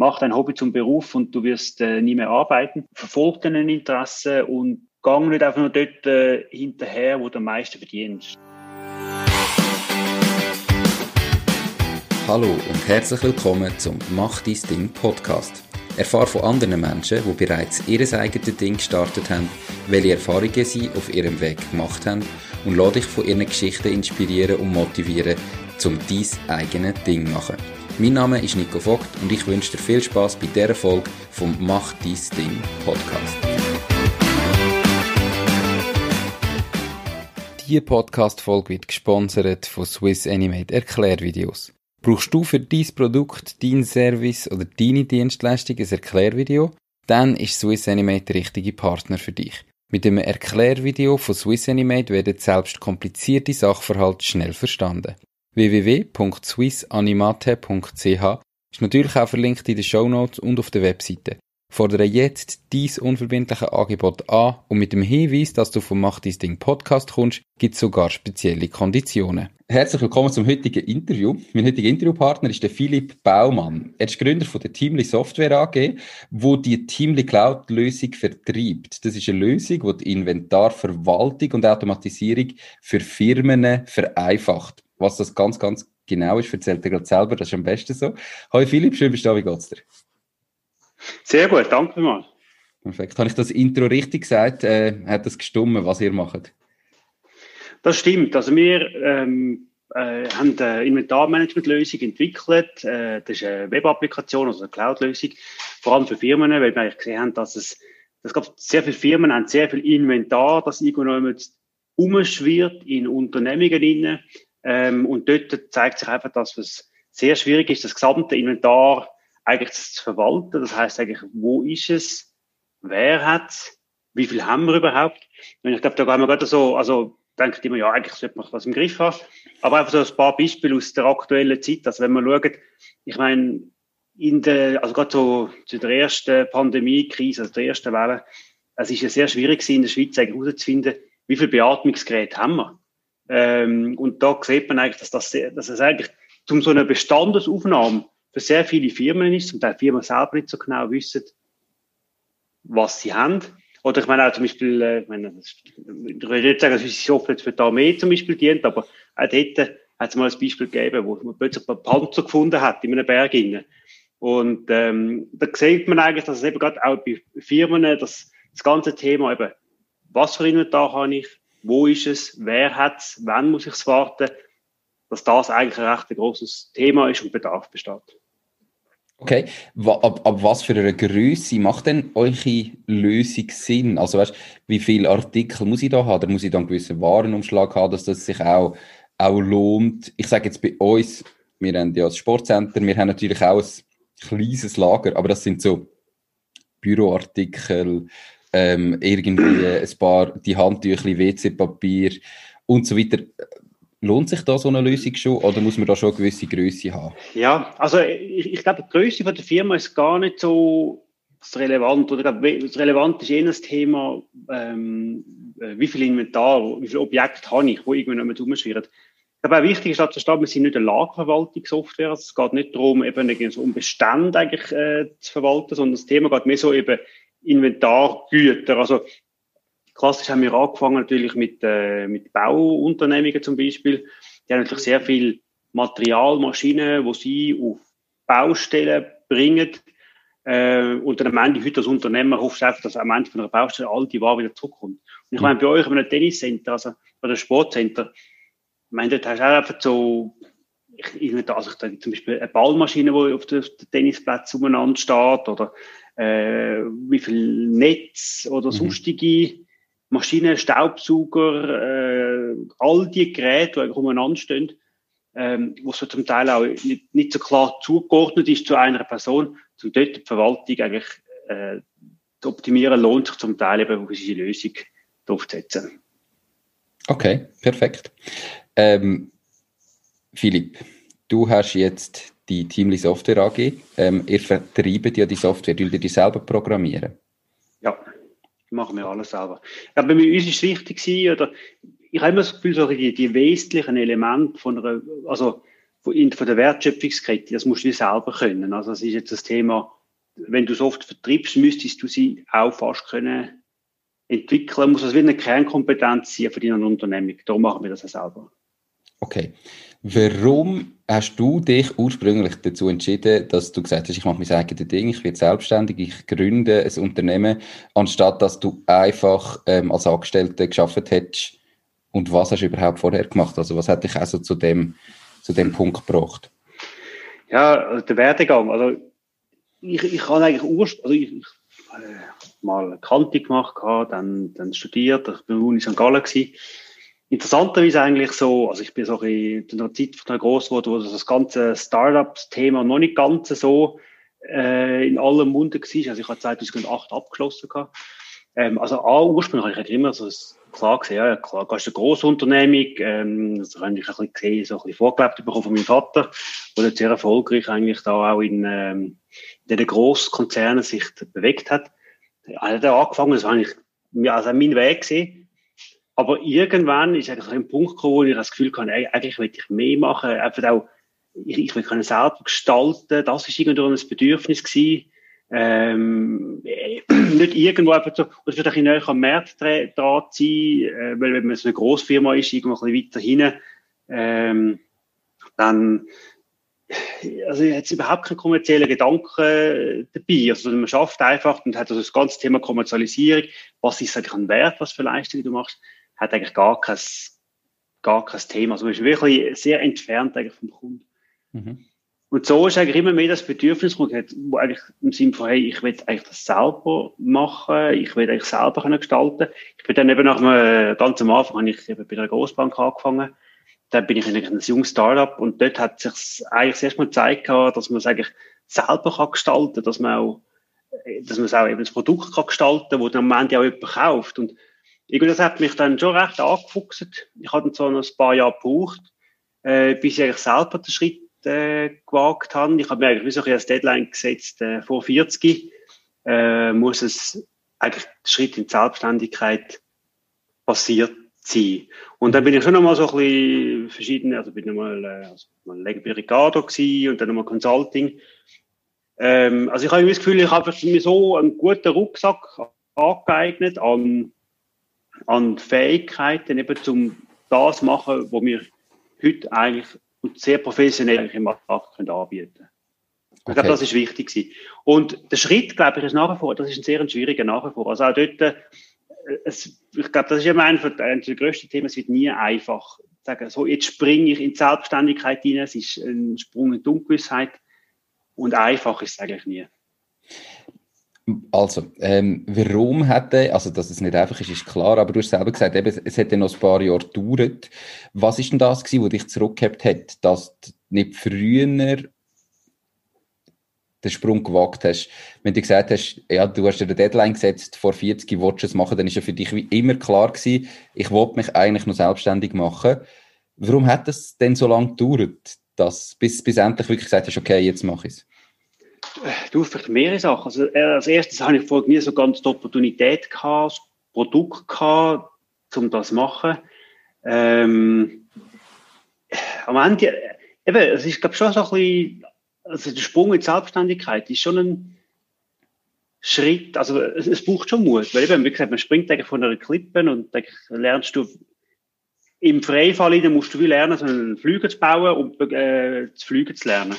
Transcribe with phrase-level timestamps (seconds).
[0.00, 2.86] mach dein Hobby zum Beruf und du wirst äh, nie mehr arbeiten.
[2.94, 7.76] Verfolg dein Interesse und gang nicht einfach nur dort äh, hinterher, wo du am meisten
[7.78, 8.34] verdienst.
[12.26, 15.62] Hallo und herzlich willkommen zum Mach dein Ding Podcast.
[15.98, 19.50] Erfahre von anderen Menschen, die bereits ihr eigenes Ding gestartet haben,
[19.88, 22.24] welche Erfahrungen sie auf ihrem Weg gemacht haben
[22.64, 25.36] und lade dich von ihren Geschichten inspirieren und motivieren,
[25.84, 27.79] um dein eigenes Ding zu machen.
[28.00, 31.54] Mein Name ist Nico Vogt und ich wünsche dir viel Spaß bei dieser Folge vom
[31.60, 33.36] Mach dein Ding Podcast.
[37.68, 41.74] Diese Podcast-Folge wird gesponsert von Swiss Animate Erklärvideos.
[42.00, 46.70] Brauchst du für dein Produkt, dein Service oder deine Dienstleistung ein Erklärvideo?
[47.06, 49.62] Dann ist Swiss Animate der richtige Partner für dich.
[49.92, 55.16] Mit dem Erklärvideo von Swiss Animate werden selbst komplizierte Sachverhalte schnell verstanden
[55.54, 58.40] www.swissanimate.ch
[58.72, 61.38] ist natürlich auch verlinkt in den Show Notes und auf der Webseite.
[61.72, 66.38] Fordere jetzt dies unverbindliche Angebot an und mit dem Hinweis, dass du vom Mach dein
[66.38, 69.50] Ding Podcast kommst, gibt es sogar spezielle Konditionen.
[69.68, 71.36] Herzlich willkommen zum heutigen Interview.
[71.52, 73.94] Mein heutiger Interviewpartner ist der Philipp Baumann.
[73.98, 75.94] Er ist Gründer von der Teamly Software AG,
[76.32, 79.04] wo die Teamly Cloud Lösung vertreibt.
[79.04, 82.48] Das ist eine Lösung, die die Inventarverwaltung und Automatisierung
[82.82, 84.82] für Firmen vereinfacht.
[85.00, 88.14] Was das ganz, ganz genau ist, erzählt er gerade selber, das ist am besten so.
[88.52, 89.78] Hallo Philipp, schön bist du da, wie geht's dir?
[91.24, 92.24] Sehr gut, danke mal.
[92.82, 93.18] Perfekt.
[93.18, 94.62] Habe ich das Intro richtig gesagt?
[94.62, 96.52] Äh, hat das gestummen, was ihr macht?
[97.82, 98.36] Das stimmt.
[98.36, 102.84] Also wir ähm, äh, haben eine Inventarmanagement-Lösung entwickelt.
[102.84, 105.30] Äh, das ist eine Web-Applikation, also eine Cloud-Lösung,
[105.80, 107.78] vor allem für Firmen, weil wir eigentlich gesehen haben, dass es,
[108.22, 111.32] es gab sehr viele Firmen haben sehr viel Inventar, das irgendwo
[111.96, 114.20] umschwirrt in Unternehmungen inne.
[114.62, 119.08] Ähm, und dort zeigt sich einfach, dass es sehr schwierig ist, das gesamte Inventar
[119.44, 120.60] eigentlich zu verwalten.
[120.60, 122.34] Das heißt eigentlich, wo ist es?
[122.82, 123.78] Wer hat es?
[124.12, 125.20] Wie viel haben wir überhaupt?
[125.62, 128.46] Und ich glaube, da gehen wir gerade so, also denkt immer, ja, eigentlich sollte man
[128.50, 129.16] was im Griff haben.
[129.62, 131.86] Aber einfach so ein paar Beispiele aus der aktuellen Zeit.
[131.86, 132.52] Also wenn man schaut,
[133.04, 133.60] ich meine,
[134.18, 138.24] in der, also gerade so zu der ersten Pandemie-Krise, also der ersten Welle,
[138.76, 140.94] es ist ja sehr schwierig in der Schweiz eigentlich herauszufinden,
[141.26, 142.79] wie viele Beatmungsgeräte haben wir.
[143.32, 146.10] Ähm, und da sieht man eigentlich, dass das, dass es eigentlich
[146.46, 150.58] zum so einer Bestandesaufnahme für sehr viele Firmen ist, zum Teil Firmen selber nicht so
[150.58, 151.22] genau wissen,
[152.64, 153.40] was sie haben.
[153.84, 156.88] Oder ich meine auch zum Beispiel, äh, ich meine, ich würde nicht sagen, dass unsere
[156.88, 159.58] Software für die Armee zum Beispiel dient, aber auch dort
[159.98, 163.06] hat es mal ein Beispiel gegeben, wo man plötzlich einen Panzer gefunden hat in einem
[163.06, 163.64] Berg innen.
[164.18, 168.62] Und ähm, da sieht man eigentlich, dass es eben gerade auch bei Firmen das, das
[168.64, 169.52] ganze Thema eben,
[170.10, 173.86] was für Inventar habe ich, wo ist es, wer hat es, wann muss ich es
[173.86, 174.28] warten,
[175.08, 178.16] dass das eigentlich ein recht großes Thema ist und Bedarf besteht.
[179.18, 179.44] Okay,
[179.76, 183.98] ab, ab was für einer Größe macht denn eure Lösung Sinn?
[183.98, 184.34] Also weißt,
[184.66, 186.24] wie viele Artikel muss ich da haben?
[186.24, 188.76] Oder muss ich dann einen gewissen Warenumschlag haben, dass das sich auch,
[189.18, 190.14] auch lohnt?
[190.16, 191.22] Ich sage jetzt bei uns,
[191.58, 195.60] wir haben ja das Sportcenter, wir haben natürlich auch ein kleines Lager, aber das sind
[195.60, 195.86] so
[196.80, 198.06] Büroartikel,
[198.52, 202.12] ähm, irgendwie ein paar, die Handtücher, WC-Papier
[202.66, 203.18] und so weiter.
[204.02, 206.92] Lohnt sich da so eine Lösung schon oder muss man da schon eine gewisse Größe
[206.92, 207.14] haben?
[207.34, 211.06] Ja, also ich, ich glaube, die Größe der Firma ist gar nicht so
[211.54, 212.10] relevant.
[212.12, 215.24] Oder das Relevante ist eher das Thema, ähm,
[215.56, 218.84] wie viel Inventar, wie viel Objekte habe ich, wo irgendwann noch rumschwirren.
[218.84, 222.10] Ich glaube, auch wichtig ist, dass wir sind nicht eine Lagerverwaltungssoftware.
[222.10, 226.06] Also es geht nicht darum, eben so um Bestand eigentlich äh, zu verwalten, sondern das
[226.06, 226.98] Thema geht mehr so eben
[227.42, 228.76] Inventargüter.
[228.76, 229.04] Also
[229.94, 234.06] klassisch haben wir angefangen natürlich mit, äh, mit Bauunternehmungen zum Beispiel.
[234.48, 235.40] Die haben natürlich sehr viel
[235.72, 237.78] Material, Maschinen, wo sie auf
[238.26, 239.70] Baustellen bringen.
[240.44, 243.40] Äh, und dann am Ende, heute als Unternehmer, hoffst du einfach, dass am Ende von
[243.40, 244.98] einer Baustelle all die Ware wieder zurückkommt.
[245.30, 249.26] Und ich meine, bei euch, bei einem Tenniscenter, also bei einem Sportcenter, ich meine, dort
[249.26, 250.36] hast du auch einfach so,
[250.96, 253.62] ich, ich, also ich, zum Beispiel eine Ballmaschine, die auf dem
[253.92, 255.72] Tennisplatz umeinander steht, oder
[256.20, 258.72] äh, wie viel Netz oder mhm.
[258.72, 259.60] sonstige
[260.10, 264.72] Maschinen, Staubsauger, äh, all die Geräte, die umeinander stehen,
[265.34, 269.56] ähm, wo so zum Teil auch nicht, nicht so klar zugeordnet ist zu einer Person,
[269.76, 271.06] zum dort die Verwaltung eigentlich
[271.48, 271.78] äh,
[272.42, 274.72] zu optimieren, lohnt sich zum Teil eben auf diese Lösung
[275.26, 276.02] aufzusetzen.
[277.06, 278.12] Okay, perfekt.
[278.76, 279.32] Ähm,
[280.34, 280.78] Philipp,
[281.28, 283.72] du hast jetzt die Teamly Software AG.
[283.96, 287.12] Ähm, ihr vertreibt ja die Software, dürft ihr die selber programmieren?
[287.80, 287.96] Ja,
[288.70, 289.62] machen wir alles selber.
[289.96, 291.52] Ja, bei uns ist es wichtig oder
[292.12, 295.62] ich habe immer das Gefühl, so die, die wesentlichen Elemente von einer, also
[296.02, 298.72] von, der Wertschöpfungskette, das musst du selber können.
[298.72, 299.92] Also das ist jetzt das Thema,
[300.34, 303.62] wenn du oft vertreibst, müsstest du sie auch fast können
[304.28, 307.36] entwickeln, muss das wie eine Kernkompetenz sein für deine Unternehmung.
[307.44, 308.52] Darum machen wir das auch selber.
[309.20, 309.52] Okay.
[310.02, 314.88] Warum hast du dich ursprünglich dazu entschieden, dass du gesagt hast, ich mache mein eigenes
[314.88, 317.60] Ding, ich werde selbstständig, ich gründe ein Unternehmen,
[317.94, 321.58] anstatt dass du einfach ähm, als Angestellte geschafft hättest?
[322.12, 323.58] Und was hast du überhaupt vorher gemacht?
[323.58, 324.94] Also was hat dich also zu dem,
[325.42, 326.50] zu dem Punkt gebracht?
[327.50, 328.70] Ja, also der Werdegang.
[328.70, 328.96] Also
[329.82, 331.44] ich, ich habe eigentlich ursprünglich,
[331.90, 332.20] also ich, ich äh,
[332.62, 333.74] mal Kante gemacht,
[334.10, 335.94] dann, dann studiert, ich bin in Uni St.
[335.94, 336.54] Gallen gewesen
[337.30, 341.26] interessanterweise eigentlich so, also ich bin so in einer Zeit von groß geworden, wo das
[341.26, 344.00] ganze Startups-Thema noch nicht ganz so
[344.46, 346.10] äh, in allem Munde war.
[346.10, 347.68] Also ich habe 2008 abgeschlossen.
[347.68, 347.96] Gehabt.
[348.56, 350.28] Ähm, also A, ursprünglich habe ich immer so
[350.72, 354.74] klar gesehen, ja, klar, gehst eine Grossunternehmung, ähm, das habe ich ein bisschen gesehen, so
[354.74, 356.30] ein bisschen vorgelebt bekommen von meinem Vater,
[356.76, 359.18] der sehr erfolgreich eigentlich da auch in, ähm,
[359.68, 361.92] in den Grosskonzernen sich bewegt hat.
[362.44, 363.76] Er hat angefangen, das war eigentlich
[364.12, 365.39] ja, also mein Weg gesehen
[366.20, 369.70] aber irgendwann ist eigentlich ein Punkt gekommen, wo ich das Gefühl hatte, eigentlich will ich
[369.70, 370.28] mehr machen.
[370.28, 370.88] Einfach auch,
[371.32, 373.24] ich, ich will können selber gestalten.
[373.24, 375.10] Das ist irgendwo ein Bedürfnis gewesen.
[375.50, 379.90] Ähm, nicht irgendwo einfach so, es wird ein näher am Markt dran
[380.30, 383.60] sein, äh, weil wenn man so eine Grossfirma ist, irgendwo ein bisschen weiter hinten,
[384.10, 384.80] ähm,
[385.56, 386.06] dann,
[387.48, 390.50] also jetzt überhaupt keinen kommerziellen Gedanken dabei.
[390.50, 393.44] Also man schafft einfach und hat also das ganze Thema Kommerzialisierung.
[393.80, 395.80] Was ist eigentlich ein Wert, was für Leistungen du machst?
[396.20, 396.98] Hat eigentlich gar kein,
[398.02, 398.74] gar kein Thema.
[398.74, 401.04] Also man ist wirklich sehr entfernt eigentlich vom Kunden.
[401.52, 401.84] Mhm.
[402.28, 404.06] Und so ist eigentlich immer mehr das Bedürfnis, wo
[404.56, 408.82] eigentlich im Sinne von, hey, ich will eigentlich das selber machen, ich will eigentlich selber
[408.82, 409.48] können gestalten.
[409.78, 412.78] Ich bin dann eben nach einem, ganz am Anfang habe ich eben bei einer Großbank
[412.78, 413.34] angefangen.
[413.90, 417.06] Dann bin ich in einem jungen Startup und dort hat sich eigentlich das erste Mal
[417.06, 418.30] gezeigt, dass man es eigentlich
[418.68, 420.40] selber kann gestalten, dass man auch,
[421.22, 423.82] dass man es auch eben das Produkt kann gestalten, wo dann am Ende auch jemand
[423.82, 424.38] kauft.
[424.38, 424.54] Und
[425.10, 427.30] irgendwie, das hat mich dann schon recht angefuchst.
[427.40, 429.00] Ich hatte zwar noch ein paar Jahre gebraucht,
[429.62, 432.80] äh, bis ich eigentlich selber den Schritt äh, gewagt habe.
[432.80, 435.72] Ich habe mir eigentlich wie so ein Deadline gesetzt, äh, vor 40
[436.26, 437.46] äh, muss es
[437.78, 439.80] eigentlich der Schritt in die Selbstständigkeit
[440.66, 441.88] passiert sein.
[442.18, 445.46] Und dann bin ich schon nochmal so ein bisschen verschiedene, also bin nochmal, äh, also
[445.64, 448.20] mal bei Ricardo und dann nochmal Consulting.
[449.18, 452.42] Ähm, also ich habe das Gefühl, ich habe mir so einen guten Rucksack
[452.94, 454.32] angeeignet an
[455.26, 457.16] an Fähigkeiten eben zum
[457.48, 458.62] das machen, was wir
[459.22, 459.88] heute eigentlich
[460.22, 461.66] und sehr professionell im Markt
[461.96, 462.68] können anbieten können.
[463.32, 463.54] Ich okay.
[463.54, 464.52] glaube, das ist wichtig gewesen.
[464.84, 467.64] Und der Schritt, glaube ich, ist nach wie vor, das ist ein sehr schwieriger nach
[467.64, 467.88] wie vor.
[467.88, 468.54] Also auch dort, äh,
[469.44, 473.48] es, ich glaube, das ist immer einer der grössten Themen, es wird nie einfach sagen,
[473.50, 477.50] so, jetzt springe ich in die Selbstständigkeit hinein, es ist ein Sprung in die Ungewissheit
[478.34, 479.66] und einfach ist es eigentlich nie.
[481.52, 485.30] Also, ähm, warum hätte, also dass es nicht einfach ist, ist klar, aber du hast
[485.30, 487.70] selber gesagt, eben, es hätte noch ein paar Jahre gedauert.
[488.12, 491.66] Was ist denn das was dich zurückgehabt hat, dass du nicht früher
[494.04, 495.08] den Sprung gewagt hast?
[495.42, 498.66] Wenn du gesagt hast, ja, du hast dir eine Deadline gesetzt, vor 40 wolltest du
[498.68, 501.86] es machen, dann ist ja für dich wie immer klar gewesen, ich wollte mich eigentlich
[501.86, 502.98] noch selbstständig machen.
[503.56, 507.60] Warum hat es denn so lange gedauert, dass, bis, bis endlich wirklich gesagt hast, okay,
[507.60, 508.26] jetzt mache ich es?
[509.52, 510.44] Du, vielleicht mehrere Sachen.
[510.46, 513.80] Also, äh, als erstes habe ich vor mir so ganz die Opportunität gehabt, das
[514.12, 515.30] Produkt gehabt,
[515.76, 516.58] um das zu machen.
[517.24, 518.28] Ähm,
[519.66, 520.14] am Ende,
[520.66, 522.24] eben, es ist, glaube ich, schon so ein bisschen,
[522.64, 524.96] also der Sprung in die Selbstständigkeit ist schon ein
[526.20, 529.56] Schritt, also es, es braucht schon Mut, weil eben, wie gesagt, man springt von einer
[529.56, 531.26] Klippe und dann lernst du
[532.40, 536.56] im Freifall musst du wie lernen, so einen Flügel zu bauen und äh, zu fliegen
[536.56, 536.96] zu lernen.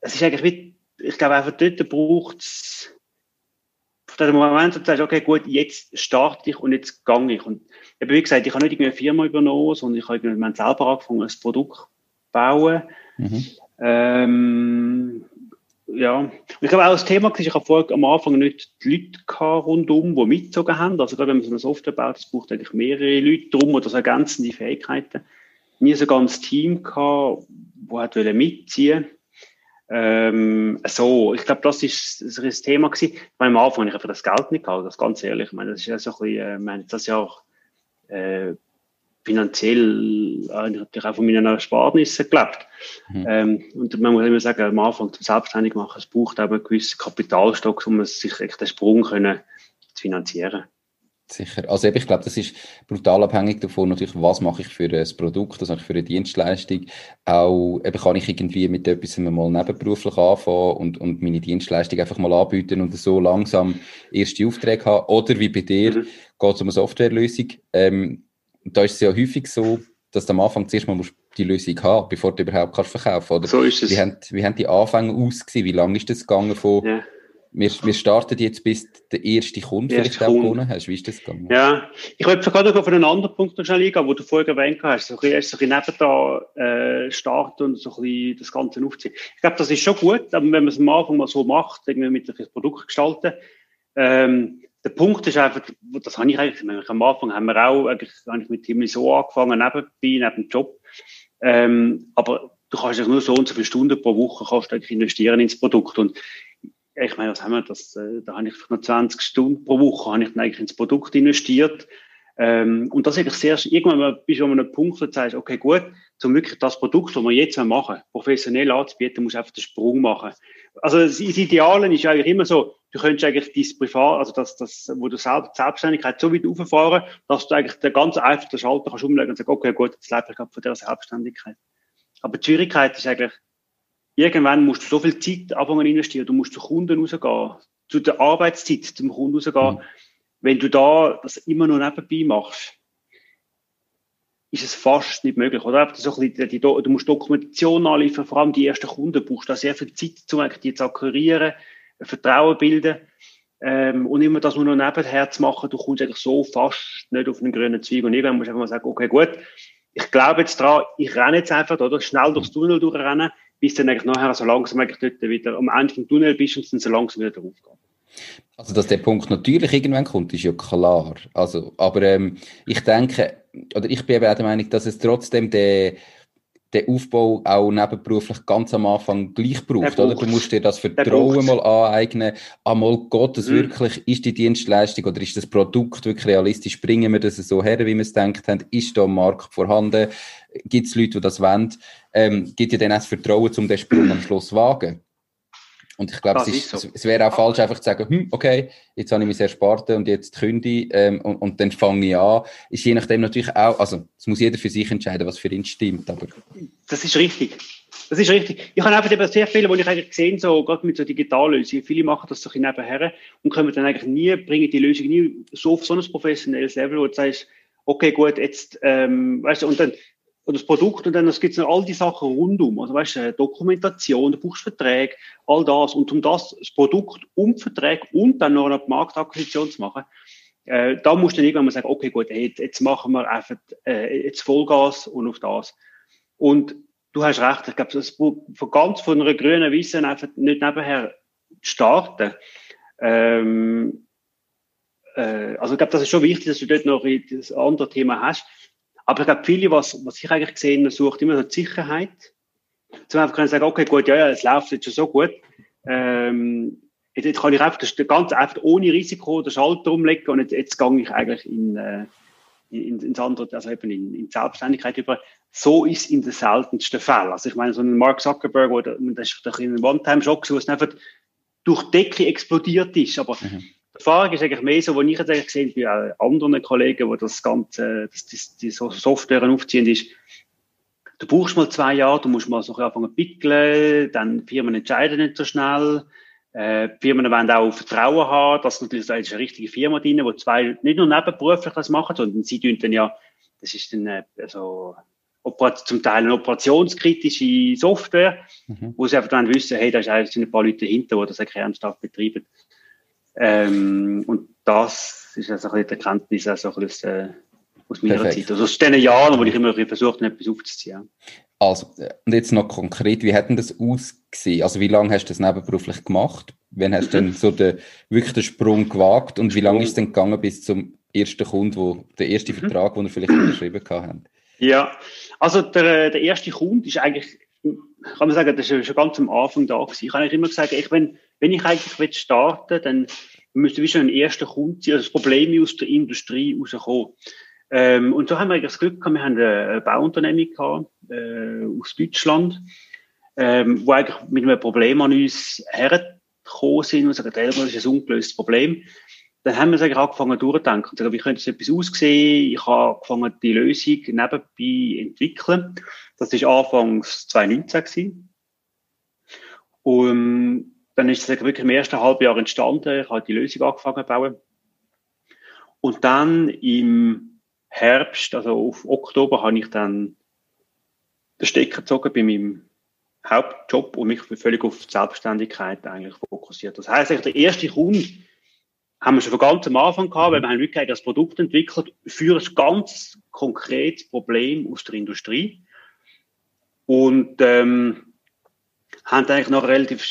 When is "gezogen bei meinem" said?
371.82-372.68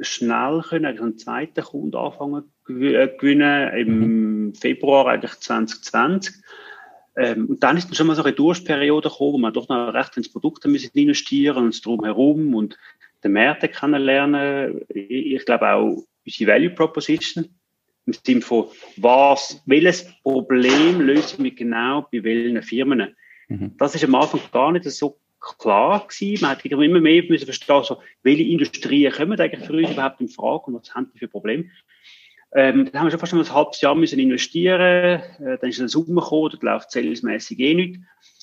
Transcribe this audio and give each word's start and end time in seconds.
schnell 0.00 0.62
können, 0.66 0.86
eigentlich 0.86 1.02
einen 1.02 1.18
zweiten 1.18 1.62
Kunden 1.62 1.94
anfangen 1.94 2.50
äh, 2.70 3.08
gewinnen, 3.18 3.74
im 3.74 4.46
mhm. 4.46 4.54
Februar 4.54 5.08
eigentlich 5.08 5.32
2020. 5.32 6.36
Ähm, 7.16 7.50
und 7.50 7.62
dann 7.62 7.76
ist 7.76 7.88
dann 7.88 7.94
schon 7.94 8.06
mal 8.06 8.16
so 8.16 8.22
eine 8.22 8.32
Durchperiode 8.32 9.10
gekommen, 9.10 9.34
wo 9.34 9.38
man 9.38 9.52
doch 9.52 9.68
noch 9.68 9.92
recht 9.92 10.16
ins 10.16 10.32
Produkt 10.32 10.64
müssen 10.64 10.90
investieren 10.94 11.64
und 11.64 11.84
drum 11.84 12.02
herum 12.02 12.54
und 12.54 12.78
den 13.22 13.32
Märkte 13.32 13.68
kennenlernen. 13.68 14.80
Ich, 14.88 15.34
ich 15.34 15.44
glaube 15.44 15.68
auch 15.68 16.02
unsere 16.24 16.50
Value 16.50 16.70
Proposition 16.70 17.50
im 18.06 18.14
Sinne 18.14 18.40
von, 18.40 18.68
was, 18.96 19.62
welches 19.66 20.10
Problem 20.22 21.02
lösen 21.02 21.44
wir 21.44 21.54
genau 21.54 22.08
bei 22.10 22.24
welchen 22.24 22.62
Firmen? 22.62 23.14
Mhm. 23.48 23.76
Das 23.76 23.94
ist 23.94 24.04
am 24.04 24.14
Anfang 24.14 24.40
gar 24.50 24.72
nicht 24.72 24.84
so 24.90 25.18
klar 25.58 26.06
gewesen. 26.06 26.42
Man 26.42 26.52
hat 26.52 26.64
immer 26.64 27.00
mehr 27.00 27.22
müssen 27.28 27.44
verstehen, 27.44 27.82
so, 27.84 28.00
welche 28.22 28.42
Industrien 28.42 29.12
kommen 29.12 29.40
eigentlich 29.40 29.66
für 29.66 29.74
uns 29.74 29.90
überhaupt 29.90 30.20
in 30.20 30.28
Frage 30.28 30.64
und 30.66 30.74
was 30.74 30.94
haben 30.94 31.10
die 31.12 31.18
für 31.18 31.28
Probleme? 31.28 31.70
Ähm, 32.54 32.84
dann 32.84 33.00
haben 33.00 33.06
wir 33.06 33.10
schon 33.10 33.20
fast 33.20 33.32
ein 33.32 33.54
halbes 33.54 33.80
Jahr 33.80 33.94
müssen 33.94 34.18
investieren, 34.18 35.22
äh, 35.40 35.58
dann 35.58 35.70
ist 35.70 35.80
ein 35.80 35.88
Sommer 35.88 36.20
gekommen, 36.20 36.50
dort 36.50 36.62
läuft 36.62 36.90
salesmäßig 36.90 37.58
eh 37.58 37.74
nicht. 37.74 38.00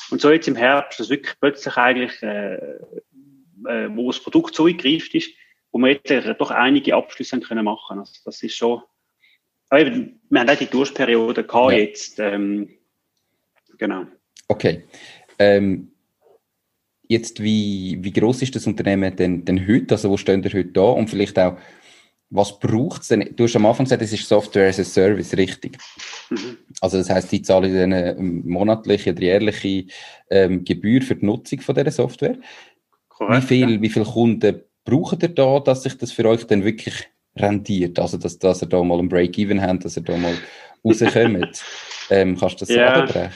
Und 0.09 0.19
so 0.19 0.31
jetzt 0.31 0.47
im 0.47 0.55
Herbst, 0.55 0.99
das 0.99 1.09
wirklich 1.09 1.35
plötzlich 1.39 1.77
eigentlich, 1.77 2.21
äh, 2.23 2.55
äh, 2.55 3.89
wo 3.91 4.11
das 4.11 4.19
Produkt 4.19 4.55
so 4.55 4.65
eingreift 4.65 5.13
ist, 5.13 5.29
wo 5.71 5.77
wir 5.77 5.91
jetzt 5.91 6.09
äh, 6.09 6.33
doch 6.35 6.49
einige 6.49 6.95
Abschlüsse 6.95 7.35
haben 7.35 7.43
können 7.43 7.65
machen. 7.65 7.99
Also 7.99 8.13
das 8.25 8.41
ist 8.41 8.55
schon, 8.55 8.81
aber 9.69 9.81
eben, 9.81 10.19
wir 10.29 10.39
haben 10.39 10.49
auch 10.49 10.55
die 10.55 10.65
Durchperiode 10.65 11.43
gehabt 11.43 11.71
ja. 11.73 11.77
jetzt, 11.77 12.19
ähm, 12.19 12.69
genau. 13.77 14.07
Okay. 14.47 14.85
Ähm, 15.37 15.91
jetzt, 17.09 17.43
wie, 17.43 17.97
wie 18.01 18.13
groß 18.13 18.43
ist 18.43 18.55
das 18.55 18.67
Unternehmen 18.67 19.13
denn, 19.15 19.43
denn 19.43 19.67
heute? 19.67 19.95
Also, 19.95 20.09
wo 20.09 20.15
stehen 20.15 20.43
ihr 20.43 20.53
heute 20.53 20.71
da? 20.71 20.81
Und 20.81 21.09
vielleicht 21.09 21.37
auch, 21.37 21.57
was 22.29 22.59
braucht 22.59 23.01
es 23.01 23.07
denn? 23.07 23.33
Du 23.35 23.45
hast 23.45 23.55
am 23.55 23.65
Anfang 23.65 23.85
gesagt, 23.85 24.03
es 24.03 24.13
ist 24.13 24.27
Software 24.27 24.69
as 24.69 24.79
a 24.79 24.83
Service, 24.83 25.35
richtig? 25.35 25.77
Mhm. 26.29 26.57
Also 26.79 26.99
das 26.99 27.09
heißt, 27.09 27.31
die 27.31 27.41
zahlen 27.41 27.75
eine 27.75 28.15
monatliche 28.19 29.11
oder 29.11 29.21
jährliche 29.21 29.85
ähm, 30.29 30.63
Gebühr 30.63 31.01
für 31.01 31.15
die 31.15 31.25
Nutzung 31.25 31.59
von 31.61 31.73
dieser 31.73 31.89
Software. 31.89 32.37
Korrekt, 33.07 33.43
wie 33.43 33.47
viel, 33.47 33.71
ja. 33.71 33.81
wie 33.81 33.89
viele 33.89 34.05
Kunden 34.05 34.61
braucht 34.85 35.23
ihr 35.23 35.29
da, 35.29 35.59
dass 35.59 35.83
sich 35.83 35.97
das 35.97 36.11
für 36.11 36.25
euch 36.25 36.45
dann 36.45 36.63
wirklich 36.63 37.09
rentiert? 37.35 37.97
Also 37.97 38.17
dass, 38.17 38.37
dass 38.37 38.61
ihr 38.61 38.67
da 38.67 38.83
mal 38.83 38.99
ein 38.99 39.09
Break-Even 39.09 39.59
habt, 39.59 39.85
dass 39.85 39.97
ihr 39.97 40.03
da 40.03 40.15
mal 40.15 40.35
rauskommt. 40.85 41.63
ähm, 42.11 42.37
kannst 42.37 42.61
du 42.61 42.65
das 42.65 42.69
ja. 42.69 42.93
abbrechen? 42.93 43.31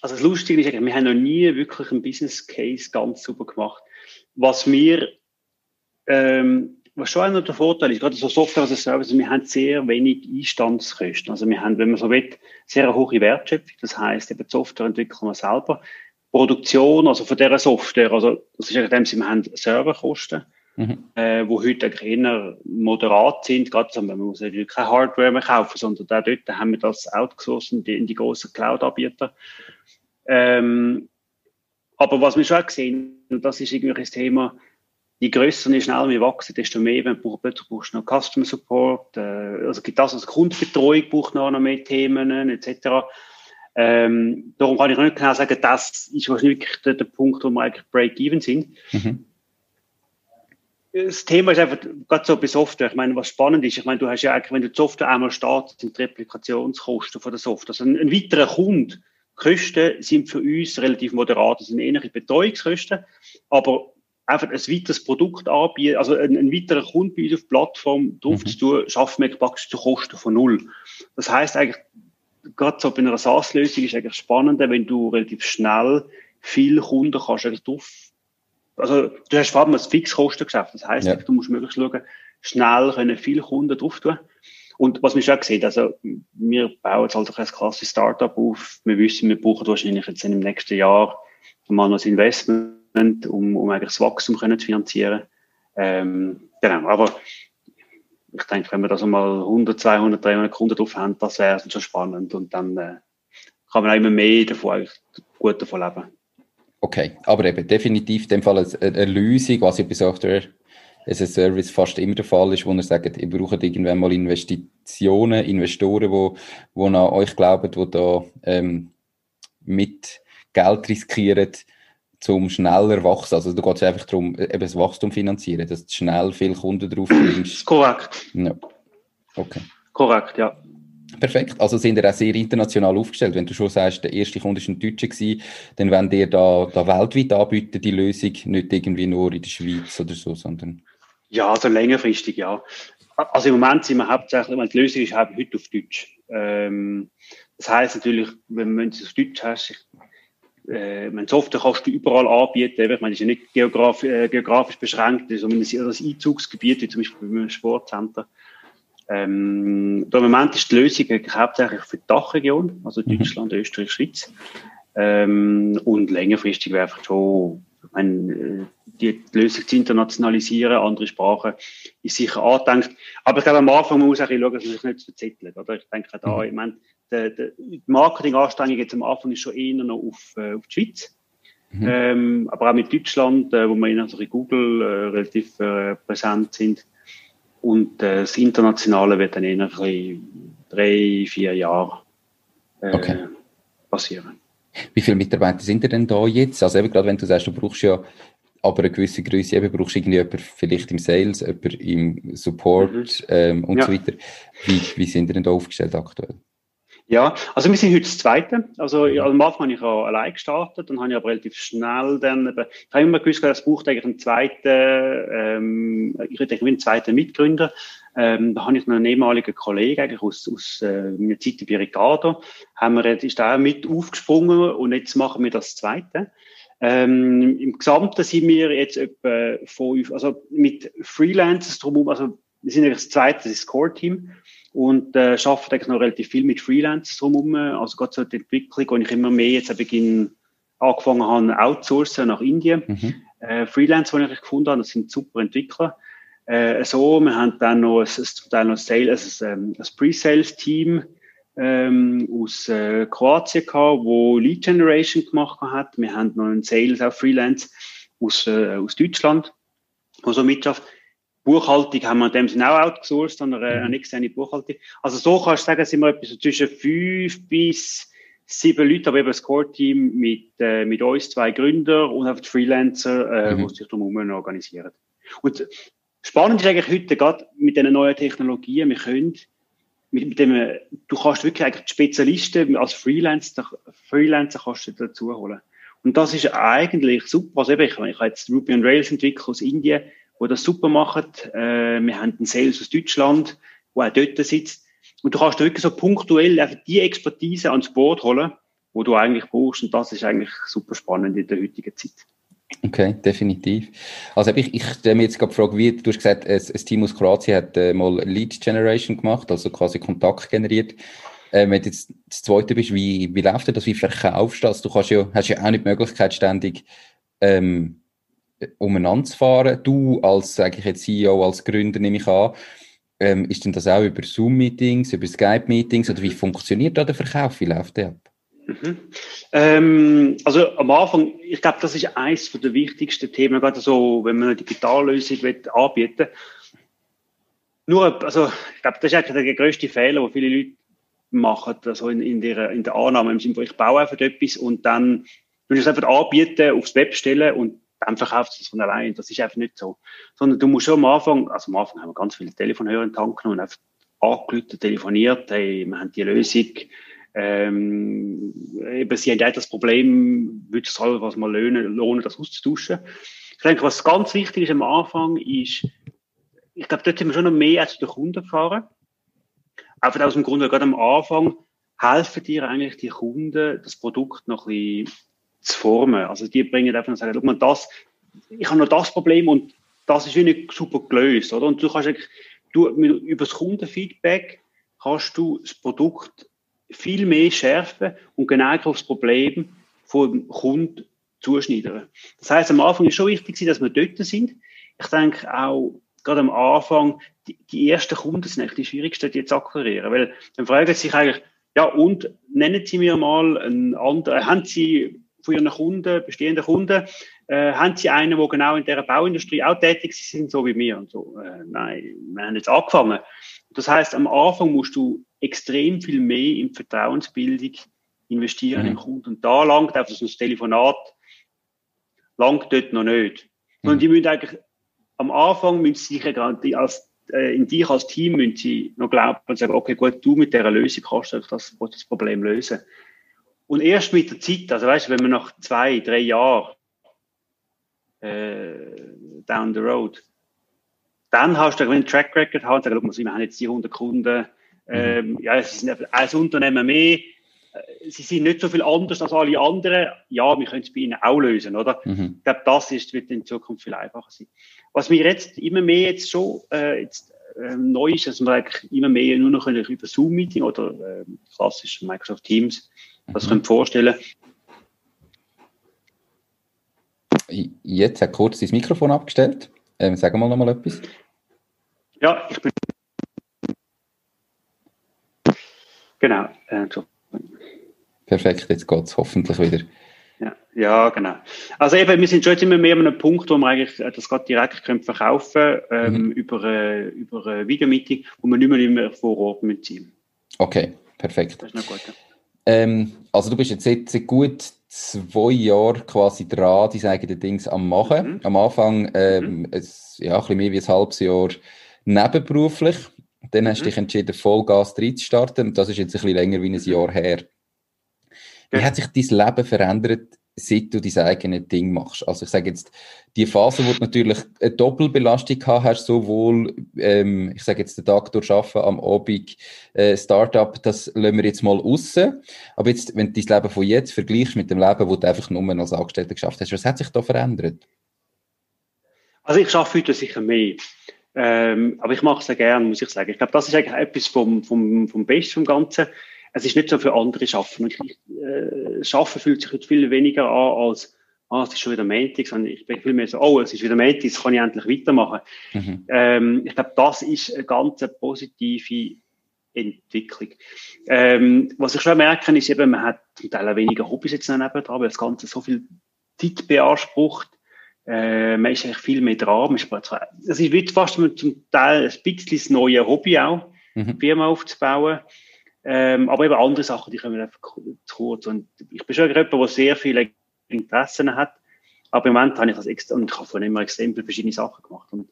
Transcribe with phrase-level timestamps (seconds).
[0.00, 3.82] Also das Lustige ist, wir haben noch nie wirklich einen Business Case ganz super gemacht.
[4.34, 5.08] Was wir
[6.06, 9.44] ähm, was schon einer der Vorteil ist, gerade so Software as a Service, wir haben
[9.44, 11.30] sehr wenig Einstandskosten.
[11.30, 12.30] Also wir haben, wenn man so will,
[12.66, 13.76] sehr hohe Wertschöpfung.
[13.80, 15.80] Das heißt, eben die Software entwickeln wir selber.
[16.32, 20.44] Produktion, also von dieser Software, also das ist in dem Sinne, wir haben Serverkosten,
[20.78, 21.04] mhm.
[21.16, 23.70] äh, wo heute eher moderat sind.
[23.70, 27.12] Gerade so, man muss natürlich keine Hardware mehr kaufen, sondern auch dort haben wir das
[27.12, 29.34] outgesourced in die, in die grossen Cloud-Anbieter.
[30.26, 31.08] Ähm,
[31.96, 34.56] aber was wir schon gesehen, und das ist irgendwie das Thema,
[35.18, 38.46] je grösser und schneller wir wachsen, desto mehr wenn du plötzlich brauchst du noch Customer
[38.46, 43.08] Support, äh, also gibt das, also Kundenbetreuung braucht noch, noch mehr Themen, etc.
[43.74, 47.62] Ähm, darum kann ich nicht genau sagen, das ist wahrscheinlich der, der Punkt, wo wir
[47.62, 48.76] eigentlich Break-Even sind.
[48.92, 49.24] Mhm.
[51.06, 53.98] Das Thema ist einfach, gerade so bei Software, ich meine, was spannend ist, ich meine,
[53.98, 57.38] du hast ja eigentlich, wenn du die Software einmal startest, sind die Replikationskosten von der
[57.38, 57.70] Software.
[57.70, 58.98] Also ein, ein weiterer Kunde,
[59.36, 63.04] Kosten sind für uns relativ moderat, das sind ähnliche Betreuungskosten,
[63.50, 63.92] aber
[64.26, 68.20] einfach ein weiteres Produkt anbieten, also ein, ein weiterer Kunde bei uns auf die Plattform
[68.20, 68.46] drauf mhm.
[68.46, 70.68] zu tun, schaffen wir praktisch zu Kosten von null.
[71.14, 71.76] Das heißt eigentlich,
[72.56, 76.04] gerade so bei einer SaaS-Lösung ist eigentlich spannender, wenn du relativ schnell
[76.40, 78.07] viele Kunden kannst eigentlich drauf,
[78.78, 81.16] also du hast vor allem ein Fixkostengeschäft, das heißt, ja.
[81.16, 82.02] du musst möglichst schauen,
[82.40, 84.18] schnell können viele Kunden drauf tun.
[84.78, 85.94] Und was wir schon gesehen also
[86.32, 90.32] wir bauen jetzt halt ein klassisches Startup auf, wir wissen, wir brauchen wahrscheinlich jetzt in
[90.32, 91.18] dem nächsten Jahr
[91.68, 95.22] mal noch ein Investment um, um eigentlich das Wachstum können zu finanzieren.
[95.76, 97.14] Ähm, genau, aber
[98.32, 101.60] ich denke, wenn wir da so mal 100, 200, 300 Kunden drauf haben, das wäre
[101.68, 102.96] schon spannend und dann äh,
[103.70, 104.98] kann man auch immer mehr davon eigentlich
[105.38, 106.17] gut davon leben.
[106.80, 110.44] Okay, aber eben definitiv in dem Fall eine, eine Lösung, was ja bei Software
[111.06, 114.12] as a Service fast immer der Fall ist, wo ihr sagt, ihr braucht irgendwann mal
[114.12, 116.36] Investitionen, Investoren, wo,
[116.74, 118.90] wo an euch glauben, die da ähm,
[119.64, 120.20] mit
[120.52, 121.50] Geld riskieren,
[122.20, 123.36] zum schneller wachsen.
[123.36, 126.90] Also da geht es einfach darum, eben das Wachstum finanzieren, dass du schnell viele Kunden
[126.90, 127.64] drauf bringst.
[127.64, 128.26] Korrekt.
[128.34, 128.54] Ja.
[129.36, 129.60] Okay.
[129.92, 130.56] Korrekt, ja.
[131.20, 131.60] Perfekt.
[131.60, 133.34] Also sind ihr auch sehr international aufgestellt.
[133.34, 135.08] Wenn du schon sagst, der erste Kunde war ein Deutscher
[135.76, 139.98] dann wenn ihr da, da weltweit anbieten, die Lösung, nicht irgendwie nur in der Schweiz
[140.00, 140.82] oder so, sondern...
[141.30, 142.62] Ja, also längerfristig, ja.
[143.16, 146.18] Also im Moment sind wir hauptsächlich, die Lösung ist heute auf Deutsch.
[146.30, 147.10] Ähm,
[147.56, 149.76] das heißt natürlich, wenn du es auf Deutsch hast, ich
[150.68, 152.90] äh, meine, Software kannst du überall anbieten.
[152.90, 155.30] Ich meine, es ist ja nicht geograf äh, geografisch beschränkt.
[155.30, 158.28] Es ist das Einzugsgebiet, wie zum Beispiel beim Sportcenter.
[159.08, 163.18] Ähm, Im Moment ist die Lösung hauptsächlich für die Dachregion, also mhm.
[163.18, 163.58] Deutschland, mhm.
[163.58, 164.32] Österreich, Schweiz.
[164.94, 171.54] Ähm, und längerfristig wäre einfach schon ich meine, die Lösung zu internationalisieren, andere Sprachen,
[172.02, 172.90] ist sicher angedenkt.
[173.24, 175.54] Aber ich glaube, am Anfang muss man auch schauen, dass man sich nicht zu verzetteln.
[175.54, 175.76] Oder?
[175.76, 176.42] Ich denke da, mhm.
[176.42, 176.76] ich meine,
[177.10, 181.16] die, Marketinganstrengung jetzt am Anfang ist schon eher noch auf, äh, auf die Schweiz.
[181.70, 181.86] Mhm.
[181.88, 185.96] Ähm, aber auch mit Deutschland, äh, wo wir in, also in Google äh, relativ äh,
[185.96, 186.86] präsent sind.
[187.60, 190.20] Und äh, das Internationale wird dann eher ein
[190.68, 192.02] drei, vier Jahre
[192.80, 193.16] äh, okay.
[193.90, 194.40] passieren.
[194.94, 196.62] Wie viele Mitarbeiter sind denn da jetzt?
[196.62, 198.02] Also eben gerade wenn du sagst, du brauchst ja
[198.62, 202.92] aber eine gewisse Größe, eben brauchst du irgendwie jemanden vielleicht im Sales, jemanden im Support
[202.92, 203.26] mhm.
[203.28, 203.86] ähm, und ja.
[203.86, 204.12] so weiter.
[204.64, 206.34] Wie, wie sind ihr denn da aufgestellt aktuell?
[207.10, 208.68] Ja, also wir sind heute das Zweite.
[208.76, 212.48] Also am Anfang habe ich auch allein gestartet, dann habe ich aber relativ schnell dann,
[212.48, 214.68] eben, ich habe immer gewusst, es braucht eigentlich einen zweiten,
[215.32, 217.72] ähm, ich hätte einen zweiten Mitgründer.
[218.14, 221.78] Ähm, da habe ich noch einen ehemaligen Kollegen eigentlich aus, aus äh, meiner Zeit bei
[221.78, 222.42] Ricardo,
[222.76, 226.30] haben wir, ist da auch mit aufgesprungen und jetzt machen wir das Zweite.
[226.78, 232.84] Ähm, Im Gesamten sind wir jetzt etwa fünf, also mit Freelancers drumherum, also wir sind
[232.84, 234.30] eigentlich das zweite, das ist das Core-Team
[234.78, 237.56] und äh, arbeite eigentlich noch relativ viel mit Freelancers drumherum.
[237.56, 240.30] Also gerade so die Entwicklung, wo ich immer mehr jetzt Beginn
[240.78, 242.84] angefangen habe, outsourcen nach Indien.
[242.86, 243.14] Mhm.
[243.40, 245.96] Äh, Freelancer, die ich gefunden habe, das sind super Entwickler.
[246.46, 251.02] Äh, so, wir haben dann noch ein, zum Teil noch Sales, ein, ein Pre-Sales-Team
[251.56, 255.98] ähm, aus äh, Kroatien gehabt, wo Lead Generation gemacht hat.
[255.98, 257.68] Wir haben noch einen Sales, auch Freelance
[258.20, 259.52] aus, äh, aus Deutschland,
[260.24, 260.84] der so mitschafft.
[261.48, 264.76] Buchhaltung haben wir in dem Sinne auch outgesourced, an eine, eine externe Buchhaltung.
[265.02, 268.12] Also so kannst du sagen, sind wir etwas zwischen fünf bis
[268.44, 272.50] sieben Leute, aber eben das Core-Team mit, äh, mit uns, zwei Gründer und einfach die
[272.50, 273.66] Freelancer, äh, mhm.
[273.66, 274.90] die sich darum organisieren.
[275.40, 275.66] Und
[276.20, 279.32] spannend ist eigentlich heute gerade mit den neuen Technologien, wir können
[280.10, 280.72] mit, mit dem,
[281.08, 283.70] du kannst wirklich eigentlich die Spezialisten als Freelancer,
[284.06, 285.62] Freelancer kannst du dazu holen.
[286.04, 287.60] Und das ist eigentlich super.
[287.60, 290.02] Also eben, ich, ich habe jetzt Ruby on Rails entwickelt aus Indien,
[290.38, 291.26] wo das super machen.
[291.52, 293.58] Äh, wir haben einen Sales aus Deutschland,
[293.94, 294.84] wo auch dort sitzt.
[295.22, 298.52] Und du kannst wirklich so punktuell einfach die Expertise ans Board holen,
[298.92, 299.82] wo du eigentlich brauchst.
[299.82, 302.12] Und das ist eigentlich super spannend in der heutigen Zeit.
[302.84, 303.88] Okay, definitiv.
[304.34, 307.02] Also ich, ich stelle mir jetzt gerade die Frage, wie du hast gesagt, ein Team
[307.02, 310.94] aus Kroatien hat äh, mal Lead Generation gemacht, also quasi Kontakt generiert.
[311.50, 313.86] Ähm, wenn du jetzt das Zweite bist, wie, wie läuft das?
[313.86, 314.82] Wie verkaufst du das?
[314.82, 316.84] Du kannst ja, hast ja auch nicht die Möglichkeit, ständig
[317.40, 318.02] ähm,
[318.78, 319.80] umeinander zu fahren.
[319.82, 322.52] Du als, sage ich jetzt CEO, als Gründer nehme ich an,
[323.20, 327.60] ähm, ist denn das auch über Zoom-Meetings, über Skype-Meetings oder wie funktioniert da der Verkauf?
[327.60, 328.30] Wie läuft der ab?
[328.66, 328.98] Mhm.
[329.52, 334.36] Ähm, also am Anfang, ich glaube, das ist eines der wichtigsten Themen, gerade so, wenn
[334.36, 335.38] man eine Digitallösung
[335.72, 336.28] anbieten will.
[337.86, 340.70] Nur, also ich glaube, das ist eigentlich der größte Fehler, den viele Leute
[341.30, 344.58] machen, also in, in, der, in der Annahme, im Sinne von, ich baue einfach etwas
[344.58, 345.24] und dann
[345.68, 349.14] will ich es einfach anbieten, aufs Web stellen und dann verkaufst du es von allein.
[349.14, 349.98] Das ist einfach nicht so.
[350.34, 353.12] Sondern du musst schon am Anfang, also am Anfang haben wir ganz viele Telefonhörer in
[353.12, 353.78] Tanken und einfach
[354.20, 356.66] angerufen, telefoniert, hey, wir haben die Lösung,
[357.34, 358.52] ähm,
[358.90, 362.98] eben, sie haben auch das Problem, würde es halt was mal lohnen, lohnen, das auszutauschen.
[363.52, 365.86] Ich denke, was ganz wichtig ist am Anfang, ist,
[366.74, 368.84] ich glaube, dort sind wir schon noch mehr als den Kunden gefahren.
[370.00, 371.56] Einfach aus dem Grund, weil gerade am Anfang
[372.00, 375.27] helfen dir eigentlich die Kunden, das Produkt noch ein bisschen
[375.68, 376.24] zu formen.
[376.24, 377.88] Also die bringen einfach und sagen, guck mal, das,
[378.50, 379.74] ich habe noch das Problem und
[380.06, 381.66] das ist nicht super gelöst, oder?
[381.66, 382.28] Und du kannst eigentlich,
[382.72, 384.60] du, über das Kundenfeedback
[385.00, 386.48] kannst du das Produkt
[386.90, 389.68] viel mehr schärfen und genau auf das Problem
[390.04, 391.04] vom Kunden
[391.40, 392.08] zuschneiden.
[392.38, 394.56] Das heißt, am Anfang ist schon wichtig, dass wir dort sind.
[394.98, 399.44] Ich denke auch, gerade am Anfang, die, die ersten Kunden sind eigentlich die schwierigsten, die
[399.44, 401.42] zu akquirieren, weil dann fragen sie sich eigentlich,
[401.76, 407.04] ja, und nennen Sie mir mal einen anderen, haben Sie von Ihren Kunden, bestehenden Kunden,
[407.46, 410.98] äh, haben Sie einen, der genau in der Bauindustrie auch tätig sind, so wie wir?
[410.98, 413.20] Und so, äh, nein, wir haben jetzt angefangen.
[413.70, 417.72] Das heißt, am Anfang musst du extrem viel mehr in Vertrauensbildung
[418.28, 418.88] investieren mhm.
[418.88, 419.28] im Kunden.
[419.30, 420.96] Und da langt einfach so ein Telefonat,
[422.36, 423.48] langt dort noch nicht.
[423.82, 423.90] Mhm.
[423.90, 424.58] Und die müssen eigentlich,
[425.16, 429.38] am Anfang müssen sie sich als, äh, in dich als Team müssen sie noch glauben
[429.46, 432.80] und sagen, okay, gut, du mit dieser Lösung kannst du das, das Problem lösen.
[433.68, 436.74] Und erst mit der Zeit, also weißt du, wenn man nach zwei, drei Jahren
[438.20, 438.72] äh,
[439.46, 440.24] down the road,
[441.30, 444.46] dann hast du, einen Track Record hast, sagst du, wir haben jetzt die 100 Kunden,
[444.88, 445.38] ähm, mhm.
[445.42, 447.20] ja, sie sind ein Unternehmen mehr, äh,
[448.08, 450.08] sie sind nicht so viel anders als alle anderen.
[450.30, 452.00] Ja, wir können es bei ihnen auch lösen, oder?
[452.06, 452.36] Mhm.
[452.38, 454.46] Ich glaube, das ist, wird in Zukunft viel einfacher sein.
[454.94, 458.90] Was wir jetzt immer mehr jetzt schon äh, jetzt, äh, neu ist, dass wir eigentlich
[458.90, 460.88] immer mehr nur noch können über Zoom-Meeting oder
[461.20, 462.88] äh, klassisch Microsoft Teams
[463.32, 463.48] das mhm.
[463.48, 464.14] können vorstellen.
[467.82, 469.70] Jetzt hat kurz das Mikrofon abgestellt.
[469.98, 471.00] Ähm, sag mal noch mal etwas.
[472.20, 472.72] Ja, ich bin.
[476.20, 476.48] Genau.
[476.68, 476.86] Äh,
[478.26, 479.84] Perfekt, jetzt geht es hoffentlich wieder.
[480.40, 481.36] Ja, ja, genau.
[481.78, 484.10] Also eben, wir sind schon jetzt immer mehr an einem Punkt, wo wir eigentlich äh,
[484.10, 486.30] das gerade direkt können verkaufen ähm, mhm.
[486.32, 490.12] über, äh, über ein Videomeeting, wo wir nicht mehr, nicht mehr vor Ort mitziehen.
[490.58, 491.62] Okay, perfekt.
[491.62, 492.00] Das ist noch gut.
[492.06, 492.12] Ja.
[492.68, 497.66] Ähm, also du bist jetzt seit, seit gut zwei Jahren quasi dran, die eigenen Dings
[497.66, 498.34] am machen.
[498.34, 498.40] Mhm.
[498.42, 499.68] Am Anfang ähm, mhm.
[499.70, 501.48] es, ja, ein bisschen mehr wie ein halbes Jahr
[502.04, 502.96] nebenberuflich.
[503.52, 503.86] Dann hast du mhm.
[503.86, 505.68] dich entschieden, Vollgas reinzustarten.
[505.68, 507.44] Und das ist jetzt ein bisschen länger wie ein Jahr her.
[508.70, 512.26] Wie hat sich dein Leben verändert, seit du dein eigenes Ding machst?
[512.26, 512.90] Also ich sage jetzt,
[513.36, 518.04] die Phase, wo du natürlich eine Doppelbelastung gehabt hast, sowohl, ähm, ich sage jetzt, den
[518.04, 519.56] Tag durchschaffen, am Abend
[519.94, 522.18] äh, Startup, das lassen wir jetzt mal raus.
[522.76, 525.50] Aber jetzt, wenn du dein Leben von jetzt vergleichst mit dem Leben, wo du einfach
[525.50, 527.86] nur als Angestellter geschafft hast, was hat sich da verändert?
[529.42, 530.74] Also ich arbeite heute sicher mehr.
[531.34, 533.30] Ähm, aber ich mache es sehr gerne, muss ich sagen.
[533.30, 536.08] Ich glaube, das ist eigentlich etwas vom, vom, vom Besten vom Ganzen
[536.52, 537.84] es ist nicht so für andere Schaffen.
[537.84, 541.16] Und ich, äh, Schaffen fühlt sich viel weniger an als,
[541.50, 543.82] ah, es ist schon wieder Montag, sondern ich bin viel mehr so, oh, es ist
[543.82, 545.40] wieder Montag, jetzt kann ich endlich weitermachen.
[545.72, 546.04] Mhm.
[546.08, 549.16] Ähm, ich glaube, das ist eine ganz positive
[549.74, 550.50] Entwicklung.
[551.08, 554.48] Ähm, was ich schon merke, ist eben, man hat zum Teil auch weniger Hobbys jetzt
[554.48, 555.84] noch nebenan, weil das Ganze so viel
[556.36, 557.48] Zeit beansprucht.
[558.06, 559.74] Äh, man ist eigentlich viel mehr dran.
[559.74, 564.18] Es ist fast zum Teil ein bisschen das neue Hobby auch, mhm.
[564.18, 565.20] Firma aufzubauen.
[565.90, 567.60] Ähm, aber eben andere Sachen, die kommen einfach
[568.04, 568.46] zu kurz.
[568.46, 570.28] Und ich bin schon jemand, der sehr viele
[570.68, 571.54] Interessen hat.
[572.10, 574.52] Aber im Moment habe ich das extra, und ich habe von immer extrem viele verschiedene
[574.52, 575.08] Sachen gemacht.
[575.12, 575.30] Und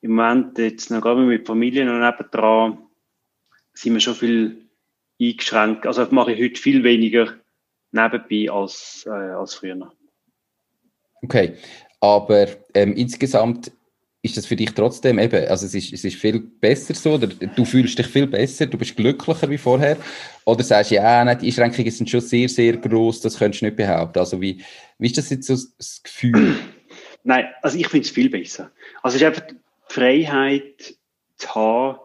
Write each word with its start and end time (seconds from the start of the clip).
im 0.00 0.12
Moment, 0.12 0.56
jetzt 0.56 0.92
noch 0.92 1.00
gerade 1.00 1.22
mit 1.22 1.48
Familie 1.48 1.84
noch 1.84 1.98
nebendran, 1.98 2.78
sind 3.72 3.94
wir 3.94 4.00
schon 4.00 4.14
viel 4.14 4.68
eingeschränkt. 5.20 5.84
Also 5.84 6.06
mache 6.12 6.32
ich 6.32 6.44
heute 6.44 6.60
viel 6.60 6.84
weniger 6.84 7.34
nebenbei 7.90 8.52
als, 8.52 9.04
äh, 9.04 9.10
als 9.10 9.54
früher. 9.54 9.92
Okay, 11.22 11.56
aber 11.98 12.46
ähm, 12.74 12.94
insgesamt 12.94 13.72
ist 14.20 14.36
das 14.36 14.46
für 14.46 14.56
dich 14.56 14.70
trotzdem 14.72 15.18
eben, 15.18 15.46
also 15.46 15.66
es 15.66 15.74
ist, 15.74 15.92
es 15.92 16.04
ist 16.04 16.16
viel 16.16 16.40
besser 16.40 16.94
so, 16.94 17.14
oder 17.14 17.28
du 17.28 17.64
fühlst 17.64 17.98
dich 17.98 18.06
viel 18.06 18.26
besser, 18.26 18.66
du 18.66 18.76
bist 18.76 18.96
glücklicher 18.96 19.48
wie 19.48 19.58
vorher, 19.58 19.96
oder 20.44 20.64
sagst 20.64 20.90
du, 20.90 20.96
ja, 20.96 21.24
nein, 21.24 21.38
die 21.38 21.46
Einschränkungen 21.46 21.90
sind 21.90 22.10
schon 22.10 22.20
sehr, 22.20 22.48
sehr 22.48 22.76
groß, 22.76 23.20
das 23.20 23.38
könntest 23.38 23.62
du 23.62 23.66
nicht 23.66 23.76
behaupten. 23.76 24.18
Also 24.18 24.40
wie, 24.40 24.62
wie 24.98 25.06
ist 25.06 25.18
das 25.18 25.30
jetzt 25.30 25.46
so 25.46 25.54
das 25.76 26.02
Gefühl? 26.02 26.56
Nein, 27.24 27.46
also 27.62 27.76
ich 27.76 27.88
finde 27.88 28.06
es 28.06 28.10
viel 28.10 28.30
besser. 28.30 28.70
Also 29.02 29.16
es 29.16 29.22
ist 29.22 29.26
einfach 29.26 29.46
die 29.46 29.56
Freiheit 29.88 30.94
zu 31.36 31.54
haben, 31.54 31.98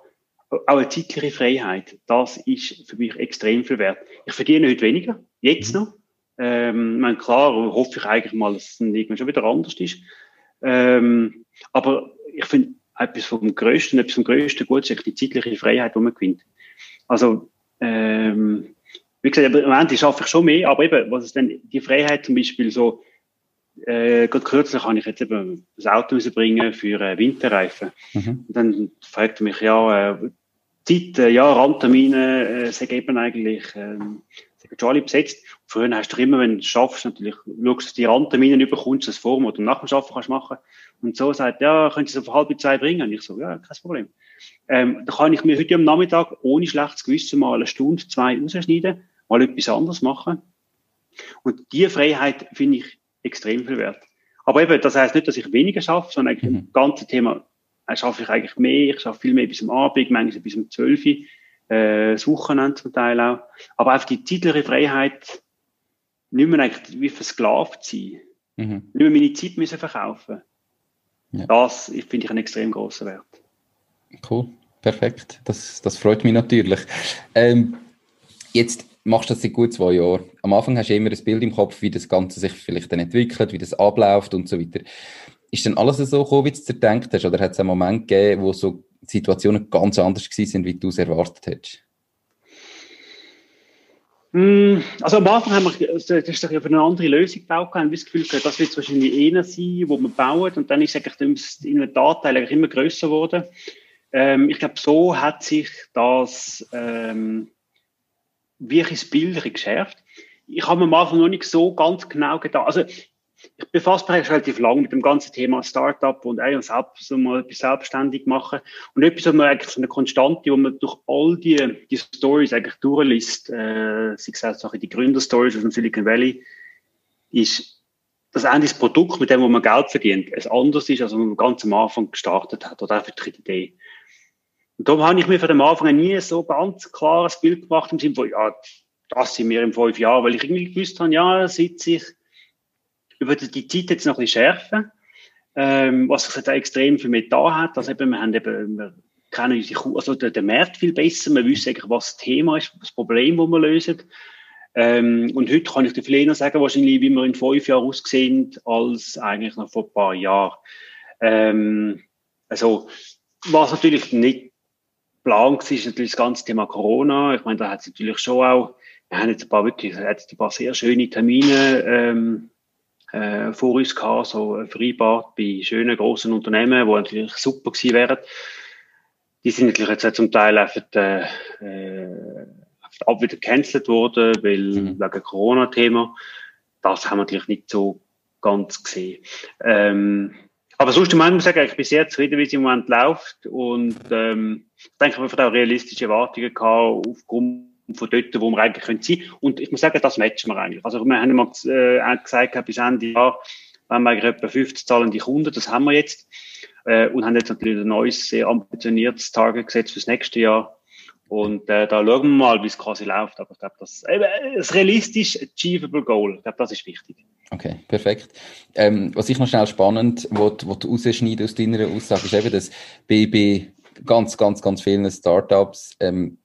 auch 0.49 0.78
eine 0.78 0.89
zeitliche 0.89 1.32
Freiheit, 1.32 1.97
das 2.08 2.38
ist 2.38 2.89
für 2.89 2.97
mich 2.97 3.15
extrem 3.15 3.63
viel 3.63 3.80
wert. 3.80 3.99
Ich 4.26 4.34
verdiene 4.34 4.67
heute 4.67 4.82
weniger, 4.82 5.19
jetzt 5.41 5.73
mhm. 5.73 5.80
noch. 5.80 5.93
Ähm, 6.38 6.95
ich 6.95 7.02
meine, 7.02 7.17
klar, 7.17 7.54
hoffe 7.54 7.99
ich 7.99 8.06
eigentlich 8.06 8.34
mal, 8.34 8.54
dass 8.54 8.63
es 8.63 8.82
irgendwann 8.82 9.17
schon 9.17 9.28
wieder 9.28 9.43
anders 9.43 9.73
ist. 9.76 9.97
Ähm, 10.62 11.42
aber 11.72 12.12
ich 12.34 12.46
finde, 12.46 12.74
etwas 12.98 13.26
vom 13.26 13.54
Größten, 13.54 14.00
etwas 14.00 14.16
vom 14.16 14.24
Größten 14.24 14.68
gut 14.68 14.89
ist 14.89 15.06
die 15.06 15.16
zeitliche 15.16 15.56
Freiheit, 15.56 15.96
die 15.96 16.00
man 16.00 16.13
gewinnt. 16.13 16.42
Also, 17.08 17.50
ähm, 17.80 18.76
wie 19.22 19.32
gesagt, 19.32 19.56
im 19.56 19.62
Moment 19.63 19.98
schaffe 19.98 20.24
ich 20.24 20.30
schon 20.30 20.46
mehr, 20.46 20.70
aber 20.70 20.84
eben, 20.84 21.10
was 21.12 21.26
ist 21.26 21.36
denn 21.36 21.62
die 21.63 21.80
Freiheit 21.80 22.26
zum 22.26 22.36
Beispiel 22.36 22.72
so, 22.72 23.04
äh, 23.86 24.28
gerade 24.28 24.46
kürzlich 24.46 24.84
kann 24.84 24.98
ich 24.98 25.06
jetzt 25.06 25.22
eben 25.22 25.66
das 25.76 25.88
Auto 25.88 26.16
rausbringen 26.16 26.74
für 26.74 27.02
äh, 27.02 27.18
Winterreifen. 27.18 27.92
Mhm. 28.13 28.46
Und 28.48 28.56
dann 28.56 28.92
fragt 29.02 29.42
mich, 29.42 29.62
ja, 29.62 30.12
äh, 30.12 30.30
Zeit, 30.86 31.18
äh, 31.18 31.30
ja, 31.30 31.52
Randtermine, 31.52 32.48
äh, 32.48 32.72
sie 32.72 32.88
geben 32.88 33.18
eigentlich, 33.18 33.63
ähm, 33.76 34.22
alle 34.82 35.02
besetzt. 35.02 35.46
Früher 35.68 35.90
hast 35.96 36.14
du 36.14 36.22
immer, 36.22 36.40
wenn 36.40 36.58
du 36.58 36.64
schaffst, 36.64 37.06
natürlich, 37.06 37.36
schaust, 37.36 37.88
dass 37.88 37.94
die 37.94 38.06
Randtermine 38.06 38.64
überkommst, 38.64 39.08
das 39.08 39.18
vor 39.18 39.38
oder 39.38 39.62
nach 39.62 39.80
dem 39.80 39.88
Schaffen 39.88 40.14
kannst 40.14 40.30
machen. 40.30 40.58
Und 41.02 41.18
so 41.18 41.34
sagt, 41.34 41.62
ja, 41.62 41.92
könntest 41.94 42.16
du 42.16 42.22
es 42.22 42.28
auf 42.28 42.34
halb 42.34 42.60
zwei 42.60 42.78
bringen? 42.78 43.02
Und 43.02 43.12
ich 43.12 43.22
so, 43.22 43.40
ja, 43.40 43.58
kein 43.58 43.78
Problem. 43.82 44.08
Ähm, 44.68 45.04
da 45.06 45.14
kann 45.14 45.34
ich 45.34 45.44
mir 45.44 45.58
heute 45.58 45.76
am 45.76 45.84
Nachmittag 45.84 46.38
ohne 46.42 46.66
schlechtes 46.66 47.04
Gewissen 47.04 47.40
mal 47.40 47.56
eine 47.56 47.68
Stunde, 47.68 48.08
zwei 48.08 48.40
rausschneiden, 48.40 49.04
mal 49.30 49.42
etwas 49.42 49.70
anderes 49.70 50.02
machen. 50.02 50.42
Und 51.44 51.62
diese 51.72 51.90
Freiheit 51.90 52.48
finde 52.54 52.80
ich 52.80 53.00
extrem 53.22 53.66
viel 53.68 53.78
wert. 53.78 54.02
Aber 54.46 54.62
eben, 54.62 54.82
das 54.82 54.96
heißt 54.96 55.16
nicht, 55.16 55.28
dass 55.28 55.38
ich 55.38 55.52
weniger 55.54 55.82
schaffe, 55.82 56.12
sondern 56.12 56.36
eigentlich 56.36 56.52
mhm. 56.52 56.58
im 56.60 56.74
ganzen 56.74 57.08
Thema 57.08 57.46
äh, 57.88 57.96
schaffe 57.96 58.24
ich 58.24 58.30
eigentlich 58.30 58.58
mehr. 58.58 58.96
Ich 58.96 59.02
schaffe 59.02 59.22
viel 59.22 59.34
mehr 59.34 59.48
bis 59.48 59.62
am 59.62 59.70
Abend, 59.70 60.12
manchmal 60.12 60.42
bis 60.42 60.56
um 60.56 60.70
12 60.70 61.06
Uhr 61.06 61.14
äh, 61.69 62.13
das 62.13 62.28
Wochenende 62.28 62.76
zum 62.76 62.93
Teil 62.93 63.19
auch. 63.19 63.39
Aber 63.78 63.93
einfach 63.93 64.08
die 64.08 64.23
zeitliche 64.23 64.63
Freiheit, 64.63 65.41
nicht 66.32 66.49
mehr 66.49 66.60
eigentlich 66.60 66.99
wie 66.99 67.10
versklavt 67.10 67.84
sein. 67.84 68.21
Mhm. 68.58 68.89
Nicht 68.93 68.95
mehr 68.95 69.10
meine 69.10 69.34
Zeit 69.34 69.58
müssen 69.58 69.78
verkaufen. 69.78 70.41
Ja. 71.32 71.47
Das 71.47 71.86
finde 71.86 72.26
ich 72.26 72.30
einen 72.30 72.39
extrem 72.39 72.71
grossen 72.71 73.08
Wert. 73.08 73.26
Cool, 74.30 74.47
perfekt. 74.82 75.41
Das, 75.45 75.82
das 75.82 75.97
freut 75.97 76.23
mich 76.23 76.34
natürlich. 76.34 76.80
Ähm, 77.34 77.78
jetzt 78.54 78.86
machst 79.04 79.30
du 79.30 79.34
das 79.34 79.41
seit 79.41 79.54
gut 79.54 79.73
zwei 79.73 79.93
Jahren. 79.93 80.26
Am 80.43 80.54
Anfang 80.54 80.78
hast 80.78 80.89
du 80.89 80.95
immer 80.95 81.12
ein 81.12 81.23
Bild 81.23 81.43
im 81.43 81.52
Kopf, 81.56 81.82
wie 81.82 81.89
das 81.89 82.08
Ganze 82.08 82.39
sich 82.39 82.52
vielleicht 82.52 82.91
dann 82.91 82.99
entwickelt, 82.99 83.52
wie 83.52 83.58
das 83.58 83.73
abläuft 83.73 84.34
und 84.34 84.47
so 84.47 84.60
weiter. 84.60 84.82
Ist 85.52 85.65
denn 85.65 85.78
alles 85.78 85.97
so 85.97 86.23
gekommen, 86.23 86.45
wie 86.45 86.52
du 86.52 86.58
es 86.58 86.65
dir 86.65 86.89
hast? 86.89 87.26
Oder 87.26 87.39
hat 87.39 87.52
es 87.52 87.60
einen 87.60 87.67
Moment 87.67 88.08
gegeben, 88.08 88.43
wo 88.43 88.54
so 88.54 88.84
Situationen 89.08 89.70
ganz 89.70 90.00
anders 90.00 90.28
sind, 90.32 90.66
wie 90.66 90.76
du 90.76 90.89
es 90.89 90.98
erwartet 90.98 91.46
hättest? 91.48 91.84
Mm, 94.32 94.82
also 95.02 95.18
am 95.18 95.28
Anfang 95.28 95.54
haben 95.54 95.66
wir 95.66 95.94
das 95.94 96.10
ist 96.10 96.46
eine 96.46 96.82
andere 96.82 97.08
Lösung 97.08 97.42
gebaut, 97.42 97.70
haben 97.76 97.92
wir 97.92 97.98
das 97.98 98.06
Gefühl 98.06 98.24
gehabt, 98.24 98.46
das 98.46 98.60
wird 98.60 98.76
wahrscheinlich 98.76 99.28
einer 99.28 99.44
sein, 99.44 99.84
wo 99.86 99.98
wir 100.00 100.10
bauen 100.10 100.54
und 100.56 100.72
dann 100.72 100.82
ist 100.82 100.96
eigentlich 100.96 101.36
das 101.36 101.63
Inventarteil 101.63 102.38
immer 102.38 102.68
größer 102.68 103.08
geworden. 103.08 103.44
Ähm, 104.12 104.50
ich 104.50 104.58
glaube, 104.58 104.76
so 104.78 105.16
hat 105.16 105.44
sich 105.44 105.70
das 105.94 106.68
ähm, 106.74 107.52
wirklich 108.58 109.02
das 109.02 109.10
Bild 109.10 109.54
geschärft. 109.54 110.04
Ich 110.48 110.68
habe 110.68 110.80
mir 110.80 110.86
am 110.86 110.94
Anfang 110.96 111.20
noch 111.20 111.30
nicht 111.30 111.44
so 111.44 111.76
ganz 111.76 112.10
genau 112.10 112.39
gedacht, 112.39 112.66
also 112.66 112.86
ich 113.58 113.71
befasse 113.71 114.12
mich 114.12 114.29
relativ 114.29 114.60
lang 114.60 114.82
mit 114.82 114.91
dem 114.91 115.01
ganzen 115.01 115.32
Thema 115.34 115.63
Startup 115.63 116.23
und 116.25 116.39
eigentlich 116.39 116.65
selbst, 116.65 117.08
so 117.08 117.17
mal 117.17 117.41
etwas 117.41 117.60
selbstständig 117.60 118.25
machen. 118.25 118.60
Und 118.95 119.03
etwas, 119.03 119.25
was 119.25 119.34
man 119.34 119.47
eigentlich 119.47 119.69
so 119.69 119.79
eine 119.79 119.88
Konstante, 119.88 120.51
wo 120.51 120.58
man 120.58 120.79
durch 120.79 120.97
all 121.08 121.38
die, 121.38 121.88
die 121.89 121.97
Stories 121.97 122.53
eigentlich 122.53 122.75
durchliest, 122.75 123.49
äh, 123.49 124.15
sei 124.17 124.49
es 124.49 124.65
auch 124.65 124.73
die 124.73 124.89
Gründerstories 124.89 125.56
aus 125.56 125.62
dem 125.62 125.71
Silicon 125.71 126.06
Valley, 126.06 126.43
ist, 127.32 127.84
dass 128.32 128.45
eigentlich 128.45 128.71
das 128.71 128.79
Produkt, 128.79 129.19
mit 129.19 129.29
dem 129.29 129.41
wo 129.41 129.47
man 129.47 129.62
Geld 129.62 129.91
verdient, 129.91 130.29
es 130.32 130.47
anders 130.47 130.89
ist, 130.89 131.01
als 131.01 131.13
man 131.13 131.36
ganz 131.36 131.63
am 131.63 131.73
Anfang 131.73 132.12
gestartet 132.12 132.65
hat 132.69 132.82
oder 132.82 132.95
einfach 132.95 133.13
die 133.13 133.29
Idee. 133.29 133.77
Und 134.77 134.88
darum 134.88 135.03
habe 135.03 135.19
ich 135.19 135.27
mir 135.27 135.39
von 135.39 135.49
dem 135.49 135.62
Anfang 135.62 135.95
nie 135.95 136.19
so 136.19 136.43
ganz 136.43 136.91
klares 136.91 137.39
Bild 137.39 137.63
gemacht 137.63 137.91
im 137.91 137.99
Sinne 137.99 138.15
von, 138.15 138.29
ja, 138.29 138.56
das 139.10 139.36
sind 139.36 139.49
wir 139.49 139.62
in 139.62 139.73
fünf 139.73 139.99
Jahren, 139.99 140.23
weil 140.23 140.36
ich 140.36 140.43
irgendwie 140.43 140.73
gewusst 140.73 140.99
habe, 140.99 141.13
ja, 141.13 141.47
sitze 141.47 141.91
ich 141.91 142.03
würden 143.28 143.52
die 143.52 143.68
Zeit 143.68 143.90
jetzt 143.90 144.06
noch 144.06 144.18
ein 144.18 144.26
bisschen 144.26 144.42
schärfen, 144.42 144.92
ähm, 145.56 146.10
was 146.10 146.32
sich 146.32 146.44
da 146.44 146.54
extrem 146.54 147.00
viel 147.00 147.10
mehr 147.10 147.24
da 147.30 147.56
hat. 147.56 147.78
Also 147.78 147.92
eben, 147.92 148.10
wir 148.10 148.22
haben 148.22 148.34
eben, 148.34 148.78
wir 148.78 148.96
kennen 149.32 149.58
unsere, 149.58 149.96
also 149.96 150.16
den, 150.16 150.34
den 150.34 150.46
Markt 150.46 150.78
viel 150.78 150.94
besser, 150.94 151.34
wir 151.34 151.46
wissen 151.46 151.70
eigentlich, 151.70 151.90
was 151.90 152.16
das 152.16 152.18
Thema 152.18 152.58
ist, 152.58 152.74
das 152.80 152.92
Problem, 152.92 153.38
das 153.38 153.48
wir 153.48 153.60
lösen. 153.60 154.04
Ähm, 154.76 155.32
und 155.36 155.52
heute 155.52 155.72
kann 155.72 155.86
ich 155.86 155.94
dir 155.94 156.04
viel 156.04 156.16
eher 156.16 156.34
sagen, 156.34 156.62
wahrscheinlich, 156.62 157.02
wie 157.02 157.10
wir 157.10 157.24
in 157.24 157.36
fünf 157.36 157.68
Jahren 157.68 157.84
aussehen, 157.84 158.56
als 158.66 159.18
eigentlich 159.18 159.56
noch 159.56 159.72
vor 159.72 159.86
ein 159.86 159.94
paar 159.94 160.14
Jahren. 160.16 160.58
Ähm, 161.22 162.02
also, 162.50 162.88
was 163.46 163.72
natürlich 163.72 164.12
nicht 164.14 164.52
Plan 165.24 165.54
war, 165.54 165.72
ist 165.72 165.86
natürlich 165.86 166.12
das 166.12 166.18
ganze 166.18 166.46
Thema 166.46 166.66
Corona. 166.66 167.36
Ich 167.36 167.46
meine, 167.46 167.58
da 167.58 167.70
hat 167.70 167.80
es 167.80 167.88
natürlich 167.88 168.20
schon 168.20 168.46
auch, 168.46 168.76
wir 169.10 169.20
haben 169.20 169.30
jetzt 169.30 169.44
ein 169.44 169.50
paar 169.50 169.64
wirklich, 169.64 169.96
jetzt 169.96 170.32
ein 170.32 170.38
paar 170.38 170.52
sehr 170.52 170.74
schöne 170.74 171.10
Termine 171.10 171.84
ähm, 171.86 172.50
äh, 173.13 173.54
vor 173.54 173.76
uns 173.76 173.95
gehabt, 173.95 174.28
so 174.28 174.65
vereinbart 174.67 175.36
bei 175.36 175.60
schönen 175.62 175.95
großen 175.95 176.34
Unternehmen, 176.34 176.88
die 176.88 176.93
natürlich 176.93 177.34
super 177.34 177.71
gewesen 177.71 177.93
wären. 177.93 178.17
Die 179.43 179.52
sind 179.52 179.67
natürlich 179.67 180.02
jetzt 180.02 180.15
zum 180.15 180.32
Teil 180.32 180.58
einfach, 180.58 180.82
äh, 180.95 181.21
äh, 181.62 182.47
ab 183.06 183.21
wieder 183.21 183.36
gecancelt 183.36 183.88
worden, 183.88 184.34
weil 184.41 184.60
mhm. 184.60 184.99
wegen 184.99 185.23
Corona-Thema. 185.23 186.15
Das 186.82 187.10
haben 187.10 187.19
wir 187.19 187.23
natürlich 187.23 187.47
nicht 187.47 187.69
so 187.69 188.02
ganz 188.41 188.84
gesehen. 188.84 189.23
Ähm, 189.63 190.34
aber 190.78 190.91
sonst, 190.91 191.13
ich 191.13 191.19
muss 191.19 191.43
sagen, 191.43 191.65
ich 191.65 191.76
bin 191.76 191.86
sehr 191.86 192.10
zufrieden, 192.10 192.39
wie 192.39 192.43
es 192.43 192.54
im 192.54 192.63
Moment 192.63 192.89
läuft. 192.89 193.45
Und 193.45 193.97
ähm, 194.12 194.65
ich 194.76 194.91
denke, 194.99 195.21
wir 195.21 195.30
haben 195.30 195.39
auch 195.39 195.54
realistische 195.54 196.06
Erwartungen 196.06 196.54
gehabt, 196.54 197.08
aufgrund 197.08 197.73
von 197.93 198.10
dort, 198.10 198.39
wo 198.39 198.50
wir 198.52 198.58
eigentlich 198.60 198.86
können 198.86 199.02
sein 199.02 199.19
können. 199.19 199.34
Und 199.41 199.60
ich 199.60 199.72
muss 199.72 199.82
sagen, 199.82 200.00
das 200.02 200.17
matchen 200.17 200.50
wir 200.50 200.58
eigentlich. 200.58 200.84
Also 200.86 201.04
wir 201.04 201.19
haben 201.19 201.36
mal 201.36 201.52
äh, 201.65 202.17
gesagt, 202.24 202.65
bis 202.65 202.78
Ende 202.78 203.08
Jahr 203.08 203.39
haben 203.89 204.04
wir 204.04 204.24
etwa 204.24 204.48
50 204.48 204.88
zahlende 204.88 205.17
Kunden, 205.17 205.52
das 205.54 205.69
haben 205.69 205.86
wir 205.86 205.93
jetzt. 205.93 206.28
Äh, 206.86 207.10
und 207.10 207.26
haben 207.26 207.36
jetzt 207.36 207.50
natürlich 207.50 207.80
ein 207.80 207.88
neues, 207.88 208.28
sehr 208.28 208.48
ambitioniertes 208.48 209.32
Target 209.32 209.67
gesetzt 209.67 209.93
fürs 209.93 210.08
nächste 210.08 210.39
Jahr. 210.39 210.78
Und 211.30 211.69
äh, 211.69 211.88
da 211.88 212.06
schauen 212.06 212.24
wir 212.24 212.30
mal, 212.30 212.62
wie 212.62 212.67
es 212.67 212.78
quasi 212.78 213.06
läuft. 213.06 213.39
Aber 213.39 213.52
ich 213.52 213.60
glaube, 213.60 213.76
das 213.80 214.04
äh, 214.08 214.19
ist 214.56 214.74
realistisch 214.74 215.39
achievable 215.41 216.04
Goal. 216.04 216.36
Ich 216.36 216.43
glaube, 216.43 216.58
das 216.58 216.72
ist 216.72 216.86
wichtig. 216.86 217.17
Okay, 217.50 217.80
perfekt. 217.88 218.30
Ähm, 218.76 219.12
was 219.15 219.30
ich 219.30 219.39
noch 219.39 219.48
schnell 219.48 219.67
spannend, 219.67 220.28
wo 220.32 220.50
du 220.50 220.89
rausschneiden 220.89 221.46
aus 221.46 221.56
deiner 221.56 221.88
Aussage, 221.88 222.26
ist 222.26 222.34
eben, 222.34 222.52
dass 222.52 222.72
bei, 223.08 223.28
bei 223.28 223.72
ganz, 224.06 224.38
ganz, 224.38 224.62
ganz 224.62 224.82
vielen 224.82 225.10
Startups, 225.10 225.96
ähm, 226.00 226.39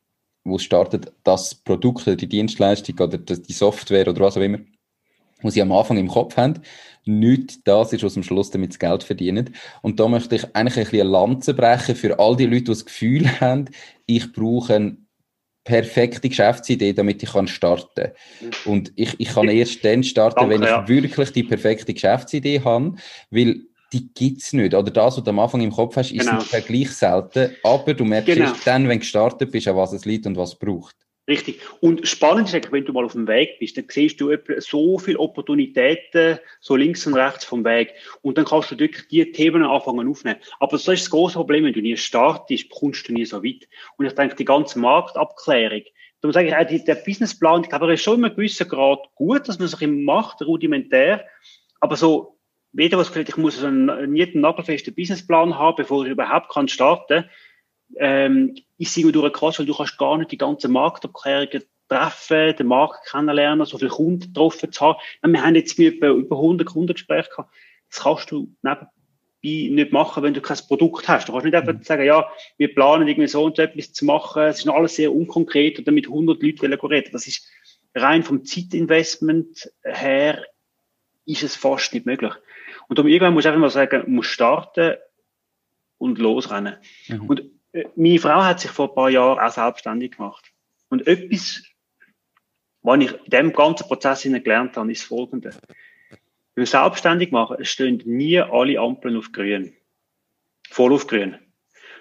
wo 0.48 0.58
startet, 0.58 1.12
das 1.24 1.54
Produkt, 1.54 2.06
die 2.06 2.28
Dienstleistung 2.28 2.98
oder 2.98 3.18
die 3.18 3.52
Software 3.52 4.08
oder 4.08 4.20
was 4.20 4.36
auch 4.36 4.42
immer, 4.42 4.58
was 5.42 5.54
sie 5.54 5.62
am 5.62 5.72
Anfang 5.72 5.98
im 5.98 6.08
Kopf 6.08 6.36
haben, 6.36 6.60
nicht 7.04 7.66
das 7.66 7.92
ist, 7.92 8.02
was 8.02 8.16
am 8.16 8.22
Schluss 8.22 8.50
damit 8.50 8.70
das 8.70 8.78
Geld 8.78 9.02
verdienen. 9.02 9.54
Und 9.82 9.98
da 9.98 10.08
möchte 10.08 10.36
ich 10.36 10.44
eigentlich 10.54 10.76
ein 10.76 10.84
bisschen 10.84 11.00
eine 11.00 11.10
Lanze 11.10 11.54
brechen 11.54 11.96
für 11.96 12.18
all 12.18 12.36
die 12.36 12.44
Leute, 12.44 12.62
die 12.62 12.64
das 12.64 12.84
Gefühl 12.84 13.40
haben, 13.40 13.66
ich 14.06 14.32
brauche 14.32 14.74
eine 14.74 14.96
perfekte 15.64 16.28
Geschäftsidee, 16.28 16.94
damit 16.94 17.22
ich 17.22 17.30
starten 17.50 17.88
kann. 17.94 18.50
Und 18.64 18.92
ich, 18.96 19.14
ich 19.18 19.28
kann 19.28 19.48
erst 19.48 19.84
dann 19.84 20.02
starten, 20.02 20.40
Danke, 20.40 20.54
wenn 20.54 20.62
ich 20.62 20.68
ja. 20.68 20.88
wirklich 20.88 21.30
die 21.30 21.42
perfekte 21.42 21.92
Geschäftsidee 21.92 22.62
habe, 22.64 22.94
weil 23.30 23.67
die 23.92 24.12
gibt 24.12 24.42
es 24.42 24.52
nicht. 24.52 24.74
Oder 24.74 24.90
das, 24.90 25.16
was 25.16 25.24
du 25.24 25.30
am 25.30 25.38
Anfang 25.38 25.60
im 25.60 25.72
Kopf 25.72 25.96
hast, 25.96 26.12
ist 26.12 26.20
genau. 26.20 26.38
nicht 26.38 26.66
gleich 26.66 26.90
selten. 26.90 27.54
Aber 27.62 27.94
du 27.94 28.04
merkst 28.04 28.34
genau. 28.34 28.50
erst 28.50 28.66
dann, 28.66 28.88
wenn 28.88 28.98
du 28.98 29.00
gestartet 29.00 29.50
bist, 29.50 29.68
an 29.68 29.76
was 29.76 29.92
es 29.92 30.04
liegt 30.04 30.26
und 30.26 30.36
was 30.36 30.52
es 30.52 30.58
braucht. 30.58 30.96
Richtig. 31.28 31.60
Und 31.80 32.08
spannend 32.08 32.48
ist 32.48 32.54
eigentlich, 32.54 32.72
wenn 32.72 32.86
du 32.86 32.92
mal 32.94 33.04
auf 33.04 33.12
dem 33.12 33.28
Weg 33.28 33.58
bist, 33.58 33.76
dann 33.76 33.84
siehst 33.86 34.18
du 34.18 34.34
so 34.58 34.98
viele 34.98 35.18
Opportunitäten, 35.18 36.38
so 36.60 36.74
links 36.74 37.06
und 37.06 37.14
rechts 37.14 37.44
vom 37.44 37.64
Weg. 37.66 37.92
Und 38.22 38.38
dann 38.38 38.46
kannst 38.46 38.70
du 38.70 38.78
wirklich 38.78 39.08
die 39.08 39.30
Themen 39.30 39.62
anfangen 39.62 40.08
aufnehmen. 40.08 40.40
Aber 40.58 40.72
das 40.72 40.88
ist 40.88 40.88
das 40.88 41.10
große 41.10 41.34
Problem, 41.34 41.64
wenn 41.64 41.74
du 41.74 41.82
nie 41.82 41.98
startest, 41.98 42.70
kommst 42.70 43.08
du 43.08 43.12
nie 43.12 43.26
so 43.26 43.44
weit. 43.44 43.68
Und 43.98 44.06
ich 44.06 44.14
denke, 44.14 44.36
die 44.36 44.46
ganze 44.46 44.78
Marktabklärung, 44.78 45.82
da 46.22 46.28
muss 46.28 46.36
ich 46.36 46.54
auch 46.54 46.84
der 46.84 46.94
Businessplan, 46.94 47.62
ich 47.62 47.68
glaube, 47.68 47.86
er 47.86 47.92
ist 47.92 48.02
schon 48.02 48.18
in 48.18 48.24
einem 48.24 48.34
gewissen 48.34 48.66
Grad 48.66 49.00
gut, 49.14 49.46
dass 49.48 49.58
man 49.58 49.68
sich 49.68 49.86
macht, 49.86 50.40
rudimentär. 50.40 51.26
Aber 51.80 51.96
so, 51.96 52.37
jeder, 52.72 52.98
was 52.98 53.08
gesagt, 53.12 53.28
ich 53.28 53.36
muss 53.36 53.58
so 53.58 53.66
einen, 53.66 53.90
einen 53.90 54.40
nagelfesten 54.40 54.94
Businessplan 54.94 55.58
haben, 55.58 55.76
bevor 55.76 56.04
ich 56.04 56.12
überhaupt 56.12 56.50
kann 56.50 56.68
starten 56.68 57.22
kann, 57.22 57.30
ähm, 57.96 58.54
ist 58.76 58.96
irgendwie 58.96 59.12
durch 59.12 59.32
Quatsch, 59.32 59.58
weil 59.58 59.66
du 59.66 59.74
kannst 59.74 59.98
gar 59.98 60.18
nicht 60.18 60.30
die 60.32 60.38
ganzen 60.38 60.72
Marktabklärungen 60.72 61.62
treffen, 61.88 62.54
den 62.56 62.66
Markt 62.66 63.06
kennenlernen, 63.10 63.64
so 63.64 63.78
viele 63.78 63.90
Kunden 63.90 64.32
getroffen 64.32 64.70
zu 64.72 64.80
haben. 64.84 64.98
Wir 65.22 65.42
haben 65.42 65.54
jetzt 65.54 65.78
über 65.78 66.36
100 66.36 66.66
Kundengespräche 66.66 67.30
gehabt. 67.30 67.54
Das 67.90 68.02
kannst 68.02 68.30
du 68.30 68.54
nebenbei 68.62 69.74
nicht 69.74 69.92
machen, 69.92 70.22
wenn 70.22 70.34
du 70.34 70.42
kein 70.42 70.58
Produkt 70.68 71.08
hast. 71.08 71.28
Du 71.28 71.32
kannst 71.32 71.46
nicht 71.46 71.54
einfach 71.54 71.72
mhm. 71.72 71.82
sagen, 71.82 72.04
ja, 72.04 72.28
wir 72.58 72.74
planen 72.74 73.08
irgendwie 73.08 73.28
so 73.28 73.44
und 73.44 73.56
so 73.56 73.62
etwas 73.62 73.92
zu 73.92 74.04
machen. 74.04 74.42
Es 74.42 74.58
ist 74.58 74.66
noch 74.66 74.74
alles 74.74 74.96
sehr 74.96 75.12
unkonkret 75.12 75.78
oder 75.78 75.92
mit 75.92 76.06
100 76.06 76.42
Leuten 76.42 76.72
reden. 76.72 77.10
Das 77.12 77.26
ist 77.26 77.48
rein 77.94 78.22
vom 78.22 78.44
Zeitinvestment 78.44 79.72
her 79.82 80.44
ist 81.24 81.42
es 81.42 81.56
fast 81.56 81.92
nicht 81.94 82.06
möglich. 82.06 82.32
Und 82.88 82.98
um 82.98 83.06
irgendwann 83.06 83.34
musst 83.34 83.44
du 83.44 83.50
einfach 83.50 83.60
mal 83.60 83.70
sagen, 83.70 84.04
musst 84.06 84.30
starten 84.30 84.96
und 85.98 86.18
losrennen. 86.18 86.76
Mhm. 87.08 87.26
Und 87.26 87.42
äh, 87.72 87.84
meine 87.96 88.18
Frau 88.18 88.42
hat 88.42 88.60
sich 88.60 88.70
vor 88.70 88.88
ein 88.88 88.94
paar 88.94 89.10
Jahren 89.10 89.38
auch 89.38 89.52
selbstständig 89.52 90.16
gemacht. 90.16 90.52
Und 90.88 91.06
etwas, 91.06 91.62
was 92.82 93.00
ich 93.00 93.12
in 93.12 93.30
diesem 93.30 93.52
ganzen 93.52 93.86
Prozess 93.86 94.22
gelernt 94.22 94.76
habe, 94.76 94.90
ist 94.90 95.02
das 95.02 95.08
folgende. 95.08 95.50
Wenn 96.10 96.62
wir 96.62 96.66
selbstständig 96.66 97.30
machen, 97.30 97.64
stehen 97.64 98.02
nie 98.06 98.40
alle 98.40 98.80
Ampeln 98.80 99.16
auf 99.16 99.32
grün. 99.32 99.76
Voll 100.70 100.92
auf 100.92 101.06
grün. 101.06 101.36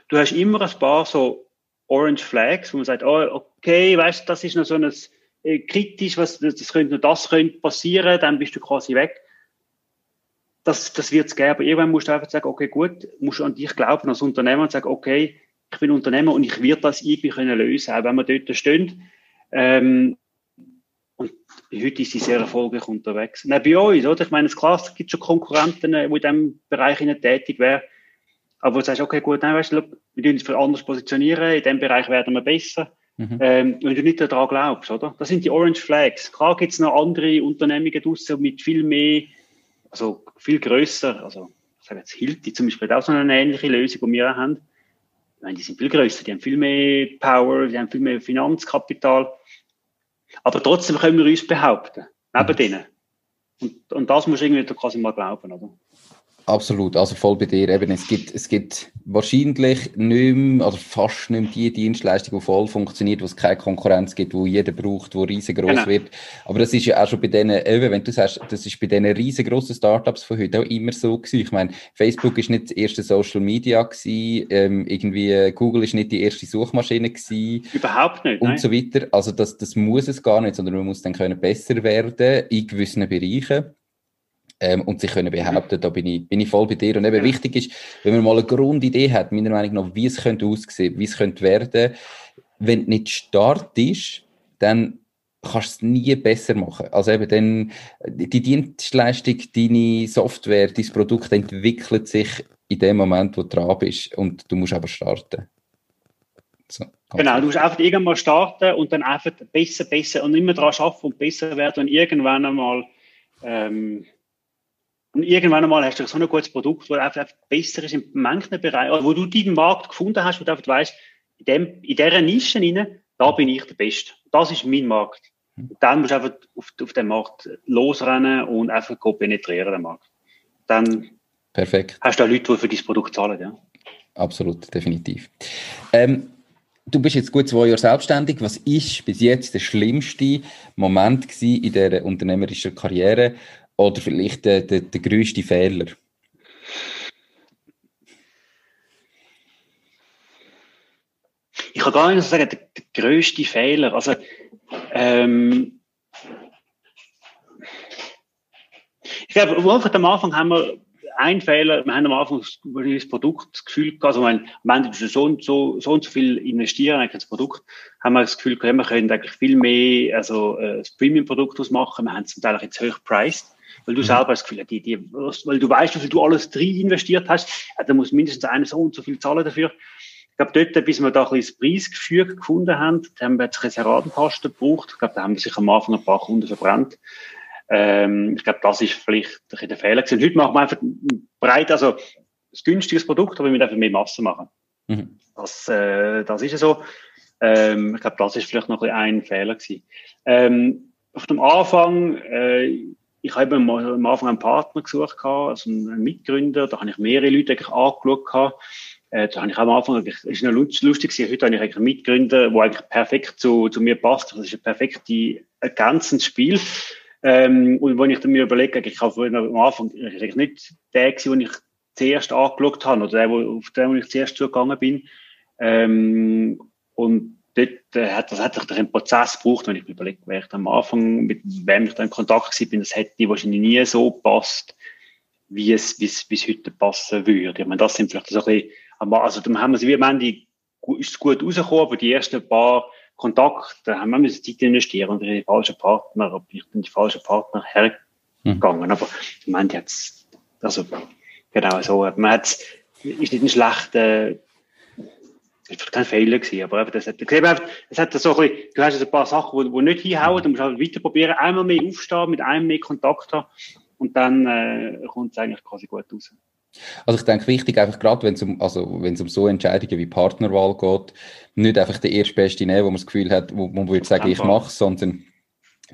Du 0.07 0.17
hast 0.17 0.31
immer 0.31 0.61
ein 0.61 0.79
paar 0.79 1.05
so 1.05 1.49
Orange 1.87 2.23
Flags, 2.23 2.73
wo 2.73 2.77
man 2.77 2.85
sagt, 2.85 3.03
oh, 3.03 3.43
okay, 3.57 3.97
weißt 3.97 4.27
das 4.27 4.43
ist 4.43 4.55
noch 4.55 4.65
so 4.65 4.75
ein 4.75 4.91
äh, 5.43 5.59
kritisch, 5.59 6.17
was, 6.17 6.39
das 6.39 6.71
könnte, 6.71 6.99
das 6.99 7.29
könnte 7.29 7.59
passieren, 7.59 8.19
dann 8.19 8.39
bist 8.39 8.55
du 8.55 8.59
quasi 8.59 8.95
weg. 8.95 9.19
Das, 10.67 10.91
das 10.91 11.13
wird 11.13 11.27
es 11.27 11.35
geben. 11.37 11.51
Aber 11.51 11.63
irgendwann 11.63 11.91
musst 11.91 12.09
du 12.09 12.11
einfach 12.11 12.29
sagen, 12.29 12.49
okay, 12.49 12.67
gut, 12.67 13.07
musst 13.21 13.39
du 13.39 13.45
an 13.45 13.55
dich 13.55 13.73
glauben 13.73 14.09
als 14.09 14.21
Unternehmer 14.21 14.63
und 14.63 14.71
sagen, 14.73 14.89
okay, 14.89 15.39
ich 15.71 15.79
bin 15.79 15.91
Unternehmer 15.91 16.33
und 16.33 16.43
ich 16.43 16.61
werde 16.61 16.81
das 16.81 17.01
irgendwie 17.01 17.29
können 17.29 17.57
lösen, 17.57 17.93
auch 17.93 18.03
wenn 18.03 18.15
wir 18.15 18.25
dort 18.25 18.53
stehen. 18.53 19.03
Ähm, 19.53 20.17
und 21.15 21.31
heute 21.73 22.01
ist 22.01 22.11
sie 22.11 22.19
sehr 22.19 22.39
erfolgreich 22.39 22.85
unterwegs. 22.85 23.45
Nein, 23.45 23.61
bei 23.63 23.77
uns, 23.77 24.05
oder? 24.05 24.25
Ich 24.25 24.29
meine, 24.29 24.47
es 24.47 24.57
klar, 24.57 24.75
es 24.75 24.93
gibt 24.93 25.09
schon 25.09 25.21
Konkurrenten, 25.21 25.93
die 25.93 25.99
in 25.99 26.13
diesem 26.13 26.59
Bereich 26.67 26.97
tätig 26.97 27.59
wären. 27.59 27.81
Aber 28.59 28.79
du 28.79 28.85
sagst, 28.85 28.99
okay, 28.99 29.21
gut, 29.21 29.43
nein, 29.43 29.55
weißt 29.55 29.71
du, 29.71 29.83
wir 30.15 30.23
tun 30.23 30.33
uns 30.33 30.49
anders 30.49 30.83
positionieren, 30.83 31.53
in 31.53 31.63
diesem 31.63 31.79
Bereich 31.79 32.09
werden 32.09 32.33
wir 32.33 32.41
besser. 32.41 32.91
Mhm. 33.15 33.37
Ähm, 33.39 33.79
wenn 33.81 33.95
du 33.95 34.03
nicht 34.03 34.19
daran 34.19 34.49
glaubst, 34.49 34.91
oder? 34.91 35.15
Das 35.17 35.29
sind 35.29 35.45
die 35.45 35.49
Orange 35.49 35.79
Flags. 35.79 36.29
Klar 36.29 36.57
gibt 36.57 36.73
es 36.73 36.79
noch 36.79 36.93
andere 36.93 37.41
Unternehmungen 37.41 38.01
draussen 38.01 38.41
mit 38.41 38.61
viel 38.61 38.83
mehr, 38.83 39.23
also 39.91 40.25
viel 40.37 40.59
grösser, 40.59 41.23
also, 41.23 41.51
ich 41.79 41.87
sage 41.87 41.99
jetzt 41.99 42.11
Hilti 42.11 42.53
zum 42.53 42.67
Beispiel, 42.67 42.91
auch 42.91 43.01
so 43.01 43.11
eine 43.11 43.39
ähnliche 43.39 43.67
Lösung, 43.67 44.01
die 44.07 44.17
wir 44.17 44.31
auch 44.31 44.35
haben 44.35 44.61
meine, 45.41 45.57
die 45.57 45.63
sind 45.63 45.77
viel 45.77 45.89
größer, 45.89 46.23
die 46.23 46.31
haben 46.31 46.41
viel 46.41 46.57
mehr 46.57 47.07
Power, 47.19 47.67
die 47.67 47.77
haben 47.77 47.89
viel 47.89 48.01
mehr 48.01 48.21
Finanzkapital. 48.21 49.31
Aber 50.43 50.61
trotzdem 50.61 50.97
können 50.97 51.17
wir 51.17 51.25
uns 51.25 51.45
behaupten, 51.45 52.05
neben 52.33 52.51
mhm. 52.51 52.55
denen. 52.55 52.85
Und, 53.61 53.93
und 53.93 54.09
das 54.09 54.27
muss 54.27 54.41
irgendwie 54.41 54.63
quasi 54.65 54.97
mal 54.97 55.13
glauben, 55.13 55.51
oder? 55.51 55.69
Absolut, 56.47 56.95
also 56.95 57.13
voll 57.13 57.35
bei 57.35 57.45
dir. 57.45 57.67
Eben, 57.67 57.91
es 57.91 58.07
gibt, 58.07 58.33
es 58.33 58.47
gibt 58.47 58.93
wahrscheinlich 59.03 59.97
nicht 59.97 59.97
mehr, 59.97 60.65
also 60.65 60.77
fast 60.77 61.29
nicht 61.29 61.41
mehr 61.41 61.51
die 61.51 61.73
Dienstleistung, 61.73 62.39
die 62.39 62.45
voll 62.45 62.69
funktioniert, 62.69 63.19
wo 63.19 63.25
es 63.25 63.35
keine 63.35 63.57
Konkurrenz 63.57 64.15
gibt, 64.15 64.33
wo 64.33 64.45
jeder 64.45 64.71
braucht, 64.71 65.13
wo 65.13 65.23
riesengroß 65.23 65.69
genau. 65.69 65.87
wird. 65.87 66.09
Aber 66.45 66.59
das 66.59 66.71
ist 66.71 66.85
ja 66.85 67.03
auch 67.03 67.07
schon 67.09 67.19
bei 67.19 67.27
denen, 67.27 67.65
eben, 67.65 67.91
wenn 67.91 68.01
du 68.01 68.13
sagst, 68.13 68.39
das 68.47 68.65
ist 68.65 68.79
bei 68.79 68.87
denen 68.87 69.13
riesengroßen 69.13 69.75
Startups 69.75 70.23
von 70.23 70.37
heute 70.37 70.61
auch 70.61 70.63
immer 70.63 70.93
so 70.93 71.17
gewesen. 71.17 71.41
Ich 71.41 71.51
meine, 71.51 71.71
Facebook 71.93 72.37
ist 72.37 72.49
nicht 72.49 72.69
das 72.69 72.71
erste 72.71 73.03
Social 73.03 73.41
Media 73.41 73.83
gewesen, 73.83 74.47
ähm, 74.49 74.87
irgendwie 74.87 75.51
Google 75.51 75.83
ist 75.83 75.95
nicht 75.95 76.13
die 76.13 76.23
erste 76.23 76.45
Suchmaschine 76.45 77.09
gewesen. 77.09 77.67
Überhaupt 77.73 78.23
nicht. 78.23 78.41
Und 78.41 78.47
nein. 78.51 78.57
so 78.57 78.71
weiter. 78.71 79.07
Also 79.11 79.33
das, 79.33 79.57
das 79.57 79.75
muss 79.75 80.07
es 80.07 80.23
gar 80.23 80.39
nicht, 80.39 80.55
sondern 80.55 80.75
man 80.75 80.85
muss 80.85 81.01
dann 81.01 81.11
können 81.11 81.37
besser 81.41 81.83
werden 81.83 82.45
in 82.49 82.67
gewissen 82.67 83.09
Bereichen 83.09 83.65
ähm, 84.59 84.81
und 84.81 85.01
sich 85.01 85.11
können 85.11 85.31
behaupten, 85.31 85.79
da 85.79 85.89
bin 85.89 86.05
ich, 86.05 86.27
bin 86.27 86.39
ich 86.39 86.49
voll 86.49 86.67
bei 86.67 86.75
dir. 86.75 86.97
Und 86.97 87.05
eben 87.05 87.23
wichtig 87.23 87.55
ist, 87.55 87.71
wenn 88.03 88.15
man 88.15 88.23
mal 88.23 88.37
eine 88.37 88.43
Grundidee 88.43 89.11
hat, 89.11 89.31
meiner 89.31 89.49
Meinung 89.49 89.73
nach, 89.73 89.95
wie 89.95 90.07
es 90.07 90.17
könnte 90.17 90.45
aussehen, 90.45 90.97
wie 90.97 91.03
es 91.03 91.17
könnte 91.17 91.43
werden, 91.43 91.95
wenn 92.59 92.85
du 92.85 92.89
nicht 92.89 93.09
startest, 93.09 94.23
dann 94.59 94.99
kannst 95.41 95.81
du 95.81 95.85
es 95.85 95.91
nie 95.91 96.15
besser 96.15 96.55
machen. 96.55 96.87
Also 96.91 97.11
eben 97.11 97.27
dann, 97.29 97.71
die 98.07 98.41
Dienstleistung, 98.41 99.37
deine 99.55 100.07
Software, 100.07 100.67
dein 100.69 100.87
Produkt 100.87 101.31
entwickelt 101.31 102.07
sich 102.07 102.29
in 102.67 102.79
dem 102.79 102.97
Moment, 102.97 103.37
wo 103.37 103.43
du 103.43 103.49
dran 103.49 103.77
bist 103.77 104.17
und 104.17 104.51
du 104.51 104.55
musst 104.55 104.73
aber 104.73 104.87
starten. 104.87 105.47
So, 106.69 106.85
genau, 107.15 107.39
du 107.39 107.45
musst 107.45 107.57
einfach 107.57 107.79
irgendwann 107.79 108.03
mal 108.03 108.15
starten 108.17 108.73
und 108.73 108.91
dann 108.91 109.03
einfach 109.03 109.31
besser, 109.53 109.85
besser 109.85 110.23
und 110.23 110.35
immer 110.35 110.53
daran 110.53 110.73
arbeiten 110.77 111.05
und 111.05 111.17
besser 111.17 111.55
werden 111.55 111.81
und 111.81 111.87
irgendwann 111.87 112.45
einmal 112.45 112.83
ähm, 113.43 114.05
und 115.17 115.23
irgendwann 115.23 115.63
einmal 115.63 115.83
hast 115.83 115.99
du 115.99 116.05
so 116.05 116.19
ein 116.19 116.29
gutes 116.29 116.49
Produkt, 116.49 116.91
das 116.91 116.99
einfach 116.99 117.27
besser 117.49 117.83
ist 117.83 117.95
in 117.95 118.05
manchen 118.13 118.61
Bereichen, 118.61 119.03
wo 119.03 119.13
du 119.13 119.25
deinen 119.25 119.55
Markt 119.55 119.89
gefunden 119.89 120.23
hast, 120.23 120.39
wo 120.39 120.43
du 120.43 120.51
einfach 120.51 120.67
weißt, 120.67 120.93
in, 121.39 121.45
dem, 121.45 121.65
in 121.81 121.95
dieser 121.95 122.21
Nische 122.21 122.59
rein, 122.59 122.99
da 123.17 123.31
bin 123.31 123.49
ich 123.49 123.63
der 123.63 123.73
Beste. 123.73 124.11
Das 124.31 124.51
ist 124.51 124.63
mein 124.63 124.85
Markt. 124.85 125.31
Mhm. 125.55 125.71
Dann 125.79 126.01
musst 126.01 126.11
du 126.11 126.15
einfach 126.17 126.33
auf, 126.55 126.71
auf 126.79 126.93
den 126.93 127.07
Markt 127.07 127.49
losrennen 127.65 128.43
und 128.43 128.69
einfach 128.69 128.95
penetrieren, 129.17 129.71
den 129.71 129.81
Markt. 129.81 130.07
Dann 130.67 131.09
Perfekt. 131.51 131.97
hast 131.99 132.19
du 132.19 132.23
auch 132.23 132.27
Leute, 132.27 132.53
die 132.53 132.57
für 132.59 132.67
dein 132.67 132.85
Produkt 132.85 133.15
zahlen, 133.15 133.41
ja. 133.41 133.57
Absolut, 134.13 134.71
definitiv. 134.71 135.31
Ähm, 135.93 136.29
du 136.85 136.99
bist 136.99 137.15
jetzt 137.15 137.31
gut 137.31 137.49
zwei 137.49 137.65
Jahre 137.65 137.79
selbstständig. 137.79 138.39
Was 138.39 138.57
ist 138.57 139.03
bis 139.03 139.19
jetzt 139.19 139.55
der 139.55 139.59
schlimmste 139.59 140.41
Moment 140.75 141.41
in 141.41 141.61
dieser 141.73 142.05
unternehmerischen 142.05 142.75
Karriere 142.75 143.33
oder 143.77 144.01
vielleicht 144.01 144.45
der, 144.45 144.61
der, 144.61 144.81
der 144.81 145.01
größte 145.01 145.43
Fehler? 145.43 145.85
Ich 151.73 151.81
kann 151.81 151.93
gar 151.93 152.13
nicht 152.13 152.27
sagen, 152.27 152.49
der, 152.49 152.59
der 152.59 152.83
größte 152.93 153.43
Fehler. 153.45 153.93
Also, 153.93 154.15
ähm, 154.91 155.79
ich 159.27 159.33
glaube, 159.33 159.57
am 159.57 160.05
Anfang 160.05 160.35
haben 160.35 160.49
wir 160.49 160.81
einen 161.17 161.41
Fehler, 161.41 161.85
wir 161.85 161.93
haben 161.93 162.05
am 162.05 162.13
Anfang 162.13 162.41
das 162.41 163.09
Produkt 163.09 163.49
das 163.53 163.65
Gefühl 163.65 163.91
gehabt, 163.91 164.05
also 164.05 164.23
wenn, 164.23 164.47
Ende 164.67 164.93
so 164.93 165.23
und 165.23 165.43
so, 165.43 165.79
so 165.79 165.91
und 165.91 166.03
so 166.03 166.11
viel 166.11 166.37
investieren 166.37 167.01
in 167.01 167.09
das 167.11 167.27
Produkt, 167.27 167.63
haben 168.03 168.13
wir 168.13 168.21
das 168.21 168.37
Gefühl 168.37 168.57
gehabt, 168.57 168.77
wir 168.77 168.85
können 168.85 169.11
eigentlich 169.11 169.33
viel 169.33 169.55
mehr, 169.55 170.17
also, 170.17 170.57
äh, 170.59 170.77
das 170.77 170.91
Premium-Produkt 170.91 171.59
ausmachen. 171.59 172.05
Wir 172.05 172.13
haben 172.13 172.23
es 172.23 172.33
zum 172.33 172.41
Teil 172.43 172.59
jetzt 172.61 172.79
hoch 172.79 172.99
priced, 173.03 173.56
weil 173.87 173.95
du 173.95 174.01
mhm. 174.01 174.05
selber 174.05 174.27
das 174.27 174.43
Gefühl 174.43 174.59
hast, 174.59 174.69
die, 174.69 174.81
die, 174.81 174.99
weil 175.11 175.59
du 175.59 175.69
weißt, 175.69 175.95
wie 175.95 175.99
viel 175.99 176.09
du 176.09 176.21
alles 176.21 176.49
drin 176.51 176.75
investiert 176.75 177.27
hast, 177.29 177.49
ja, 177.77 177.83
da 177.83 177.93
muss 177.93 178.11
mindestens 178.11 178.45
einer 178.45 178.65
so 178.65 178.77
und 178.77 178.93
so 178.93 179.01
viel 179.01 179.17
zahlen 179.17 179.43
dafür. 179.43 179.71
Ich 180.29 180.37
glaube, 180.37 180.51
dort, 180.53 180.85
bis 180.85 181.01
wir 181.01 181.09
da 181.09 181.23
ein 181.23 181.29
bisschen 181.31 181.55
das 181.55 181.59
Preisgefühl 181.59 182.35
gefunden 182.35 182.77
haben, 182.77 183.01
haben 183.19 183.37
wir 183.37 183.45
jetzt 183.45 183.63
Reservatenposten 183.63 184.51
gebraucht. 184.51 184.89
Ich 184.91 184.99
glaube, 184.99 185.15
da 185.15 185.23
haben 185.23 185.33
wir 185.33 185.39
sich 185.39 185.57
am 185.57 185.69
Anfang 185.69 185.95
ein 185.95 186.03
paar 186.03 186.19
Kunden 186.19 186.45
verbrannt. 186.45 186.99
Ähm, 187.69 188.35
ich 188.37 188.43
glaube, 188.43 188.59
das 188.61 188.81
ist 188.81 188.93
vielleicht 188.93 189.41
ein 189.59 189.67
der 189.67 189.77
Fehler 189.77 190.03
gewesen. 190.03 190.23
Heute 190.23 190.37
machen 190.37 190.53
wir 190.53 190.59
einfach 190.59 190.77
breit, 191.39 191.71
also 191.71 191.93
ein 191.93 192.59
günstiges 192.63 193.05
Produkt, 193.05 193.39
aber 193.39 193.45
wir 193.45 193.51
müssen 193.51 193.63
einfach 193.63 193.77
mehr 193.77 193.89
Masse 193.89 194.21
machen. 194.21 194.47
Mhm. 194.87 195.17
Das, 195.35 195.67
äh, 195.69 196.23
das 196.23 196.41
ist 196.41 196.51
ja 196.51 196.57
so. 196.57 196.83
Ähm, 197.39 197.95
ich 197.95 198.01
glaube, 198.01 198.17
das 198.19 198.35
ist 198.35 198.49
vielleicht 198.49 198.69
noch 198.69 198.81
ein, 198.81 198.91
ein 198.91 199.23
Fehler 199.23 199.55
gewesen. 199.55 199.83
Ähm, 200.25 200.93
auf 201.13 201.25
dem 201.25 201.39
Anfang, 201.39 202.17
äh, 202.17 202.93
ich 203.27 203.35
habe 203.35 203.55
am 203.55 204.05
Anfang 204.05 204.29
einen 204.29 204.39
Partner 204.39 204.81
gesucht, 204.81 205.17
also 205.23 205.69
einen 205.69 206.03
Mitgründer, 206.03 206.67
da 206.67 206.79
habe 206.79 206.89
ich 206.89 206.97
mehrere 206.97 207.29
Leute 207.29 207.53
eigentlich 207.53 207.69
angeschaut. 207.69 208.53
Äh, 209.09 209.27
da 209.29 209.41
habe 209.41 209.51
ich 209.51 209.57
am 209.57 209.69
Anfang, 209.69 210.05
es 210.05 210.23
ist 210.23 210.43
noch 210.43 210.51
lustig 210.51 211.11
heute 211.29 211.45
habe 211.45 211.55
ich 211.55 211.61
eigentlich 211.61 211.75
einen 211.75 211.85
Mitgründer, 211.85 212.49
der 212.49 212.61
eigentlich 212.61 212.89
perfekt 212.89 213.35
zu, 213.37 213.69
zu 213.69 213.81
mir 213.81 213.95
passt. 213.95 214.31
Das 214.31 214.39
ist 214.39 214.53
ein 214.53 214.61
perfektes 214.61 215.43
ergänzendes 215.59 216.25
Spiel. 216.25 216.59
Ähm, 217.23 217.77
und 217.79 217.97
wenn 217.97 218.11
ich 218.11 218.23
mir 218.23 218.43
überlege, 218.43 218.79
ich 218.79 219.01
habe 219.01 219.27
am 219.27 219.55
Anfang 219.57 219.91
ich 219.93 220.35
nicht 220.35 220.73
der 220.93 221.11
gewesen, 221.11 221.39
den 221.39 221.41
ich 221.41 221.51
zuerst 221.95 222.31
angeschaut 222.31 222.85
habe, 222.85 223.03
oder 223.03 223.27
der, 223.27 223.29
auf 223.29 223.69
den, 223.71 223.97
ich 223.97 224.09
zuerst 224.09 224.37
zugegangen 224.37 224.77
bin. 224.77 225.07
Ähm, 225.59 226.59
und 226.93 227.36
dort 227.57 227.95
äh, 227.95 228.09
hat, 228.09 228.31
das 228.31 228.39
hat 228.39 228.55
sich 228.55 228.71
einen 228.71 228.91
Prozess 228.91 229.39
gebraucht, 229.39 229.67
wenn 229.67 229.75
ich 229.75 229.83
mir 229.83 229.91
überlege, 229.91 230.19
wer 230.25 230.39
ich 230.39 230.53
am 230.53 230.67
Anfang, 230.67 231.25
mit 231.25 231.41
wem 231.43 231.85
ich 231.85 231.93
da 231.93 232.03
in 232.03 232.09
Kontakt 232.09 232.57
bin, 232.69 232.79
das 232.79 232.95
hätte 232.95 233.27
wahrscheinlich 233.27 233.61
nie 233.61 233.85
so 233.85 234.11
gepasst, 234.11 234.75
wie 235.49 235.73
es, 235.73 235.99
wie 235.99 236.05
es, 236.05 236.29
wie 236.29 236.35
es 236.35 236.47
heute 236.47 236.71
passen 236.71 237.25
würde. 237.25 237.61
Ich 237.61 237.67
meine, 237.67 237.77
das 237.79 237.95
sind 237.95 238.11
vielleicht 238.11 238.27
so 238.27 238.39
ein 238.39 238.45
bisschen, 238.45 238.69
also 238.99 239.41
dann 239.41 239.59
haben 239.59 239.71
wir 239.71 239.77
sie 239.77 239.87
wie 239.87 239.95
am 239.95 240.03
Ende, 240.03 240.37
ist 240.99 241.09
es 241.09 241.19
gut 241.19 241.43
rausgekommen, 241.43 241.85
aber 241.85 241.97
die 241.97 242.13
ersten 242.13 242.47
paar 242.47 242.85
Kontakt, 243.15 243.81
da 243.85 243.99
haben 243.99 244.11
wir 244.11 244.19
müssen 244.19 244.43
Zeit 244.43 244.61
investieren 244.61 245.09
und 245.09 245.23
die 245.23 245.43
falschen 245.43 245.77
Partner, 245.77 246.33
ob 246.33 246.45
ich 246.49 246.63
die 246.71 246.89
falschen 246.89 247.21
Partner 247.23 247.63
hergegangen. 247.63 248.85
Mhm. 248.85 248.91
Aber 248.91 249.07
ich 249.39 249.47
meine 249.47 249.73
jetzt, 249.73 250.27
also, 250.61 250.85
genau 251.51 251.81
so, 251.81 252.09
man 252.15 252.31
hat, 252.31 252.57
ist 253.03 253.33
nicht 253.33 253.41
ein 253.41 253.49
schlechter, 253.49 254.35
es 255.69 255.79
war 255.79 255.91
kein 255.91 256.05
Fehler 256.05 256.39
gewesen, 256.39 256.63
aber 256.63 256.81
eben, 256.81 256.91
das 256.91 257.07
hat, 257.07 257.21
es 257.89 257.99
hat 257.99 258.13
so 258.13 258.35
ein 258.37 258.49
bisschen, 258.49 258.57
du 258.75 258.83
hast 258.83 259.01
ein 259.01 259.11
paar 259.11 259.25
Sachen, 259.25 259.63
die, 259.63 259.71
die 259.71 259.81
nicht 259.83 260.01
hinhauen, 260.01 260.43
du 260.43 260.49
musst 260.49 260.61
halt 260.61 260.79
weiter 260.79 260.99
probieren, 260.99 261.35
einmal 261.37 261.63
mehr 261.63 261.81
aufstehen, 261.83 262.29
mit 262.29 262.41
einem 262.41 262.67
mehr 262.67 262.79
Kontakt 262.79 263.33
haben, 263.33 263.47
und 263.97 264.15
dann, 264.15 264.45
äh, 264.45 264.99
kommt 265.07 265.31
es 265.31 265.37
eigentlich 265.37 265.63
quasi 265.63 265.87
gut 265.87 266.05
raus. 266.11 266.31
Also 267.05 267.19
ich 267.19 267.25
denke, 267.25 267.47
wichtig 267.47 267.77
einfach 267.79 267.97
gerade, 267.97 268.23
wenn 268.23 268.35
es 268.35 268.43
um, 268.43 268.61
also 268.61 269.01
wenn 269.01 269.15
es 269.15 269.21
um 269.21 269.29
so 269.29 269.47
Entscheidungen 269.47 269.97
wie 269.97 270.05
Partnerwahl 270.05 270.75
geht, 270.77 271.13
nicht 271.55 271.77
einfach 271.77 271.97
der 271.97 272.11
Erstbeste 272.11 272.65
nehmen, 272.65 272.81
wo 272.81 272.91
man 272.91 272.95
das 272.95 273.05
Gefühl 273.05 273.31
hat, 273.31 273.55
wo 273.55 273.67
man 273.67 273.87
würde 273.87 274.05
sagen, 274.05 274.29
ich 274.29 274.43
mache 274.43 274.69
sondern 274.69 275.23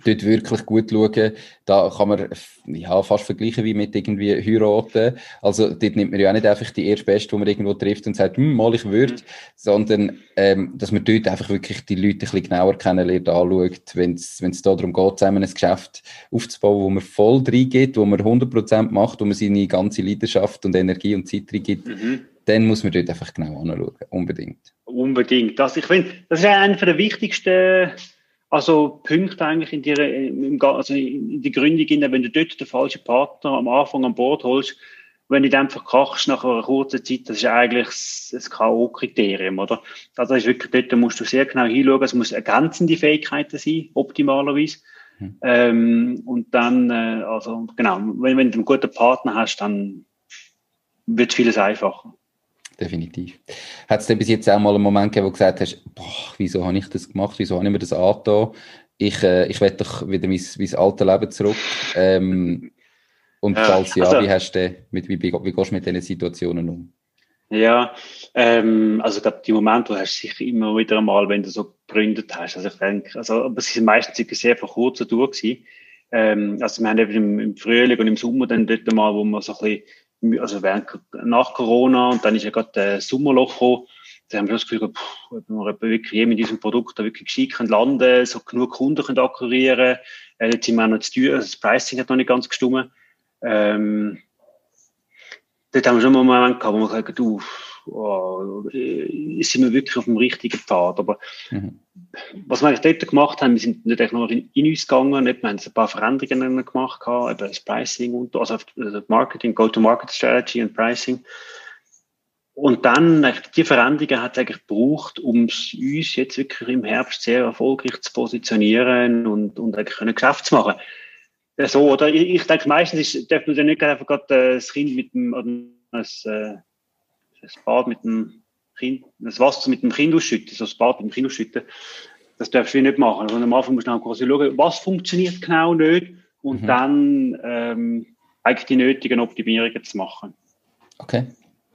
dort 0.04 0.24
wirklich 0.24 0.66
gut 0.66 0.92
schauen. 0.92 1.34
Da 1.66 1.92
kann 1.96 2.10
man 2.10 2.30
ja, 2.68 3.02
fast 3.04 3.26
vergleichen 3.26 3.64
wie 3.64 3.74
mit 3.74 3.96
irgendwie 3.96 4.34
heiraten. 4.34 5.18
Also 5.42 5.70
dort 5.70 5.96
nimmt 5.96 6.12
man 6.12 6.20
ja 6.20 6.30
auch 6.30 6.34
nicht 6.34 6.46
einfach 6.46 6.70
die 6.72 6.88
Erstbeste, 6.88 7.30
die 7.30 7.38
man 7.38 7.48
irgendwo 7.48 7.74
trifft 7.74 8.08
und 8.08 8.16
sagt, 8.16 8.38
hm, 8.38 8.54
mal 8.54 8.74
ich 8.74 8.86
würde, 8.86 9.16
sondern 9.56 10.20
ähm, 10.36 10.74
dass 10.76 10.92
man 10.92 11.04
dort 11.04 11.28
einfach 11.28 11.50
wirklich 11.50 11.86
die 11.86 11.96
Leute 11.96 12.16
ein 12.16 12.20
bisschen 12.20 12.44
genauer 12.44 12.78
kennenlernt, 12.78 13.30
anschaut, 13.30 13.96
wenn 13.96 14.14
es 14.16 14.62
darum 14.62 14.94
geht, 14.94 15.20
zusammen 15.20 15.44
ein 15.44 15.54
Geschäft 15.54 16.04
aufzubauen, 16.32 16.84
wo 16.84 16.90
man 16.90 17.04
voll 17.04 17.44
reingeht, 17.48 17.96
wo 17.98 18.06
man 18.06 18.20
100% 18.20 18.90
macht, 18.92 19.22
wo 19.22 19.26
man 19.26 19.36
seine 19.36 19.68
ganze 19.68 20.02
Leidenschaft 20.02 20.66
und 20.66 20.76
Energie 20.76 21.16
und 21.16 21.28
Zeit 21.28 21.54
reingibt. 21.54 21.88
Mhm 21.88 22.26
dann 22.46 22.66
muss 22.66 22.84
man 22.84 22.92
dort 22.92 23.10
einfach 23.10 23.34
genau 23.34 23.62
anschauen. 23.62 23.96
Unbedingt. 24.10 24.74
Unbedingt. 24.84 25.58
Das, 25.58 25.78
ich 25.78 25.86
finde, 25.86 26.12
das 26.30 26.40
ist 26.40 26.46
einer 26.46 26.76
der 26.76 26.98
wichtigsten 26.98 27.92
also 28.54 29.02
Punkte 29.04 29.44
eigentlich 29.44 29.74
in 29.74 29.82
die, 29.82 29.94
im, 29.94 30.62
also 30.62 30.94
in 30.94 31.42
die 31.42 31.52
Gründung, 31.52 32.12
wenn 32.12 32.22
du 32.22 32.30
dort 32.30 32.60
den 32.60 32.68
falschen 32.68 33.04
Partner 33.04 33.50
am 33.50 33.68
Anfang 33.68 34.06
an 34.06 34.14
Bord 34.14 34.44
holst, 34.44 34.78
wenn 35.28 35.42
du 35.42 35.50
dann 35.50 35.72
verkrachst 35.72 36.28
nach 36.28 36.44
einer 36.44 36.62
kurzen 36.62 37.04
Zeit, 37.04 37.22
das 37.26 37.38
ist 37.38 37.46
eigentlich 37.46 37.88
das 37.88 38.52
K.O.-Kriterium, 38.52 39.60
oder? 39.60 39.82
Also 40.18 40.36
das 40.36 40.44
ist 40.44 40.48
wirklich 40.48 40.70
dort, 40.70 40.92
da 40.92 40.96
musst 40.96 41.20
du 41.20 41.24
sehr 41.24 41.48
genau 41.48 41.66
hinschauen, 41.66 42.04
es 42.04 42.14
muss 42.14 42.32
ergänzende 42.32 42.96
Fähigkeiten 42.96 43.58
sein, 43.58 43.90
optimalerweise. 43.96 44.78
Hm. 45.18 45.38
Ähm, 45.42 46.22
und 46.28 46.54
dann, 46.54 46.92
äh, 46.92 47.24
also 47.24 47.66
genau, 47.76 47.98
wenn, 48.18 48.38
wenn 48.38 48.52
du 48.52 48.58
einen 48.58 48.66
guten 48.66 48.92
Partner 48.92 49.34
hast, 49.34 49.62
dann 49.62 50.06
wird 51.08 51.34
vieles 51.34 51.58
einfacher 51.58 52.14
definitiv. 52.84 53.40
Hat 53.88 54.02
es 54.02 54.08
denn 54.08 54.18
bis 54.18 54.30
jetzt 54.30 54.50
auch 54.50 54.60
mal 54.60 54.74
einen 54.74 54.84
Moment 54.84 55.12
gegeben, 55.12 55.26
wo 55.26 55.30
du 55.30 55.34
gesagt 55.34 55.62
hast, 55.62 55.84
boah, 55.96 56.34
wieso 56.38 56.66
habe 56.66 56.78
ich 56.78 56.90
das 56.90 57.10
gemacht, 57.10 57.36
wieso 57.38 57.56
habe 57.56 57.66
ich 57.66 57.72
mir 57.72 57.80
das 57.80 57.94
angetan? 57.94 58.52
Ich, 58.98 59.24
äh, 59.24 59.48
ich 59.48 59.60
will 59.62 59.72
doch 59.72 60.08
wieder 60.08 60.28
mein, 60.28 60.42
mein 60.58 60.76
altes 60.76 61.08
Leben 61.08 61.32
zurück. 61.32 61.56
Ähm, 61.96 62.72
und 63.40 63.58
ja, 63.58 63.64
falls 63.64 63.96
ja, 63.96 64.06
also, 64.06 64.22
wie, 64.22 64.30
hast 64.30 64.52
du, 64.54 64.76
mit, 64.92 65.08
wie, 65.08 65.22
wie, 65.22 65.34
wie 65.34 65.52
gehst 65.52 65.72
du 65.72 65.76
mit 65.76 65.86
diesen 65.86 66.02
Situationen 66.02 66.70
um? 66.70 66.94
Ja, 67.50 67.94
ähm, 68.34 69.00
also 69.04 69.18
ich 69.18 69.24
glaube, 69.24 69.42
die 69.46 69.52
Momente, 69.52 69.94
wo 69.94 69.98
hast 69.98 70.16
du 70.24 70.28
sicher 70.28 70.44
immer 70.44 70.76
wieder 70.76 70.98
einmal, 70.98 71.30
wenn 71.30 71.44
du 71.44 71.50
so 71.50 71.76
gegründet 71.86 72.36
hast. 72.36 72.56
Also 72.58 72.68
ich 72.70 72.76
denke, 72.76 73.18
also, 73.18 73.44
aber 73.44 73.58
es 73.58 73.72
sind 73.72 73.86
meistens 73.86 74.40
sehr 74.40 74.58
vor 74.58 74.70
kurzem 74.70 75.08
durch 75.08 75.40
gewesen. 75.40 75.66
Ähm, 76.12 76.58
also 76.62 76.82
wir 76.82 76.90
haben 76.90 77.00
eben 77.00 77.12
im, 77.12 77.40
im 77.40 77.58
Frühling 77.58 78.00
und 78.00 78.08
im 78.08 78.18
Sommer 78.18 78.48
dann 78.48 78.66
dort 78.66 78.92
mal, 78.94 79.14
wo 79.14 79.24
wir 79.24 79.42
so 79.42 79.54
ein 79.54 79.58
bisschen 79.60 79.84
also 80.40 80.62
während, 80.62 80.88
nach 81.12 81.54
Corona 81.54 82.10
und 82.10 82.24
dann 82.24 82.36
ist 82.36 82.44
ja 82.44 82.52
gerade 82.52 82.72
der 82.74 83.02
Sommerloch 83.02 83.54
gekommen. 83.54 83.88
Da 84.30 84.38
haben 84.38 84.48
wir 84.48 84.54
das 84.54 84.68
Gefühl, 84.68 84.90
pff, 84.90 85.32
ob 85.32 85.50
wir 85.50 85.90
wirklich 85.90 86.26
mit 86.26 86.40
diesem 86.40 86.60
Produkt 86.60 86.98
da 86.98 87.04
wirklich 87.04 87.28
gescheit 87.28 87.54
können 87.54 87.70
landen, 87.70 88.26
so 88.26 88.40
genug 88.40 88.72
Kunden 88.72 89.04
können 89.04 89.20
akquirieren. 89.20 89.98
Äh, 90.40 90.52
jetzt 90.54 90.66
sind 90.66 90.76
wir 90.76 90.86
auch 90.86 90.90
noch 90.90 91.00
zu 91.00 91.12
teuer, 91.12 91.36
also 91.36 91.46
das 91.46 91.58
Pricing 91.58 92.00
hat 92.00 92.10
noch 92.10 92.16
nicht 92.16 92.28
ganz 92.28 92.48
gestimmt. 92.48 92.90
Ähm, 93.42 94.20
dort 95.72 95.88
haben 95.88 95.98
wir 95.98 96.02
schon 96.02 96.14
mal 96.14 96.20
einen 96.20 96.28
Moment 96.28 96.60
gehabt, 96.60 96.76
wo 96.76 96.80
wir 96.80 96.88
gesagt 96.88 97.20
haben, 97.20 97.42
oh, 97.88 98.64
sind 98.72 99.64
wir 99.64 99.74
wirklich 99.74 99.98
auf 99.98 100.06
dem 100.06 100.18
richtigen 100.18 100.58
Pfad. 100.58 101.00
Aber 101.00 101.20
mhm. 101.52 101.80
was 102.48 102.62
wir 102.62 102.70
eigentlich 102.70 102.98
dort 103.00 103.10
gemacht 103.10 103.42
haben, 103.42 103.54
wir 103.54 103.60
sind 103.60 103.86
nicht 103.86 104.14
noch 104.14 104.30
in, 104.30 104.50
in 104.54 104.68
uns 104.68 104.88
gegangen, 104.88 105.26
wir 105.26 105.34
haben 105.34 105.46
ein 105.46 105.74
paar 105.74 105.88
Veränderungen 105.88 106.66
gemacht, 106.66 107.02
eben 107.06 107.38
das 107.38 107.60
Pricing 107.60 108.14
und 108.14 108.36
also 108.36 108.58
Marketing, 109.08 109.56
Go-to-Market-Strategy 109.56 110.62
und 110.62 110.74
Pricing. 110.74 111.24
Und 112.56 112.86
dann, 112.86 113.34
die 113.56 113.64
Veränderungen 113.64 114.22
hat 114.22 114.34
es 114.34 114.38
eigentlich 114.38 114.68
gebraucht, 114.68 115.20
um 115.20 115.44
uns 115.44 115.72
jetzt 116.16 116.38
wirklich 116.38 116.70
im 116.70 116.84
Herbst 116.84 117.24
sehr 117.24 117.44
erfolgreich 117.44 118.00
zu 118.02 118.14
positionieren 118.14 119.26
und, 119.26 119.60
und 119.60 119.76
eigentlich 119.76 120.00
ein 120.00 120.14
Geschäft 120.14 120.46
zu 120.46 120.56
machen. 120.56 120.76
So, 121.58 121.92
oder 121.92 122.10
ich, 122.10 122.30
ich 122.30 122.44
denke, 122.48 122.68
meistens 122.68 123.16
ist, 123.16 123.32
darf 123.32 123.46
man 123.48 123.56
dann 123.56 123.68
nicht 123.68 123.82
einfach 123.82 124.06
gerade 124.06 124.36
äh, 124.36 124.54
das 124.56 124.74
Kind 124.74 124.96
mit 124.96 125.14
dem, 125.14 125.34
oder 125.34 125.52
das, 125.92 126.26
äh, 126.26 126.56
das 127.44 127.54
Bad 127.64 127.88
mit 127.88 128.04
dem 128.04 128.42
Kind, 128.78 129.06
das 129.20 129.40
Wasser 129.40 129.70
mit 129.70 129.84
dem 129.84 129.92
Kind 129.92 130.16
ausschütten, 130.16 130.50
also 130.50 130.66
das 130.66 130.76
Bad 130.76 131.00
mit 131.00 131.12
dem 131.12 131.14
Kind 131.14 131.28
ausschütten, 131.28 131.62
das 132.40 132.50
darfst 132.50 132.74
du 132.74 132.82
nicht 132.82 132.98
machen. 132.98 133.22
Also 133.22 133.36
am 133.36 133.54
Anfang 133.54 133.76
musst 133.76 133.88
du 133.88 134.00
quasi 134.00 134.26
schauen, 134.26 134.58
was 134.58 134.80
funktioniert 134.80 135.42
genau 135.42 135.76
nicht 135.76 136.14
und 136.42 136.64
mhm. 136.64 136.68
dann 136.68 137.40
ähm, 137.44 138.06
eigentlich 138.42 138.66
die 138.66 138.76
nötigen 138.76 139.20
Optimierungen 139.20 139.84
zu 139.84 139.98
machen. 139.98 140.34
Okay. 140.98 141.28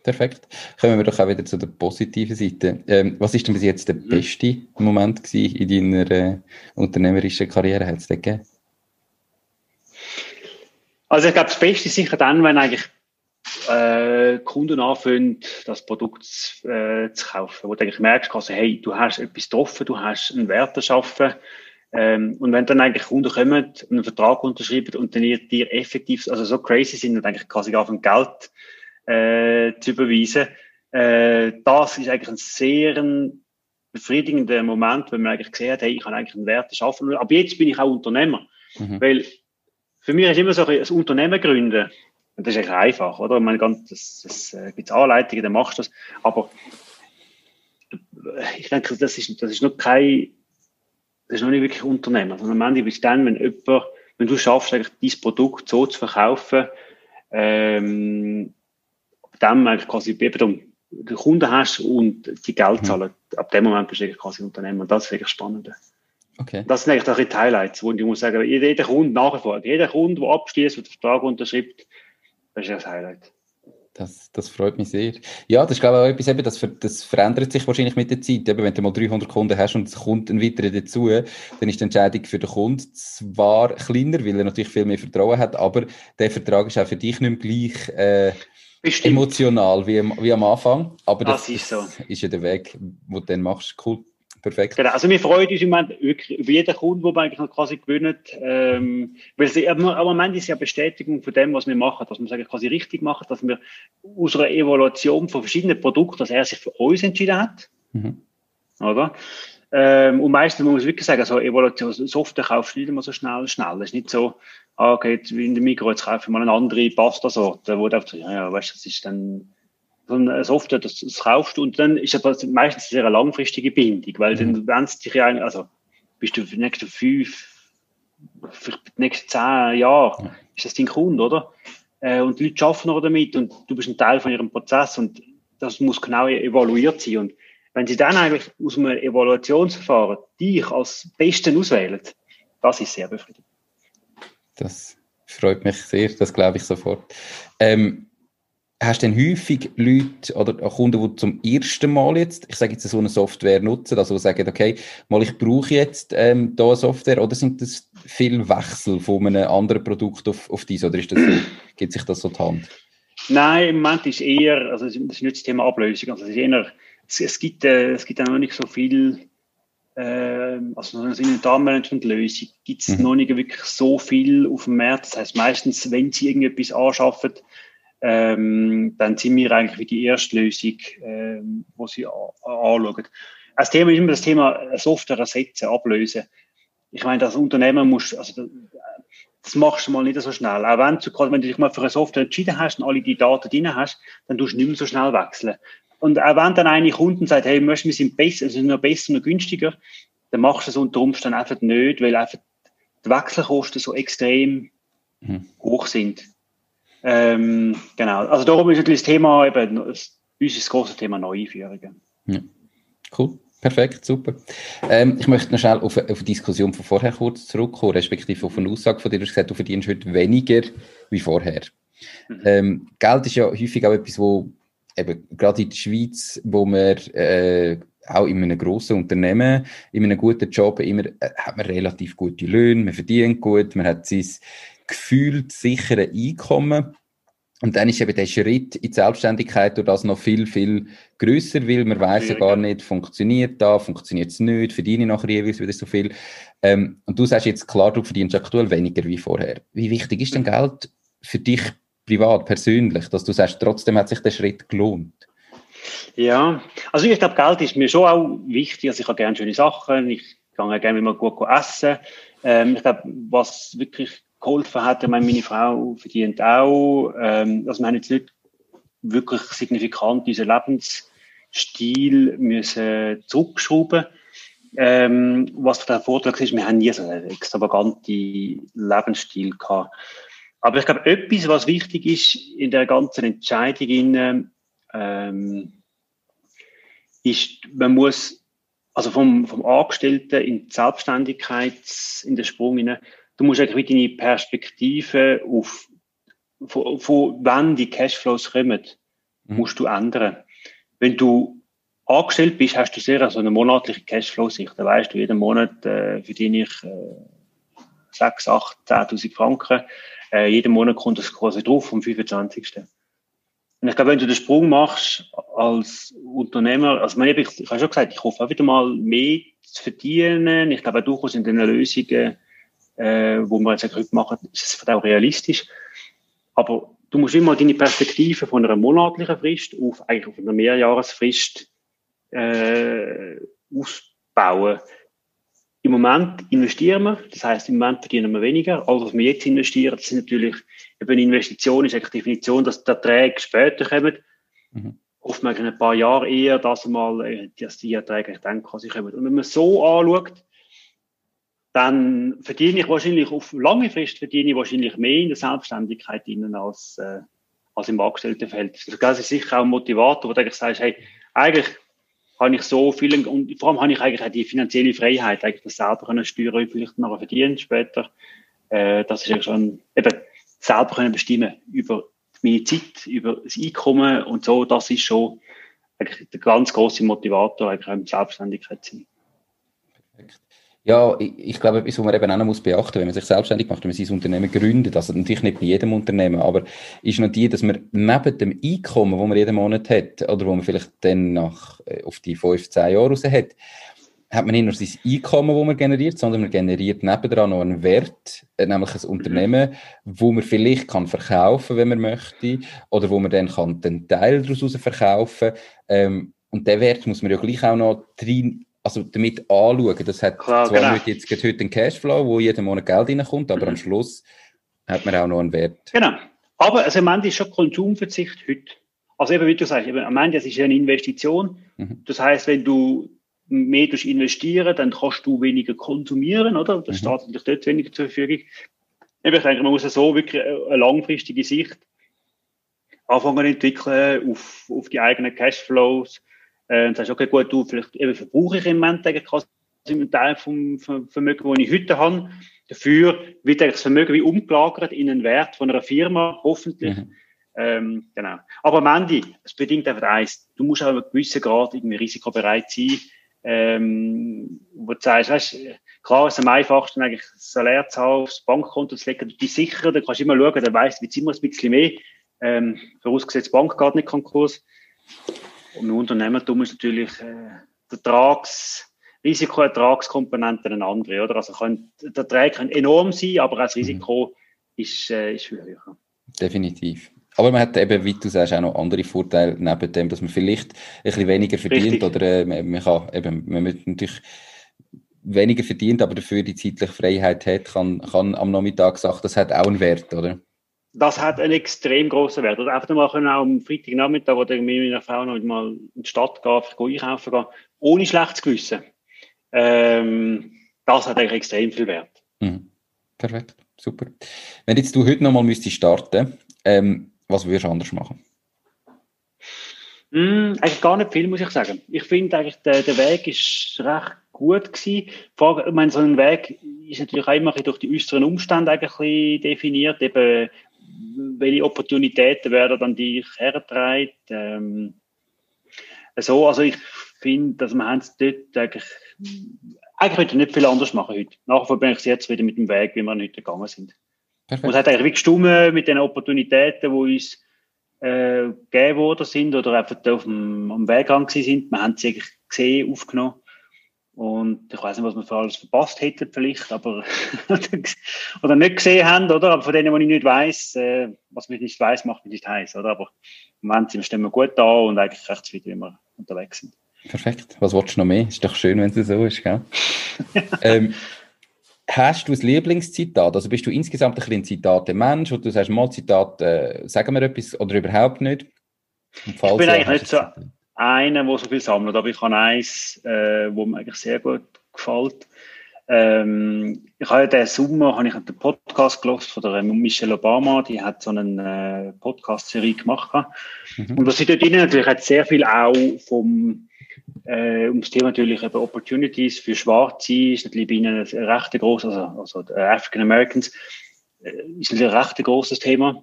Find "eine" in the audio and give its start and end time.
116.40-116.52, 120.14-120.42, 122.90-123.02, 152.98-153.08, 156.66-156.76, 171.00-171.16, 191.80-191.90, 196.66-196.90, 218.56-218.68, 303.38-303.50, 341.10-341.22, 420.58-420.74, 430.42-430.76, 470.72-470.86, 581.10-581.88